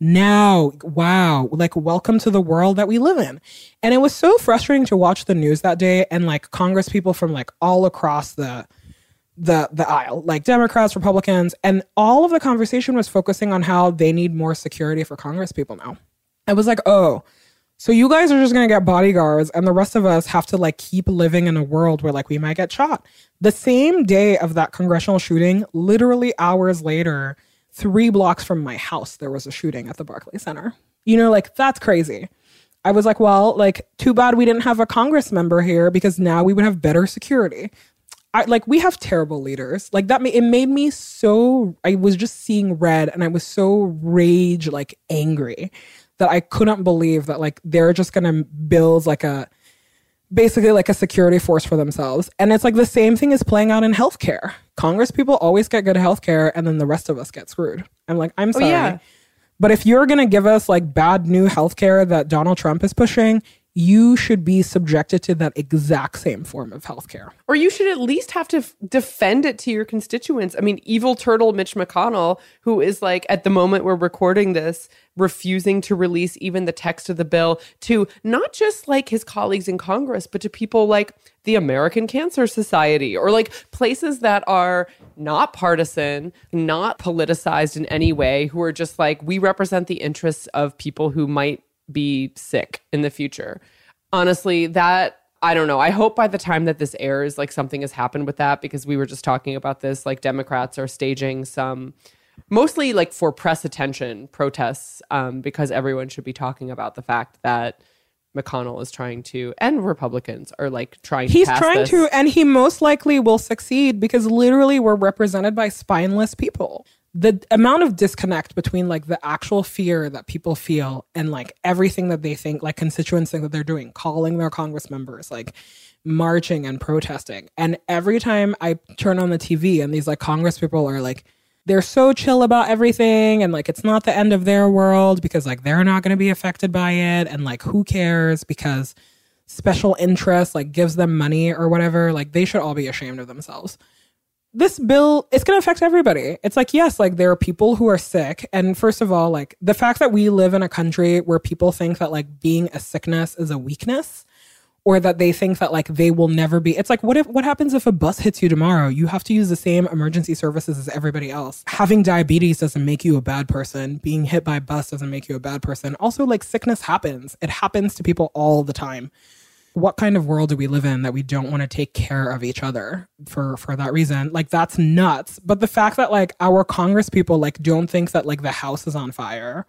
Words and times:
now, 0.00 0.72
wow, 0.82 1.48
like 1.50 1.74
welcome 1.76 2.18
to 2.18 2.30
the 2.30 2.40
world 2.40 2.76
that 2.76 2.88
we 2.88 2.98
live 2.98 3.18
in. 3.18 3.40
And 3.82 3.94
it 3.94 3.98
was 3.98 4.14
so 4.14 4.36
frustrating 4.38 4.84
to 4.86 4.96
watch 4.96 5.24
the 5.24 5.34
news 5.34 5.62
that 5.62 5.78
day 5.78 6.04
and 6.10 6.26
like 6.26 6.50
Congress 6.50 6.88
people 6.88 7.14
from 7.14 7.32
like 7.32 7.50
all 7.60 7.86
across 7.86 8.32
the 8.34 8.66
the 9.36 9.68
the 9.72 9.88
aisle, 9.88 10.22
like 10.22 10.44
Democrats, 10.44 10.94
Republicans, 10.94 11.54
and 11.64 11.82
all 11.96 12.24
of 12.24 12.30
the 12.30 12.40
conversation 12.40 12.94
was 12.94 13.08
focusing 13.08 13.52
on 13.52 13.62
how 13.62 13.90
they 13.90 14.12
need 14.12 14.34
more 14.34 14.54
security 14.54 15.04
for 15.04 15.16
Congress 15.16 15.52
people 15.52 15.76
now. 15.76 15.96
I 16.46 16.52
was 16.52 16.66
like, 16.66 16.80
oh, 16.86 17.24
so 17.76 17.92
you 17.92 18.08
guys 18.08 18.30
are 18.30 18.40
just 18.40 18.52
gonna 18.52 18.68
get 18.68 18.84
bodyguards, 18.84 19.50
and 19.50 19.66
the 19.66 19.72
rest 19.72 19.96
of 19.96 20.04
us 20.06 20.26
have 20.26 20.46
to 20.46 20.56
like 20.56 20.78
keep 20.78 21.08
living 21.08 21.46
in 21.46 21.56
a 21.56 21.62
world 21.62 22.02
where 22.02 22.12
like 22.12 22.28
we 22.28 22.38
might 22.38 22.56
get 22.56 22.72
shot. 22.72 23.06
The 23.40 23.52
same 23.52 24.04
day 24.04 24.38
of 24.38 24.54
that 24.54 24.72
congressional 24.72 25.18
shooting, 25.18 25.64
literally 25.72 26.32
hours 26.38 26.82
later, 26.82 27.36
three 27.72 28.10
blocks 28.10 28.44
from 28.44 28.62
my 28.62 28.76
house, 28.76 29.16
there 29.16 29.30
was 29.30 29.46
a 29.46 29.50
shooting 29.50 29.88
at 29.88 29.96
the 29.96 30.04
Barclays 30.04 30.42
Center. 30.42 30.74
You 31.04 31.16
know, 31.16 31.30
like 31.30 31.54
that's 31.56 31.78
crazy. 31.78 32.28
I 32.84 32.92
was 32.92 33.06
like, 33.06 33.18
well, 33.18 33.56
like, 33.56 33.86
too 33.96 34.12
bad 34.12 34.36
we 34.36 34.44
didn't 34.44 34.62
have 34.62 34.78
a 34.78 34.86
Congress 34.86 35.32
member 35.32 35.62
here 35.62 35.90
because 35.90 36.18
now 36.18 36.44
we 36.44 36.52
would 36.52 36.64
have 36.64 36.82
better 36.82 37.06
security. 37.06 37.70
I 38.34 38.44
like 38.44 38.66
we 38.66 38.80
have 38.80 38.98
terrible 38.98 39.40
leaders. 39.40 39.88
Like 39.92 40.08
that 40.08 40.20
it 40.26 40.40
made 40.42 40.68
me 40.68 40.90
so 40.90 41.76
I 41.84 41.94
was 41.94 42.16
just 42.16 42.40
seeing 42.40 42.74
red 42.74 43.08
and 43.08 43.22
I 43.22 43.28
was 43.28 43.44
so 43.44 43.96
rage 44.02 44.68
like 44.68 44.98
angry 45.08 45.70
that 46.18 46.30
I 46.30 46.40
couldn't 46.40 46.82
believe 46.84 47.26
that 47.26 47.40
like 47.40 47.60
they're 47.64 47.92
just 47.92 48.12
to 48.24 48.44
build 48.44 49.06
like 49.06 49.24
a 49.24 49.48
basically 50.32 50.72
like 50.72 50.88
a 50.88 50.94
security 50.94 51.38
force 51.38 51.64
for 51.64 51.76
themselves. 51.76 52.30
And 52.38 52.52
it's 52.52 52.64
like 52.64 52.74
the 52.74 52.86
same 52.86 53.16
thing 53.16 53.32
is 53.32 53.42
playing 53.42 53.70
out 53.70 53.84
in 53.84 53.92
healthcare. 53.92 54.52
Congress 54.76 55.10
people 55.10 55.36
always 55.36 55.68
get 55.68 55.84
good 55.84 55.96
healthcare 55.96 56.50
and 56.54 56.66
then 56.66 56.78
the 56.78 56.86
rest 56.86 57.08
of 57.08 57.18
us 57.18 57.30
get 57.30 57.48
screwed. 57.48 57.84
I'm 58.08 58.16
like, 58.16 58.32
I'm 58.36 58.48
oh, 58.50 58.52
sorry. 58.52 58.66
yeah. 58.66 58.98
But 59.60 59.70
if 59.70 59.86
you're 59.86 60.06
to 60.18 60.26
give 60.26 60.46
us 60.46 60.68
like 60.68 60.92
bad 60.92 61.26
new 61.26 61.48
healthcare 61.48 62.06
that 62.08 62.28
Donald 62.28 62.58
Trump 62.58 62.82
is 62.82 62.92
pushing, 62.92 63.42
you 63.74 64.16
should 64.16 64.44
be 64.44 64.62
subjected 64.62 65.20
to 65.20 65.34
that 65.34 65.52
exact 65.56 66.20
same 66.20 66.44
form 66.44 66.72
of 66.72 66.84
healthcare. 66.84 67.30
Or 67.48 67.56
you 67.56 67.70
should 67.70 67.90
at 67.90 67.98
least 67.98 68.30
have 68.30 68.46
to 68.48 68.58
f- 68.58 68.74
defend 68.88 69.44
it 69.44 69.58
to 69.60 69.72
your 69.72 69.84
constituents. 69.84 70.54
I 70.56 70.60
mean, 70.60 70.78
evil 70.84 71.16
turtle 71.16 71.52
Mitch 71.52 71.74
McConnell, 71.74 72.38
who 72.60 72.80
is 72.80 73.02
like 73.02 73.26
at 73.28 73.42
the 73.42 73.50
moment 73.50 73.84
we're 73.84 73.96
recording 73.96 74.52
this, 74.52 74.88
refusing 75.16 75.80
to 75.80 75.96
release 75.96 76.38
even 76.40 76.66
the 76.66 76.72
text 76.72 77.10
of 77.10 77.16
the 77.16 77.24
bill 77.24 77.60
to 77.80 78.06
not 78.22 78.52
just 78.52 78.86
like 78.86 79.08
his 79.08 79.24
colleagues 79.24 79.66
in 79.66 79.76
Congress, 79.76 80.28
but 80.28 80.40
to 80.42 80.48
people 80.48 80.86
like 80.86 81.12
the 81.42 81.56
American 81.56 82.06
Cancer 82.06 82.46
Society 82.46 83.16
or 83.16 83.32
like 83.32 83.50
places 83.72 84.20
that 84.20 84.44
are 84.46 84.86
not 85.16 85.52
partisan, 85.52 86.32
not 86.52 87.00
politicized 87.00 87.76
in 87.76 87.86
any 87.86 88.12
way, 88.12 88.46
who 88.46 88.62
are 88.62 88.72
just 88.72 89.00
like, 89.00 89.20
we 89.20 89.38
represent 89.38 89.88
the 89.88 90.00
interests 90.00 90.46
of 90.48 90.78
people 90.78 91.10
who 91.10 91.26
might 91.26 91.63
be 91.90 92.32
sick 92.36 92.82
in 92.92 93.02
the 93.02 93.10
future. 93.10 93.60
Honestly, 94.12 94.66
that 94.68 95.20
I 95.44 95.52
don't 95.52 95.66
know. 95.66 95.78
I 95.78 95.90
hope 95.90 96.16
by 96.16 96.26
the 96.26 96.38
time 96.38 96.64
that 96.64 96.78
this 96.78 96.96
airs, 96.98 97.36
like 97.36 97.52
something 97.52 97.82
has 97.82 97.92
happened 97.92 98.26
with 98.26 98.36
that 98.38 98.62
because 98.62 98.86
we 98.86 98.96
were 98.96 99.04
just 99.04 99.24
talking 99.24 99.56
about 99.56 99.80
this. 99.80 100.06
Like 100.06 100.22
Democrats 100.22 100.78
are 100.78 100.88
staging 100.88 101.44
some, 101.44 101.92
mostly 102.48 102.94
like 102.94 103.12
for 103.12 103.30
press 103.30 103.62
attention 103.62 104.28
protests, 104.28 105.02
um, 105.10 105.42
because 105.42 105.70
everyone 105.70 106.08
should 106.08 106.24
be 106.24 106.32
talking 106.32 106.70
about 106.70 106.94
the 106.94 107.02
fact 107.02 107.40
that 107.42 107.82
McConnell 108.34 108.80
is 108.80 108.90
trying 108.90 109.22
to, 109.24 109.52
and 109.58 109.84
Republicans 109.84 110.50
are 110.58 110.70
like 110.70 111.00
trying. 111.02 111.28
He's 111.28 111.48
to 111.48 111.56
trying 111.56 111.80
this. 111.80 111.90
to, 111.90 112.08
and 112.10 112.26
he 112.26 112.42
most 112.42 112.80
likely 112.80 113.20
will 113.20 113.38
succeed 113.38 114.00
because 114.00 114.26
literally 114.26 114.80
we're 114.80 114.94
represented 114.94 115.54
by 115.54 115.68
spineless 115.68 116.34
people. 116.34 116.86
The 117.14 117.40
amount 117.50 117.84
of 117.84 117.94
disconnect 117.94 118.56
between 118.56 118.88
like 118.88 119.06
the 119.06 119.24
actual 119.24 119.62
fear 119.62 120.10
that 120.10 120.26
people 120.26 120.56
feel 120.56 121.06
and 121.14 121.30
like 121.30 121.56
everything 121.62 122.08
that 122.08 122.22
they 122.22 122.34
think, 122.34 122.62
like 122.62 122.76
constituents 122.76 123.30
think 123.30 123.42
that 123.42 123.52
they're 123.52 123.62
doing, 123.62 123.92
calling 123.92 124.38
their 124.38 124.50
Congress 124.50 124.90
members, 124.90 125.30
like 125.30 125.54
marching 126.04 126.66
and 126.66 126.80
protesting. 126.80 127.48
And 127.56 127.78
every 127.88 128.18
time 128.18 128.56
I 128.60 128.78
turn 128.96 129.18
on 129.20 129.30
the 129.30 129.38
TV 129.38 129.82
and 129.82 129.94
these 129.94 130.08
like 130.08 130.18
Congress 130.18 130.58
people 130.58 130.86
are 130.88 131.00
like, 131.00 131.24
they're 131.66 131.82
so 131.82 132.12
chill 132.12 132.42
about 132.42 132.68
everything 132.68 133.42
and 133.42 133.52
like 133.52 133.68
it's 133.68 133.84
not 133.84 134.04
the 134.04 134.14
end 134.14 134.32
of 134.32 134.44
their 134.44 134.68
world 134.68 135.22
because 135.22 135.46
like 135.46 135.62
they're 135.62 135.84
not 135.84 136.02
going 136.02 136.10
to 136.10 136.16
be 136.16 136.30
affected 136.30 136.70
by 136.70 136.92
it 136.92 137.26
and 137.26 137.44
like 137.44 137.62
who 137.62 137.84
cares 137.84 138.44
because 138.44 138.94
special 139.46 139.96
interest 139.98 140.54
like 140.54 140.72
gives 140.72 140.96
them 140.96 141.16
money 141.16 141.52
or 141.52 141.68
whatever 141.68 142.12
like 142.12 142.32
they 142.32 142.44
should 142.44 142.60
all 142.60 142.74
be 142.74 142.86
ashamed 142.86 143.18
of 143.18 143.26
themselves 143.26 143.78
this 144.54 144.78
bill 144.78 145.28
it's 145.32 145.44
going 145.44 145.60
to 145.60 145.62
affect 145.62 145.82
everybody. 145.82 146.38
It's 146.42 146.56
like 146.56 146.72
yes 146.72 146.98
like 147.00 147.16
there 147.16 147.30
are 147.30 147.36
people 147.36 147.76
who 147.76 147.88
are 147.88 147.98
sick 147.98 148.48
and 148.52 148.78
first 148.78 149.00
of 149.00 149.10
all 149.12 149.30
like 149.30 149.56
the 149.60 149.74
fact 149.74 149.98
that 149.98 150.12
we 150.12 150.30
live 150.30 150.54
in 150.54 150.62
a 150.62 150.68
country 150.68 151.18
where 151.20 151.38
people 151.40 151.72
think 151.72 151.98
that 151.98 152.12
like 152.12 152.40
being 152.40 152.68
a 152.72 152.78
sickness 152.78 153.36
is 153.36 153.50
a 153.50 153.58
weakness 153.58 154.24
or 154.84 155.00
that 155.00 155.18
they 155.18 155.32
think 155.32 155.58
that 155.58 155.72
like 155.72 155.88
they 155.88 156.10
will 156.10 156.28
never 156.28 156.60
be 156.60 156.76
it's 156.76 156.90
like 156.90 157.02
what 157.02 157.16
if 157.16 157.26
what 157.26 157.44
happens 157.44 157.74
if 157.74 157.86
a 157.86 157.92
bus 157.92 158.20
hits 158.20 158.42
you 158.42 158.48
tomorrow? 158.48 158.88
You 158.88 159.08
have 159.08 159.24
to 159.24 159.34
use 159.34 159.48
the 159.48 159.56
same 159.56 159.88
emergency 159.88 160.34
services 160.34 160.78
as 160.78 160.88
everybody 160.90 161.30
else. 161.30 161.64
Having 161.66 162.04
diabetes 162.04 162.58
doesn't 162.58 162.84
make 162.84 163.04
you 163.04 163.16
a 163.16 163.22
bad 163.22 163.48
person. 163.48 163.96
Being 163.96 164.24
hit 164.24 164.44
by 164.44 164.56
a 164.56 164.60
bus 164.60 164.90
doesn't 164.90 165.10
make 165.10 165.28
you 165.28 165.34
a 165.34 165.40
bad 165.40 165.62
person. 165.62 165.96
Also 165.96 166.24
like 166.24 166.44
sickness 166.44 166.82
happens. 166.82 167.36
It 167.42 167.50
happens 167.50 167.94
to 167.96 168.02
people 168.02 168.30
all 168.34 168.62
the 168.62 168.72
time 168.72 169.10
what 169.74 169.96
kind 169.96 170.16
of 170.16 170.26
world 170.26 170.48
do 170.48 170.56
we 170.56 170.66
live 170.66 170.84
in 170.84 171.02
that 171.02 171.12
we 171.12 171.22
don't 171.22 171.50
want 171.50 171.60
to 171.62 171.66
take 171.66 171.94
care 171.94 172.30
of 172.30 172.42
each 172.42 172.62
other 172.62 173.08
for 173.26 173.56
for 173.56 173.76
that 173.76 173.92
reason? 173.92 174.32
Like 174.32 174.48
that's 174.48 174.78
nuts. 174.78 175.38
But 175.38 175.60
the 175.60 175.66
fact 175.66 175.96
that 175.96 176.10
like 176.10 176.32
our 176.40 176.64
congress 176.64 177.08
people 177.08 177.38
like 177.38 177.58
don't 177.62 177.88
think 177.88 178.12
that 178.12 178.26
like 178.26 178.42
the 178.42 178.52
house 178.52 178.86
is 178.86 178.96
on 178.96 179.12
fire 179.12 179.66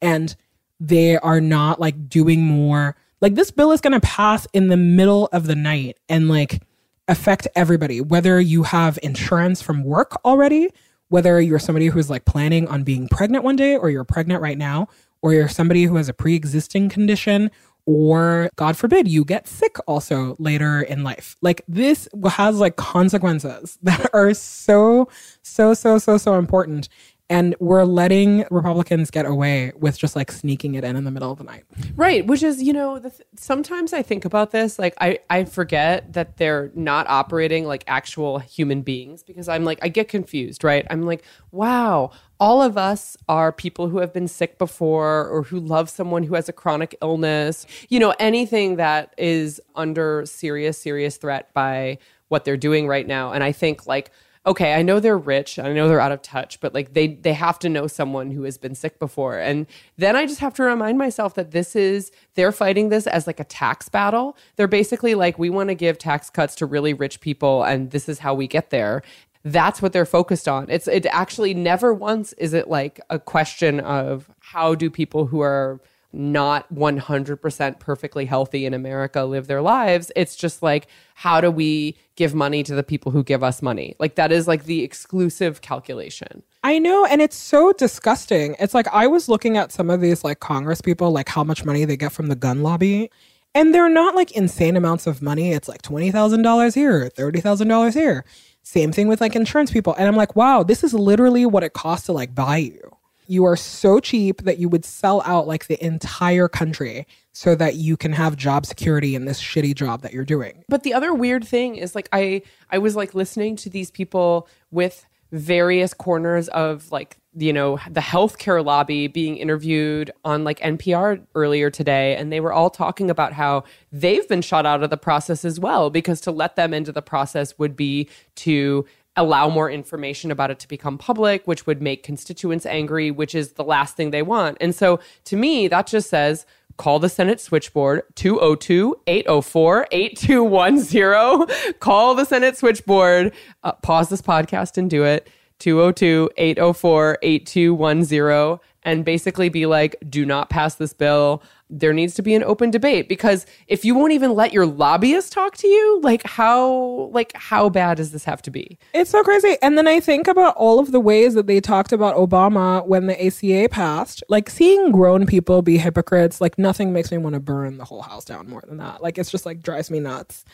and 0.00 0.36
they 0.78 1.16
are 1.16 1.40
not 1.40 1.80
like 1.80 2.08
doing 2.08 2.42
more 2.42 2.96
like 3.20 3.34
this 3.34 3.50
bill 3.50 3.72
is 3.72 3.80
going 3.80 3.98
to 3.98 4.00
pass 4.00 4.46
in 4.52 4.68
the 4.68 4.76
middle 4.76 5.26
of 5.32 5.46
the 5.46 5.54
night 5.54 5.98
and 6.08 6.28
like 6.28 6.62
affect 7.08 7.48
everybody, 7.54 8.00
whether 8.00 8.40
you 8.40 8.64
have 8.64 8.98
insurance 9.02 9.62
from 9.62 9.84
work 9.84 10.20
already, 10.24 10.70
whether 11.08 11.40
you're 11.40 11.58
somebody 11.58 11.86
who's 11.86 12.10
like 12.10 12.24
planning 12.24 12.68
on 12.68 12.82
being 12.82 13.08
pregnant 13.08 13.44
one 13.44 13.56
day, 13.56 13.76
or 13.76 13.90
you're 13.90 14.04
pregnant 14.04 14.42
right 14.42 14.58
now, 14.58 14.88
or 15.22 15.32
you're 15.32 15.48
somebody 15.48 15.84
who 15.84 15.96
has 15.96 16.08
a 16.08 16.12
pre 16.12 16.34
existing 16.34 16.88
condition, 16.88 17.50
or 17.86 18.50
God 18.56 18.76
forbid 18.76 19.06
you 19.06 19.24
get 19.24 19.46
sick 19.46 19.76
also 19.86 20.36
later 20.38 20.82
in 20.82 21.04
life. 21.04 21.36
Like 21.40 21.62
this 21.68 22.08
has 22.30 22.58
like 22.58 22.76
consequences 22.76 23.78
that 23.82 24.10
are 24.12 24.34
so, 24.34 25.08
so, 25.42 25.72
so, 25.72 25.98
so, 25.98 26.18
so 26.18 26.34
important. 26.34 26.88
And 27.28 27.56
we're 27.58 27.84
letting 27.84 28.44
Republicans 28.52 29.10
get 29.10 29.26
away 29.26 29.72
with 29.74 29.98
just 29.98 30.14
like 30.14 30.30
sneaking 30.30 30.76
it 30.76 30.84
in 30.84 30.94
in 30.94 31.02
the 31.02 31.10
middle 31.10 31.32
of 31.32 31.38
the 31.38 31.44
night. 31.44 31.64
Right, 31.96 32.24
which 32.24 32.44
is, 32.44 32.62
you 32.62 32.72
know, 32.72 33.00
th- 33.00 33.14
sometimes 33.36 33.92
I 33.92 34.02
think 34.02 34.24
about 34.24 34.52
this, 34.52 34.78
like 34.78 34.94
I 35.00 35.18
I 35.28 35.44
forget 35.44 36.12
that 36.12 36.36
they're 36.36 36.70
not 36.76 37.08
operating 37.08 37.66
like 37.66 37.82
actual 37.88 38.38
human 38.38 38.82
beings 38.82 39.24
because 39.24 39.48
I'm 39.48 39.64
like 39.64 39.80
I 39.82 39.88
get 39.88 40.06
confused, 40.06 40.62
right? 40.62 40.86
I'm 40.88 41.02
like, 41.02 41.24
wow, 41.50 42.12
all 42.38 42.62
of 42.62 42.76
us 42.76 43.16
are 43.28 43.52
people 43.52 43.88
who 43.88 43.98
have 43.98 44.12
been 44.12 44.28
sick 44.28 44.58
before 44.58 45.28
or 45.28 45.42
who 45.44 45.58
love 45.58 45.88
someone 45.88 46.22
who 46.24 46.34
has 46.34 46.48
a 46.48 46.52
chronic 46.52 46.94
illness. 47.02 47.66
You 47.88 47.98
know, 47.98 48.14
anything 48.18 48.76
that 48.76 49.14
is 49.16 49.60
under 49.74 50.24
serious 50.26 50.78
serious 50.78 51.16
threat 51.16 51.52
by 51.54 51.98
what 52.28 52.44
they're 52.44 52.56
doing 52.56 52.88
right 52.88 53.06
now. 53.06 53.32
And 53.32 53.42
I 53.42 53.52
think 53.52 53.86
like 53.86 54.10
okay, 54.46 54.74
I 54.74 54.82
know 54.82 55.00
they're 55.00 55.18
rich, 55.18 55.58
I 55.58 55.72
know 55.72 55.88
they're 55.88 56.00
out 56.00 56.12
of 56.12 56.22
touch, 56.22 56.60
but 56.60 56.72
like 56.72 56.92
they 56.92 57.08
they 57.08 57.32
have 57.32 57.58
to 57.60 57.68
know 57.68 57.88
someone 57.88 58.30
who 58.30 58.44
has 58.44 58.56
been 58.56 58.74
sick 58.76 58.98
before. 58.98 59.38
And 59.38 59.66
then 59.98 60.14
I 60.14 60.24
just 60.24 60.38
have 60.38 60.54
to 60.54 60.62
remind 60.62 60.98
myself 60.98 61.34
that 61.34 61.50
this 61.50 61.74
is 61.74 62.12
they're 62.34 62.52
fighting 62.52 62.88
this 62.88 63.08
as 63.08 63.26
like 63.26 63.40
a 63.40 63.44
tax 63.44 63.88
battle. 63.88 64.36
They're 64.54 64.68
basically 64.68 65.14
like 65.16 65.38
we 65.38 65.50
want 65.50 65.70
to 65.70 65.74
give 65.74 65.98
tax 65.98 66.30
cuts 66.30 66.54
to 66.56 66.66
really 66.66 66.94
rich 66.94 67.20
people 67.20 67.64
and 67.64 67.90
this 67.90 68.08
is 68.08 68.20
how 68.20 68.34
we 68.34 68.46
get 68.46 68.70
there. 68.70 69.02
That's 69.46 69.80
what 69.80 69.92
they're 69.92 70.04
focused 70.04 70.48
on. 70.48 70.66
It's 70.68 70.88
it 70.88 71.06
actually 71.06 71.54
never 71.54 71.94
once 71.94 72.32
is 72.32 72.52
it 72.52 72.68
like 72.68 73.00
a 73.10 73.20
question 73.20 73.78
of 73.78 74.28
how 74.40 74.74
do 74.74 74.90
people 74.90 75.26
who 75.26 75.40
are 75.40 75.80
not 76.12 76.72
100% 76.74 77.78
perfectly 77.78 78.24
healthy 78.24 78.66
in 78.66 78.74
America 78.74 79.22
live 79.22 79.46
their 79.46 79.62
lives. 79.62 80.10
It's 80.16 80.34
just 80.34 80.62
like, 80.62 80.88
how 81.14 81.40
do 81.40 81.50
we 81.50 81.96
give 82.16 82.34
money 82.34 82.64
to 82.64 82.74
the 82.74 82.82
people 82.82 83.12
who 83.12 83.22
give 83.22 83.44
us 83.44 83.62
money? 83.62 83.94
Like, 84.00 84.16
that 84.16 84.32
is 84.32 84.48
like 84.48 84.64
the 84.64 84.82
exclusive 84.82 85.60
calculation. 85.60 86.42
I 86.64 86.80
know, 86.80 87.04
and 87.06 87.22
it's 87.22 87.36
so 87.36 87.72
disgusting. 87.72 88.56
It's 88.58 88.74
like 88.74 88.88
I 88.88 89.06
was 89.06 89.28
looking 89.28 89.56
at 89.56 89.70
some 89.70 89.90
of 89.90 90.00
these 90.00 90.24
like 90.24 90.40
Congress 90.40 90.80
people, 90.80 91.12
like 91.12 91.28
how 91.28 91.44
much 91.44 91.64
money 91.64 91.84
they 91.84 91.96
get 91.96 92.12
from 92.12 92.28
the 92.28 92.36
gun 92.36 92.62
lobby. 92.62 93.10
And 93.54 93.74
they're 93.74 93.88
not 93.88 94.14
like 94.14 94.32
insane 94.32 94.76
amounts 94.76 95.06
of 95.06 95.22
money. 95.22 95.52
It's 95.52 95.68
like 95.68 95.82
$20,000 95.82 96.74
here, 96.74 97.10
$30,000 97.16 97.94
here. 97.94 98.24
Same 98.66 98.90
thing 98.90 99.06
with 99.06 99.20
like 99.20 99.36
insurance 99.36 99.70
people. 99.70 99.94
And 99.96 100.08
I'm 100.08 100.16
like, 100.16 100.34
wow, 100.34 100.64
this 100.64 100.82
is 100.82 100.92
literally 100.92 101.46
what 101.46 101.62
it 101.62 101.72
costs 101.72 102.06
to 102.06 102.12
like 102.12 102.34
buy 102.34 102.56
you. 102.56 102.96
You 103.28 103.44
are 103.44 103.54
so 103.54 104.00
cheap 104.00 104.42
that 104.42 104.58
you 104.58 104.68
would 104.68 104.84
sell 104.84 105.22
out 105.24 105.46
like 105.46 105.68
the 105.68 105.82
entire 105.84 106.48
country 106.48 107.06
so 107.30 107.54
that 107.54 107.76
you 107.76 107.96
can 107.96 108.12
have 108.12 108.36
job 108.36 108.66
security 108.66 109.14
in 109.14 109.24
this 109.24 109.40
shitty 109.40 109.76
job 109.76 110.02
that 110.02 110.12
you're 110.12 110.24
doing. 110.24 110.64
But 110.68 110.82
the 110.82 110.94
other 110.94 111.14
weird 111.14 111.46
thing 111.46 111.76
is 111.76 111.94
like 111.94 112.08
I 112.12 112.42
I 112.68 112.78
was 112.78 112.96
like 112.96 113.14
listening 113.14 113.54
to 113.54 113.70
these 113.70 113.92
people 113.92 114.48
with 114.72 115.06
various 115.30 115.94
corners 115.94 116.48
of 116.48 116.90
like 116.90 117.18
you 117.36 117.52
know 117.52 117.78
the 117.90 118.00
healthcare 118.00 118.64
lobby 118.64 119.06
being 119.06 119.36
interviewed 119.36 120.10
on 120.24 120.42
like 120.42 120.58
NPR 120.60 121.22
earlier 121.34 121.70
today 121.70 122.16
and 122.16 122.32
they 122.32 122.40
were 122.40 122.52
all 122.52 122.70
talking 122.70 123.10
about 123.10 123.34
how 123.34 123.64
they've 123.92 124.26
been 124.28 124.42
shut 124.42 124.64
out 124.64 124.82
of 124.82 124.90
the 124.90 124.96
process 124.96 125.44
as 125.44 125.60
well 125.60 125.90
because 125.90 126.20
to 126.22 126.30
let 126.30 126.56
them 126.56 126.72
into 126.72 126.92
the 126.92 127.02
process 127.02 127.58
would 127.58 127.76
be 127.76 128.08
to 128.36 128.86
allow 129.16 129.48
more 129.48 129.70
information 129.70 130.30
about 130.30 130.50
it 130.50 130.58
to 130.60 130.68
become 130.68 130.96
public 130.96 131.46
which 131.46 131.66
would 131.66 131.82
make 131.82 132.02
constituents 132.02 132.64
angry 132.64 133.10
which 133.10 133.34
is 133.34 133.52
the 133.52 133.64
last 133.64 133.96
thing 133.96 134.10
they 134.10 134.22
want. 134.22 134.56
And 134.60 134.74
so 134.74 134.98
to 135.24 135.36
me 135.36 135.68
that 135.68 135.86
just 135.86 136.08
says 136.08 136.46
call 136.78 136.98
the 136.98 137.08
Senate 137.08 137.40
switchboard 137.40 138.02
202 138.14 138.96
804 139.06 139.88
8210. 139.90 141.74
Call 141.80 142.14
the 142.14 142.24
Senate 142.24 142.56
switchboard. 142.56 143.32
Uh, 143.62 143.72
pause 143.72 144.08
this 144.08 144.22
podcast 144.22 144.78
and 144.78 144.88
do 144.88 145.04
it. 145.04 145.28
202 145.58 146.30
804 146.36 147.18
8210. 147.22 148.60
And 148.82 149.04
basically 149.04 149.48
be 149.48 149.66
like, 149.66 149.96
do 150.08 150.24
not 150.24 150.48
pass 150.48 150.76
this 150.76 150.92
bill. 150.92 151.42
There 151.68 151.92
needs 151.92 152.14
to 152.14 152.22
be 152.22 152.36
an 152.36 152.44
open 152.44 152.70
debate 152.70 153.08
because 153.08 153.44
if 153.66 153.84
you 153.84 153.96
won't 153.96 154.12
even 154.12 154.32
let 154.32 154.52
your 154.52 154.64
lobbyist 154.64 155.32
talk 155.32 155.56
to 155.56 155.66
you, 155.66 156.00
like 156.04 156.24
how 156.24 157.10
like 157.12 157.32
how 157.34 157.68
bad 157.68 157.96
does 157.96 158.12
this 158.12 158.22
have 158.22 158.40
to 158.42 158.50
be? 158.52 158.78
It's 158.94 159.10
so 159.10 159.24
crazy. 159.24 159.56
And 159.60 159.76
then 159.76 159.88
I 159.88 159.98
think 159.98 160.28
about 160.28 160.54
all 160.54 160.78
of 160.78 160.92
the 160.92 161.00
ways 161.00 161.34
that 161.34 161.48
they 161.48 161.60
talked 161.60 161.90
about 161.92 162.14
Obama 162.14 162.86
when 162.86 163.08
the 163.08 163.26
ACA 163.26 163.68
passed. 163.68 164.22
Like 164.28 164.48
seeing 164.48 164.92
grown 164.92 165.26
people 165.26 165.62
be 165.62 165.78
hypocrites, 165.78 166.40
like 166.40 166.56
nothing 166.56 166.92
makes 166.92 167.10
me 167.10 167.18
want 167.18 167.34
to 167.34 167.40
burn 167.40 167.78
the 167.78 167.84
whole 167.84 168.02
house 168.02 168.24
down 168.24 168.48
more 168.48 168.62
than 168.68 168.76
that. 168.76 169.02
Like 169.02 169.18
it's 169.18 169.32
just 169.32 169.44
like 169.44 169.62
drives 169.62 169.90
me 169.90 169.98
nuts. 169.98 170.44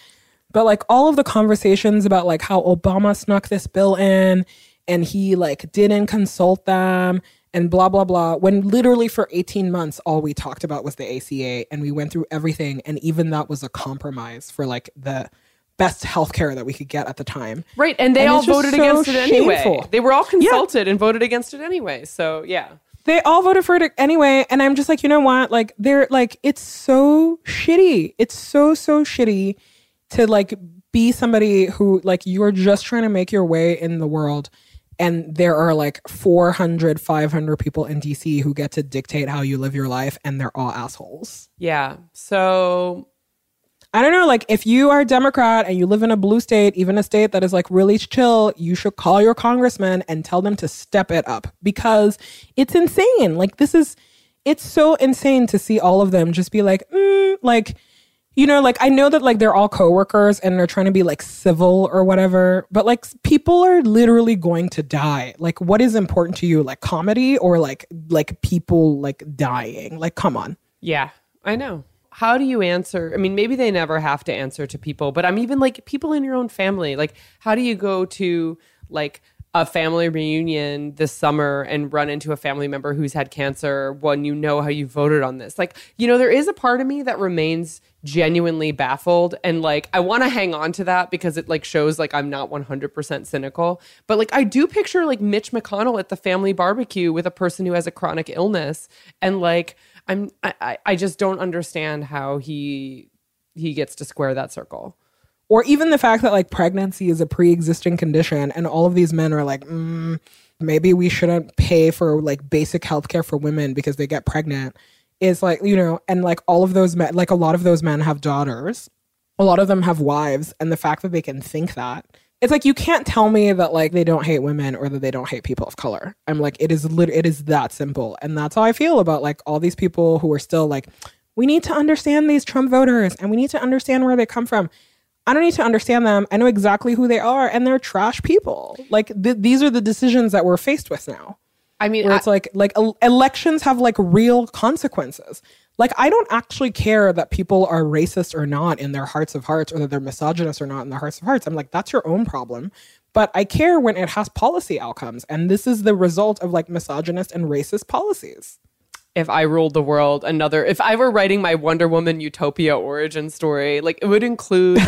But 0.53 0.64
like 0.64 0.82
all 0.88 1.09
of 1.09 1.16
the 1.16 1.24
conversations 1.24 2.07
about 2.07 2.26
like 2.26 2.42
how 2.42 2.62
Obama 2.62 3.16
snuck 3.16 3.48
this 3.48 3.66
bill 3.66 3.94
in 3.94 4.44
and 4.88 5.04
he 5.04 5.36
like 5.36 5.70
didn't 5.72 6.06
consult 6.06 6.64
them 6.66 7.22
and 7.54 7.70
blah 7.70 7.88
blah 7.88 8.04
blah 8.04 8.34
when 8.36 8.62
literally 8.62 9.08
for 9.08 9.28
18 9.30 9.70
months 9.70 10.00
all 10.00 10.20
we 10.22 10.34
talked 10.34 10.64
about 10.64 10.84
was 10.84 10.96
the 10.96 11.16
ACA 11.16 11.70
and 11.72 11.82
we 11.82 11.90
went 11.90 12.10
through 12.12 12.26
everything 12.30 12.80
and 12.86 12.98
even 13.00 13.30
that 13.30 13.48
was 13.48 13.62
a 13.62 13.68
compromise 13.68 14.50
for 14.50 14.66
like 14.66 14.90
the 14.96 15.30
best 15.76 16.04
healthcare 16.04 16.54
that 16.54 16.66
we 16.66 16.72
could 16.72 16.88
get 16.88 17.08
at 17.08 17.16
the 17.16 17.24
time. 17.24 17.64
Right. 17.76 17.96
And 17.98 18.14
they 18.14 18.20
And 18.20 18.30
all 18.30 18.42
voted 18.42 18.72
so 18.72 18.76
against 18.76 19.08
it 19.08 19.16
anyway. 19.16 19.54
shameful. 19.56 19.88
They 19.90 20.00
were 20.00 20.12
all 20.12 20.24
consulted 20.24 20.86
and 20.86 20.98
voted 20.98 21.22
against 21.22 21.54
it 21.54 21.60
anyway. 21.60 22.04
So 22.04 22.42
yeah. 22.44 22.68
they 23.04 23.20
all 23.22 23.42
voted 23.42 23.64
for 23.64 23.74
it 23.76 23.92
anyway 23.98 24.46
and 24.48 24.62
i'm 24.62 24.76
just 24.76 24.88
like 24.88 25.02
you 25.02 25.08
know 25.08 25.18
what 25.18 25.50
like 25.50 25.72
they're 25.76 26.06
like 26.10 26.36
it's 26.44 26.60
so 26.60 27.40
shitty 27.44 28.14
it's 28.16 28.36
so 28.36 28.74
so 28.74 29.02
shitty 29.02 29.56
to 30.10 30.24
like 30.26 30.54
be 30.92 31.10
somebody 31.10 31.66
who 31.66 32.00
like 32.04 32.22
you're 32.26 32.52
just 32.52 32.84
trying 32.84 33.02
to 33.02 33.08
make 33.08 33.32
your 33.32 33.44
way 33.44 33.72
in 33.80 33.98
the 33.98 34.06
world 34.06 34.50
and 35.03 35.34
there 35.36 35.57
are 35.57 35.74
like 35.74 36.00
400 36.09 37.00
500 37.00 37.57
people 37.59 37.84
in 37.84 38.00
dc 38.00 38.42
who 38.42 38.55
get 38.55 38.72
to 38.72 38.82
dictate 38.82 39.28
how 39.28 39.42
you 39.42 39.59
live 39.59 39.74
your 39.74 39.88
life 39.88 40.18
and 40.24 40.40
they're 40.40 40.57
all 40.57 40.70
assholes 40.70 41.48
Yeah. 41.59 41.98
So 42.12 43.09
I 43.94 44.00
don't 44.00 44.12
know, 44.12 44.26
like 44.26 44.46
if 44.48 44.66
you 44.66 44.88
are 44.88 45.00
a 45.00 45.05
Democrat 45.05 45.66
and 45.66 45.76
you 45.76 45.86
live 45.86 46.03
in 46.03 46.11
a 46.11 46.16
blue 46.16 46.40
state, 46.40 46.74
even 46.76 46.96
a 46.96 47.03
state 47.03 47.32
that 47.32 47.44
is 47.44 47.53
like 47.53 47.66
really 47.70 47.98
chill, 47.98 48.53
you 48.57 48.74
should 48.74 48.96
call 48.96 49.20
your 49.20 49.34
congressman 49.34 50.03
and 50.09 50.24
tell 50.24 50.40
them 50.40 50.57
to 50.57 50.68
step 50.68 51.11
it 51.11 51.28
up 51.28 51.46
because 51.62 52.16
it's 52.57 52.74
insane. 52.74 53.36
Like 53.36 53.59
this 53.59 53.74
is, 53.74 53.94
it's 54.46 54.64
so 54.64 54.94
insane 54.94 55.46
to 55.48 55.59
see 55.59 55.78
all 55.78 56.00
of 56.00 56.11
them 56.11 56.32
just 56.32 56.50
be 56.50 56.62
like, 56.62 56.88
mm, 56.90 57.36
like, 57.42 57.76
you 58.34 58.46
know, 58.46 58.60
like 58.60 58.78
I 58.80 58.88
know 58.88 59.08
that 59.08 59.22
like 59.22 59.38
they're 59.38 59.54
all 59.54 59.68
coworkers 59.68 60.40
and 60.40 60.58
they're 60.58 60.66
trying 60.66 60.86
to 60.86 60.92
be 60.92 61.02
like 61.02 61.22
civil 61.22 61.88
or 61.92 62.04
whatever, 62.04 62.66
but 62.70 62.86
like 62.86 63.04
people 63.22 63.62
are 63.62 63.82
literally 63.82 64.36
going 64.36 64.68
to 64.70 64.82
die. 64.82 65.34
Like, 65.38 65.60
what 65.60 65.80
is 65.80 65.94
important 65.94 66.38
to 66.38 66.46
you, 66.46 66.62
like 66.62 66.80
comedy 66.80 67.36
or 67.38 67.58
like 67.58 67.86
like 68.08 68.40
people 68.42 69.00
like 69.00 69.22
dying? 69.36 69.98
Like, 69.98 70.14
come 70.14 70.36
on. 70.36 70.56
Yeah, 70.80 71.10
I 71.44 71.56
know. 71.56 71.84
How 72.10 72.36
do 72.36 72.44
you 72.44 72.60
answer? 72.62 73.12
I 73.14 73.16
mean, 73.16 73.34
maybe 73.34 73.56
they 73.56 73.70
never 73.70 73.98
have 73.98 74.24
to 74.24 74.32
answer 74.32 74.66
to 74.66 74.78
people, 74.78 75.12
but 75.12 75.24
I'm 75.24 75.38
even 75.38 75.58
like 75.58 75.84
people 75.86 76.12
in 76.12 76.24
your 76.24 76.34
own 76.34 76.48
family. 76.48 76.96
Like, 76.96 77.14
how 77.38 77.54
do 77.54 77.62
you 77.62 77.74
go 77.74 78.04
to 78.04 78.58
like 78.88 79.22
a 79.55 79.66
family 79.66 80.09
reunion 80.09 80.94
this 80.94 81.12
summer 81.12 81.61
and 81.62 81.92
run 81.92 82.09
into 82.09 82.32
a 82.32 82.36
family 82.36 82.66
member 82.68 82.94
who's 82.94 83.12
had 83.12 83.30
cancer 83.30 83.92
when 83.92 84.24
you 84.24 84.34
know 84.34 84.62
how 84.62 84.68
you 84.68 84.86
voted 84.86 85.22
on 85.22 85.36
this? 85.36 85.59
Like, 85.59 85.76
you 85.98 86.07
know, 86.07 86.16
there 86.16 86.30
is 86.30 86.48
a 86.48 86.55
part 86.55 86.80
of 86.80 86.86
me 86.86 87.03
that 87.03 87.18
remains 87.18 87.82
genuinely 88.03 88.72
baffled 88.72 89.34
and 89.44 89.61
like 89.61 89.88
I 89.92 90.00
want 90.00 90.22
to 90.22 90.28
hang 90.30 90.55
on 90.55 90.72
to 90.72 90.84
that 90.84 91.11
because 91.11 91.36
it 91.36 91.48
like 91.50 91.64
shows 91.64 91.98
like 91.98 92.14
I'm 92.14 92.30
not 92.30 92.50
100% 92.50 93.26
cynical. 93.26 93.82
But 94.07 94.16
like 94.18 94.32
I 94.32 94.42
do 94.44 94.66
picture 94.66 95.05
like 95.05 95.20
Mitch 95.20 95.53
McConnell 95.53 95.98
at 95.98 96.09
the 96.09 96.16
family 96.16 96.55
barbecue 96.55 97.12
with 97.12 97.26
a 97.26 97.30
person 97.30 97.66
who 97.66 97.72
has 97.74 97.86
a 97.86 97.90
chronic 97.92 98.30
illness 98.30 98.88
and 99.20 99.40
like 99.40 99.76
I'm 100.09 100.30
I, 100.42 100.78
I- 100.86 100.96
just 100.96 101.18
don't 101.18 101.38
understand 101.38 102.05
how 102.05 102.38
he 102.38 103.11
he 103.55 103.74
gets 103.74 103.94
to 103.96 104.05
square 104.07 104.32
that 104.34 104.50
circle. 104.50 104.96
Or 105.53 105.62
even 105.64 105.90
the 105.90 105.98
fact 105.98 106.22
that 106.22 106.32
like 106.32 106.48
pregnancy 106.48 107.11
is 107.11 107.20
a 107.20 107.26
pre-existing 107.26 107.98
condition 107.98 108.50
and 108.53 108.66
all 108.66 108.86
of 108.86 108.94
these 108.94 109.12
men 109.12 109.34
are 109.34 109.44
like 109.44 109.66
mm, 109.66 110.18
maybe 110.59 110.94
we 110.94 111.11
shouldn't 111.11 111.55
pay 111.59 111.90
for 111.90 112.22
like 112.22 112.48
basic 112.48 112.80
healthcare 112.80 113.22
for 113.22 113.36
women 113.36 113.74
because 113.74 113.96
they 113.96 114.07
get 114.07 114.24
pregnant 114.24 114.74
is 115.20 115.42
like 115.42 115.61
you 115.62 115.76
know 115.76 116.00
and 116.09 116.24
like 116.24 116.40
all 116.46 116.64
of 116.64 116.72
those 116.72 116.96
men 116.96 117.14
like 117.14 117.30
a 117.30 117.34
lot 117.34 117.55
of 117.55 117.64
those 117.64 117.82
men 117.82 118.00
have 118.00 118.22
daughters. 118.22 118.88
A 119.38 119.44
lot 119.44 119.59
of 119.59 119.68
them 119.68 119.82
have 119.82 120.00
wives 120.00 120.55
and 120.59 120.72
the 120.72 120.76
fact 120.76 121.03
that 121.03 121.12
they 121.12 121.20
can 121.20 121.42
think 121.42 121.74
that 121.74 122.07
it's 122.40 122.50
like 122.50 122.64
you 122.64 122.72
can't 122.72 123.07
tell 123.07 123.28
me 123.28 123.53
that 123.53 123.74
like 123.74 123.92
they 123.92 124.05
don't 124.05 124.24
hate 124.24 124.38
women 124.38 124.74
or 124.74 124.88
that 124.88 125.00
they 125.00 125.11
don't 125.11 125.28
hate 125.28 125.44
people 125.44 125.66
of 125.66 125.76
color. 125.76 126.16
I'm 126.28 126.40
like 126.40 126.57
it 126.61 126.72
is 126.72 126.90
lit- 126.90 127.11
it 127.11 127.26
is 127.26 127.44
that 127.44 127.72
simple. 127.72 128.16
And 128.22 128.38
that's 128.38 128.55
how 128.55 128.62
i 128.62 128.72
feel 128.72 129.00
about 129.00 129.20
like 129.20 129.42
all 129.44 129.61
these 129.61 129.74
people 129.74 130.18
who 130.18 130.32
are 130.32 130.38
still 130.38 130.66
like 130.66 130.88
we 131.36 131.44
need 131.44 131.62
to 131.64 131.74
understand 131.74 132.30
these 132.30 132.42
trump 132.42 132.70
voters 132.70 133.14
and 133.16 133.30
we 133.30 133.36
need 133.36 133.50
to 133.50 133.61
understand 133.61 134.05
where 134.05 134.16
they 134.16 134.24
come 134.24 134.46
from 134.46 134.70
I 135.26 135.34
don't 135.34 135.42
need 135.42 135.54
to 135.54 135.62
understand 135.62 136.06
them. 136.06 136.26
I 136.32 136.36
know 136.36 136.46
exactly 136.46 136.94
who 136.94 137.06
they 137.06 137.18
are, 137.20 137.48
and 137.48 137.66
they're 137.66 137.78
trash 137.78 138.20
people. 138.22 138.76
Like 138.90 139.08
th- 139.22 139.36
these 139.38 139.62
are 139.62 139.70
the 139.70 139.80
decisions 139.80 140.32
that 140.32 140.44
we're 140.44 140.56
faced 140.56 140.90
with 140.90 141.06
now. 141.06 141.38
I 141.80 141.88
mean, 141.88 142.04
Where 142.04 142.14
I- 142.14 142.16
it's 142.16 142.26
like 142.26 142.48
like 142.54 142.72
el- 142.76 142.96
elections 143.02 143.62
have 143.62 143.78
like 143.78 143.96
real 143.98 144.46
consequences. 144.48 145.42
Like 145.78 145.92
I 145.96 146.10
don't 146.10 146.28
actually 146.30 146.70
care 146.70 147.12
that 147.12 147.30
people 147.30 147.66
are 147.66 147.82
racist 147.82 148.34
or 148.34 148.46
not 148.46 148.78
in 148.80 148.92
their 148.92 149.06
hearts 149.06 149.34
of 149.34 149.44
hearts, 149.44 149.72
or 149.72 149.78
that 149.80 149.90
they're 149.90 150.00
misogynist 150.00 150.60
or 150.60 150.66
not 150.66 150.82
in 150.82 150.90
their 150.90 150.98
hearts 150.98 151.20
of 151.20 151.24
hearts. 151.26 151.46
I'm 151.46 151.54
like 151.54 151.70
that's 151.70 151.92
your 151.92 152.06
own 152.06 152.24
problem. 152.24 152.72
But 153.14 153.30
I 153.34 153.44
care 153.44 153.78
when 153.78 153.96
it 153.96 154.10
has 154.10 154.28
policy 154.30 154.80
outcomes, 154.80 155.24
and 155.24 155.50
this 155.50 155.66
is 155.66 155.82
the 155.82 155.94
result 155.94 156.40
of 156.40 156.50
like 156.52 156.68
misogynist 156.68 157.30
and 157.32 157.44
racist 157.44 157.86
policies. 157.86 158.58
If 159.14 159.28
I 159.28 159.42
ruled 159.42 159.74
the 159.74 159.82
world, 159.82 160.24
another, 160.24 160.64
if 160.64 160.80
I 160.80 160.96
were 160.96 161.10
writing 161.10 161.42
my 161.42 161.54
Wonder 161.54 161.86
Woman 161.86 162.20
utopia 162.20 162.78
origin 162.78 163.28
story, 163.28 163.80
like 163.80 163.98
it 164.00 164.06
would 164.06 164.22
include 164.22 164.80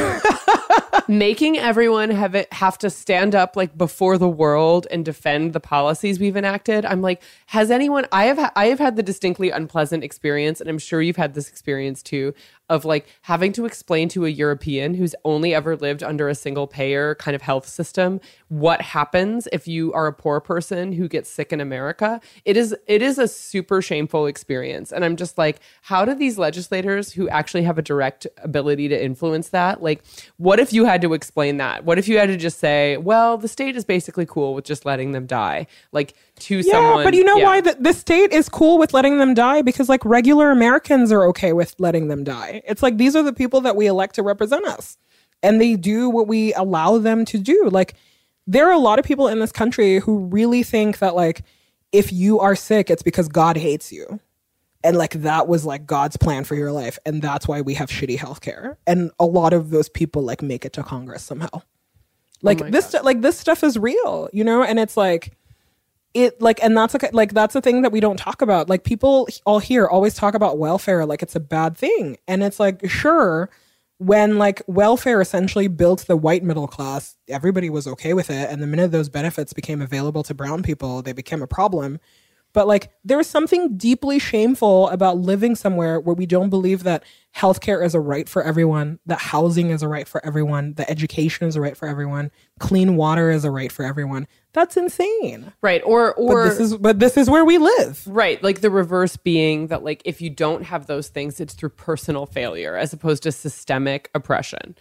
making 1.08 1.58
everyone 1.58 2.10
have 2.10 2.34
it 2.34 2.50
have 2.52 2.78
to 2.78 2.88
stand 2.88 3.34
up 3.34 3.56
like 3.56 3.76
before 3.76 4.16
the 4.16 4.28
world 4.28 4.86
and 4.90 5.04
defend 5.04 5.52
the 5.52 5.60
policies 5.60 6.18
we've 6.18 6.36
enacted. 6.36 6.86
I'm 6.86 7.02
like, 7.02 7.22
has 7.46 7.70
anyone? 7.70 8.06
I 8.12 8.24
have 8.24 8.52
I 8.56 8.66
have 8.66 8.78
had 8.78 8.96
the 8.96 9.02
distinctly 9.02 9.50
unpleasant 9.50 10.02
experience, 10.02 10.60
and 10.60 10.70
I'm 10.70 10.78
sure 10.78 11.02
you've 11.02 11.16
had 11.16 11.34
this 11.34 11.48
experience 11.48 12.02
too, 12.02 12.34
of 12.68 12.84
like 12.84 13.06
having 13.22 13.52
to 13.52 13.66
explain 13.66 14.08
to 14.08 14.24
a 14.24 14.28
European 14.28 14.94
who's 14.94 15.14
only 15.24 15.54
ever 15.54 15.76
lived 15.76 16.02
under 16.02 16.28
a 16.28 16.34
single 16.34 16.66
payer 16.66 17.14
kind 17.16 17.34
of 17.34 17.42
health 17.42 17.68
system 17.68 18.20
what 18.48 18.80
happens 18.80 19.48
if 19.52 19.66
you 19.66 19.92
are 19.92 20.06
a 20.06 20.12
poor 20.12 20.40
person 20.40 20.92
who 20.92 21.08
gets 21.08 21.28
sick 21.28 21.52
in 21.52 21.60
America. 21.60 22.20
It 22.44 22.56
is 22.56 22.74
it 22.86 23.02
is 23.02 23.18
a 23.18 23.26
super 23.26 23.82
shameful 23.82 24.26
experience, 24.26 24.92
and 24.92 25.04
I'm 25.04 25.16
just 25.16 25.36
like, 25.38 25.60
how 25.82 26.04
do 26.04 26.14
these 26.14 26.38
legislators 26.38 27.12
who 27.12 27.28
actually 27.28 27.64
have 27.64 27.78
a 27.78 27.82
direct 27.82 28.26
ability 28.38 28.88
to 28.88 29.04
influence 29.04 29.48
that, 29.50 29.82
like, 29.82 30.02
what 30.36 30.60
if 30.60 30.72
you 30.72 30.84
had 30.84 31.02
to 31.02 31.14
explain 31.14 31.56
that? 31.56 31.84
What 31.84 31.98
if 31.98 32.06
you 32.06 32.18
had 32.18 32.28
to 32.28 32.36
just 32.36 32.58
say, 32.58 32.96
well, 32.96 33.36
the 33.36 33.48
state 33.48 33.76
is 33.76 33.84
basically 33.84 34.26
cool 34.26 34.54
with 34.54 34.64
just 34.64 34.84
letting 34.84 35.12
them 35.12 35.26
die, 35.26 35.66
like 35.92 36.14
to 36.40 36.58
Yeah, 36.58 36.72
someone? 36.72 37.04
but 37.04 37.14
you 37.14 37.24
know 37.24 37.36
yeah. 37.38 37.44
why 37.44 37.60
the, 37.60 37.76
the 37.80 37.92
state 37.92 38.32
is 38.32 38.48
cool 38.48 38.78
with 38.78 38.94
letting 38.94 39.18
them 39.18 39.34
die 39.34 39.62
because 39.62 39.88
like 39.88 40.04
regular 40.04 40.50
Americans 40.50 41.10
are 41.10 41.26
okay 41.28 41.52
with 41.52 41.74
letting 41.78 42.08
them 42.08 42.22
die. 42.24 42.53
It's 42.66 42.82
like 42.82 42.98
these 42.98 43.16
are 43.16 43.22
the 43.22 43.32
people 43.32 43.60
that 43.62 43.76
we 43.76 43.86
elect 43.86 44.14
to 44.16 44.22
represent 44.22 44.66
us, 44.66 44.96
and 45.42 45.60
they 45.60 45.76
do 45.76 46.08
what 46.10 46.28
we 46.28 46.52
allow 46.54 46.98
them 46.98 47.24
to 47.26 47.38
do. 47.38 47.68
Like 47.70 47.94
there 48.46 48.68
are 48.68 48.72
a 48.72 48.78
lot 48.78 48.98
of 48.98 49.04
people 49.04 49.28
in 49.28 49.40
this 49.40 49.52
country 49.52 49.98
who 49.98 50.18
really 50.26 50.62
think 50.62 50.98
that 50.98 51.14
like 51.14 51.42
if 51.92 52.12
you 52.12 52.40
are 52.40 52.56
sick, 52.56 52.90
it's 52.90 53.02
because 53.02 53.28
God 53.28 53.56
hates 53.56 53.92
you. 53.92 54.20
And 54.82 54.98
like 54.98 55.12
that 55.22 55.48
was 55.48 55.64
like 55.64 55.86
God's 55.86 56.16
plan 56.16 56.44
for 56.44 56.56
your 56.56 56.72
life. 56.72 56.98
And 57.06 57.22
that's 57.22 57.48
why 57.48 57.62
we 57.62 57.74
have 57.74 57.88
shitty 57.88 58.18
healthcare. 58.18 58.76
And 58.86 59.12
a 59.18 59.24
lot 59.24 59.52
of 59.52 59.70
those 59.70 59.88
people 59.88 60.22
like 60.22 60.42
make 60.42 60.64
it 60.64 60.74
to 60.74 60.82
Congress 60.82 61.22
somehow. 61.22 61.48
Oh 61.52 61.62
like 62.42 62.60
my 62.60 62.70
this, 62.70 62.92
like 63.02 63.22
this 63.22 63.38
stuff 63.38 63.64
is 63.64 63.78
real, 63.78 64.28
you 64.32 64.44
know? 64.44 64.62
And 64.62 64.78
it's 64.78 64.96
like, 64.96 65.32
it 66.14 66.40
like 66.40 66.62
and 66.62 66.76
that's 66.76 66.94
like 66.94 67.12
like 67.12 67.34
that's 67.34 67.54
a 67.56 67.60
thing 67.60 67.82
that 67.82 67.92
we 67.92 68.00
don't 68.00 68.16
talk 68.16 68.40
about. 68.40 68.68
Like 68.68 68.84
people 68.84 69.28
all 69.44 69.58
here 69.58 69.86
always 69.86 70.14
talk 70.14 70.34
about 70.34 70.58
welfare 70.58 71.04
like 71.04 71.22
it's 71.22 71.36
a 71.36 71.40
bad 71.40 71.76
thing. 71.76 72.16
And 72.26 72.42
it's 72.42 72.60
like 72.60 72.88
sure 72.88 73.50
when 73.98 74.38
like 74.38 74.62
welfare 74.66 75.20
essentially 75.20 75.68
built 75.68 76.06
the 76.06 76.16
white 76.16 76.42
middle 76.42 76.66
class 76.66 77.16
everybody 77.28 77.68
was 77.68 77.86
okay 77.86 78.14
with 78.14 78.30
it. 78.30 78.50
And 78.50 78.62
the 78.62 78.66
minute 78.66 78.92
those 78.92 79.08
benefits 79.08 79.52
became 79.52 79.82
available 79.82 80.22
to 80.22 80.34
brown 80.34 80.62
people 80.62 81.02
they 81.02 81.12
became 81.12 81.42
a 81.42 81.48
problem 81.48 81.98
but 82.54 82.66
like 82.66 82.90
there 83.04 83.20
is 83.20 83.26
something 83.26 83.76
deeply 83.76 84.18
shameful 84.18 84.88
about 84.88 85.18
living 85.18 85.54
somewhere 85.54 86.00
where 86.00 86.14
we 86.14 86.24
don't 86.24 86.48
believe 86.48 86.84
that 86.84 87.04
healthcare 87.36 87.84
is 87.84 87.94
a 87.94 88.00
right 88.00 88.28
for 88.28 88.42
everyone, 88.42 88.98
that 89.04 89.20
housing 89.20 89.70
is 89.70 89.82
a 89.82 89.88
right 89.88 90.08
for 90.08 90.24
everyone, 90.24 90.72
that 90.74 90.88
education 90.88 91.46
is 91.46 91.56
a 91.56 91.60
right 91.60 91.76
for 91.76 91.86
everyone, 91.86 92.30
clean 92.60 92.96
water 92.96 93.30
is 93.30 93.44
a 93.44 93.50
right 93.50 93.70
for 93.70 93.84
everyone. 93.84 94.26
That's 94.54 94.76
insane. 94.76 95.52
right? 95.60 95.82
Or 95.84 96.14
or 96.14 96.28
But 96.28 96.34
or 96.34 96.48
this 96.48 96.60
is 96.60 96.76
but 96.78 96.98
this 97.00 97.16
is 97.16 97.28
where 97.28 97.44
we 97.44 97.58
live. 97.58 98.02
Right. 98.06 98.42
Like 98.42 98.60
the 98.60 98.70
reverse 98.70 99.16
being 99.16 99.66
that, 99.66 99.82
like, 99.82 100.00
if 100.04 100.22
you 100.22 100.30
don't 100.30 100.62
have 100.62 100.86
those 100.86 101.08
things, 101.08 101.40
it's 101.40 101.54
through 101.54 101.70
personal 101.70 102.24
failure 102.24 102.76
as 102.76 102.92
opposed 102.92 103.24
to 103.24 103.32
systemic 103.32 104.10
oppression 104.14 104.76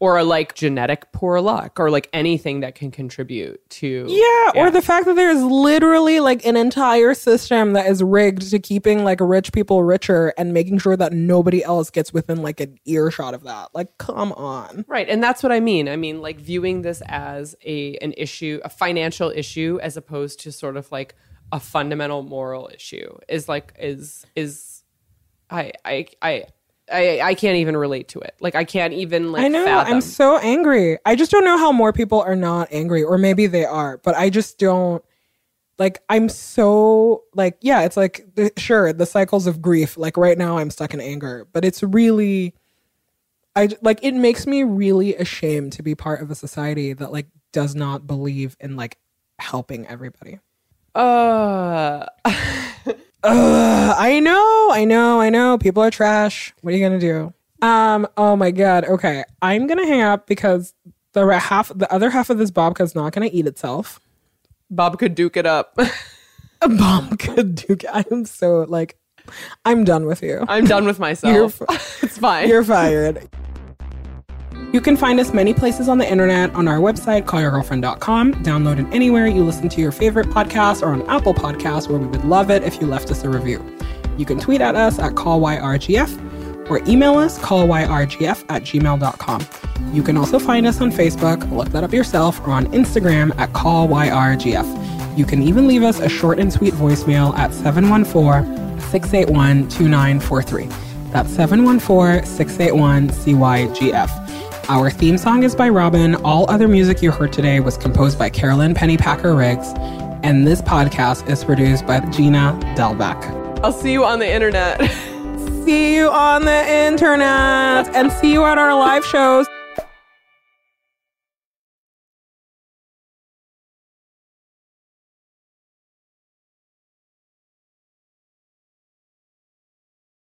or 0.00 0.22
like 0.22 0.54
genetic 0.54 1.10
poor 1.12 1.40
luck 1.40 1.80
or 1.80 1.90
like 1.90 2.08
anything 2.12 2.60
that 2.60 2.74
can 2.74 2.90
contribute 2.90 3.68
to. 3.68 4.06
Yeah, 4.08 4.62
or 4.62 4.70
the 4.70 4.82
fact 4.82 5.06
that 5.06 5.16
there's 5.16 5.42
literally 5.42 6.20
like 6.20 6.46
an 6.46 6.56
entire 6.56 7.14
system 7.14 7.72
that 7.72 7.86
is 7.86 8.02
rigged 8.02 8.48
to 8.50 8.58
keeping 8.58 9.02
like 9.02 9.18
rich 9.20 9.52
people 9.52 9.82
richer 9.82 10.32
and 10.38 10.52
making 10.52 10.78
sure 10.78 10.96
that 10.96 11.12
nobody 11.12 11.64
else 11.64 11.90
gets 11.90 12.12
within 12.12 12.42
like 12.42 12.60
an 12.60 12.78
earshot 12.84 13.34
of 13.34 13.42
that. 13.42 13.70
Like, 13.74 13.98
come 13.98 14.32
on. 14.32 14.84
Right. 14.86 15.08
And 15.08 15.22
that's 15.22 15.42
what 15.42 15.50
I 15.50 15.60
mean. 15.60 15.88
I 15.88 15.96
mean, 15.96 16.20
like 16.22 16.38
viewing 16.38 16.82
this 16.82 17.02
as 17.06 17.56
a 17.64 17.96
an 17.96 18.14
issue, 18.16 18.60
a 18.64 18.68
financial 18.68 19.30
issue, 19.30 19.80
as 19.82 19.96
opposed 19.96 20.40
to 20.40 20.52
sort 20.52 20.76
of 20.76 20.90
like 20.92 21.16
a 21.50 21.58
fundamental 21.58 22.22
moral 22.22 22.70
issue 22.72 23.16
is 23.28 23.48
like 23.48 23.74
is 23.78 24.26
is 24.36 24.82
I 25.50 25.72
I 25.84 26.06
I 26.20 26.44
I, 26.92 27.20
I 27.20 27.34
can't 27.34 27.56
even 27.56 27.76
relate 27.76 28.08
to 28.08 28.20
it. 28.20 28.34
Like 28.40 28.54
I 28.54 28.64
can't 28.64 28.92
even 28.92 29.32
like 29.32 29.44
I 29.44 29.48
know. 29.48 29.64
fathom. 29.64 29.94
I'm 29.94 30.00
so 30.00 30.38
angry. 30.38 30.98
I 31.04 31.16
just 31.16 31.30
don't 31.30 31.44
know 31.44 31.58
how 31.58 31.72
more 31.72 31.92
people 31.92 32.20
are 32.20 32.36
not 32.36 32.68
angry, 32.70 33.02
or 33.02 33.18
maybe 33.18 33.46
they 33.46 33.64
are, 33.64 33.98
but 33.98 34.14
I 34.14 34.30
just 34.30 34.58
don't. 34.58 35.04
Like 35.78 36.02
I'm 36.08 36.28
so 36.28 37.24
like 37.34 37.56
yeah, 37.60 37.82
it's 37.82 37.96
like 37.96 38.26
the, 38.34 38.52
sure 38.56 38.92
the 38.92 39.06
cycles 39.06 39.46
of 39.46 39.62
grief. 39.62 39.96
Like 39.96 40.16
right 40.16 40.36
now 40.36 40.58
I'm 40.58 40.70
stuck 40.70 40.92
in 40.94 41.00
anger, 41.00 41.46
but 41.52 41.64
it's 41.64 41.82
really, 41.82 42.54
I 43.54 43.68
like 43.82 44.00
it 44.02 44.14
makes 44.14 44.46
me 44.46 44.64
really 44.64 45.14
ashamed 45.14 45.72
to 45.74 45.82
be 45.82 45.94
part 45.94 46.20
of 46.20 46.30
a 46.30 46.34
society 46.34 46.94
that 46.94 47.12
like 47.12 47.26
does 47.52 47.74
not 47.74 48.06
believe 48.06 48.56
in 48.60 48.76
like 48.76 48.98
helping 49.38 49.86
everybody. 49.86 50.40
uh 50.94 52.06
Ugh, 53.24 53.96
I 53.98 54.20
know, 54.20 54.70
I 54.72 54.84
know, 54.84 55.20
I 55.20 55.30
know. 55.30 55.58
People 55.58 55.82
are 55.82 55.90
trash. 55.90 56.54
What 56.60 56.72
are 56.72 56.76
you 56.76 56.84
gonna 56.84 57.00
do? 57.00 57.32
Um. 57.60 58.06
Oh 58.16 58.36
my 58.36 58.50
god. 58.50 58.84
Okay, 58.84 59.24
I'm 59.42 59.66
gonna 59.66 59.86
hang 59.86 60.02
up 60.02 60.26
because 60.26 60.74
the 61.12 61.24
re- 61.24 61.38
half, 61.38 61.72
the 61.74 61.92
other 61.92 62.10
half 62.10 62.30
of 62.30 62.38
this 62.38 62.50
babka 62.50 62.82
is 62.82 62.94
not 62.94 63.12
gonna 63.12 63.30
eat 63.32 63.46
itself. 63.46 64.00
Bob 64.70 64.98
could 64.98 65.14
duke 65.14 65.36
it 65.36 65.46
up. 65.46 65.76
A 66.62 67.16
could 67.18 67.54
duke. 67.54 67.84
It. 67.84 67.90
I'm 67.92 68.24
so 68.24 68.64
like, 68.68 68.96
I'm 69.64 69.84
done 69.84 70.06
with 70.06 70.22
you. 70.22 70.44
I'm 70.48 70.64
done 70.66 70.86
with 70.86 70.98
myself. 70.98 71.60
You're 71.60 71.68
it's 72.02 72.18
fine. 72.18 72.48
You're 72.48 72.64
fired. 72.64 73.28
You 74.70 74.82
can 74.82 74.98
find 74.98 75.18
us 75.18 75.32
many 75.32 75.54
places 75.54 75.88
on 75.88 75.96
the 75.96 76.10
internet 76.10 76.54
on 76.54 76.68
our 76.68 76.76
website, 76.76 77.24
callyourgirlfriend.com. 77.24 78.34
Download 78.44 78.78
it 78.78 78.94
anywhere 78.94 79.26
you 79.26 79.42
listen 79.42 79.70
to 79.70 79.80
your 79.80 79.92
favorite 79.92 80.26
podcast 80.26 80.82
or 80.82 80.88
on 80.88 81.08
Apple 81.08 81.32
Podcasts, 81.32 81.88
where 81.88 81.98
we 81.98 82.06
would 82.06 82.24
love 82.24 82.50
it 82.50 82.62
if 82.62 82.78
you 82.78 82.86
left 82.86 83.10
us 83.10 83.24
a 83.24 83.30
review. 83.30 83.64
You 84.18 84.26
can 84.26 84.38
tweet 84.38 84.60
at 84.60 84.76
us 84.76 84.98
at 84.98 85.12
callyrgf 85.12 86.68
or 86.70 86.82
email 86.86 87.16
us 87.16 87.38
callyrgf 87.38 88.44
at 88.50 88.62
gmail.com. 88.62 89.46
You 89.94 90.02
can 90.02 90.18
also 90.18 90.38
find 90.38 90.66
us 90.66 90.82
on 90.82 90.92
Facebook, 90.92 91.50
look 91.50 91.70
that 91.70 91.82
up 91.82 91.94
yourself, 91.94 92.38
or 92.46 92.50
on 92.50 92.66
Instagram 92.66 93.34
at 93.38 93.50
callyrgf. 93.54 95.16
You 95.16 95.24
can 95.24 95.42
even 95.42 95.66
leave 95.66 95.82
us 95.82 95.98
a 95.98 96.10
short 96.10 96.38
and 96.38 96.52
sweet 96.52 96.74
voicemail 96.74 97.34
at 97.38 97.54
714 97.54 98.80
681 98.80 99.62
2943. 99.70 100.66
That's 101.10 101.30
714 101.30 102.26
681 102.26 103.08
CYGF. 103.08 104.27
Our 104.70 104.90
theme 104.90 105.16
song 105.16 105.44
is 105.44 105.56
by 105.56 105.70
Robyn. 105.70 106.14
All 106.24 106.44
other 106.50 106.68
music 106.68 107.00
you 107.00 107.10
heard 107.10 107.32
today 107.32 107.58
was 107.60 107.78
composed 107.78 108.18
by 108.18 108.28
Carolyn 108.28 108.74
Pennypacker 108.74 109.34
Riggs. 109.34 109.72
And 110.22 110.46
this 110.46 110.60
podcast 110.60 111.26
is 111.26 111.42
produced 111.42 111.86
by 111.86 112.00
Gina 112.10 112.58
Delvac. 112.76 113.24
I'll 113.64 113.72
see 113.72 113.92
you 113.92 114.04
on 114.04 114.18
the 114.18 114.30
internet. 114.30 114.78
See 115.64 115.96
you 115.96 116.10
on 116.10 116.46
the 116.46 116.86
internet 116.86 117.94
and 117.94 118.10
see 118.10 118.32
you 118.32 118.44
at 118.46 118.56
our 118.56 118.74
live 118.74 119.04
shows. 119.04 119.46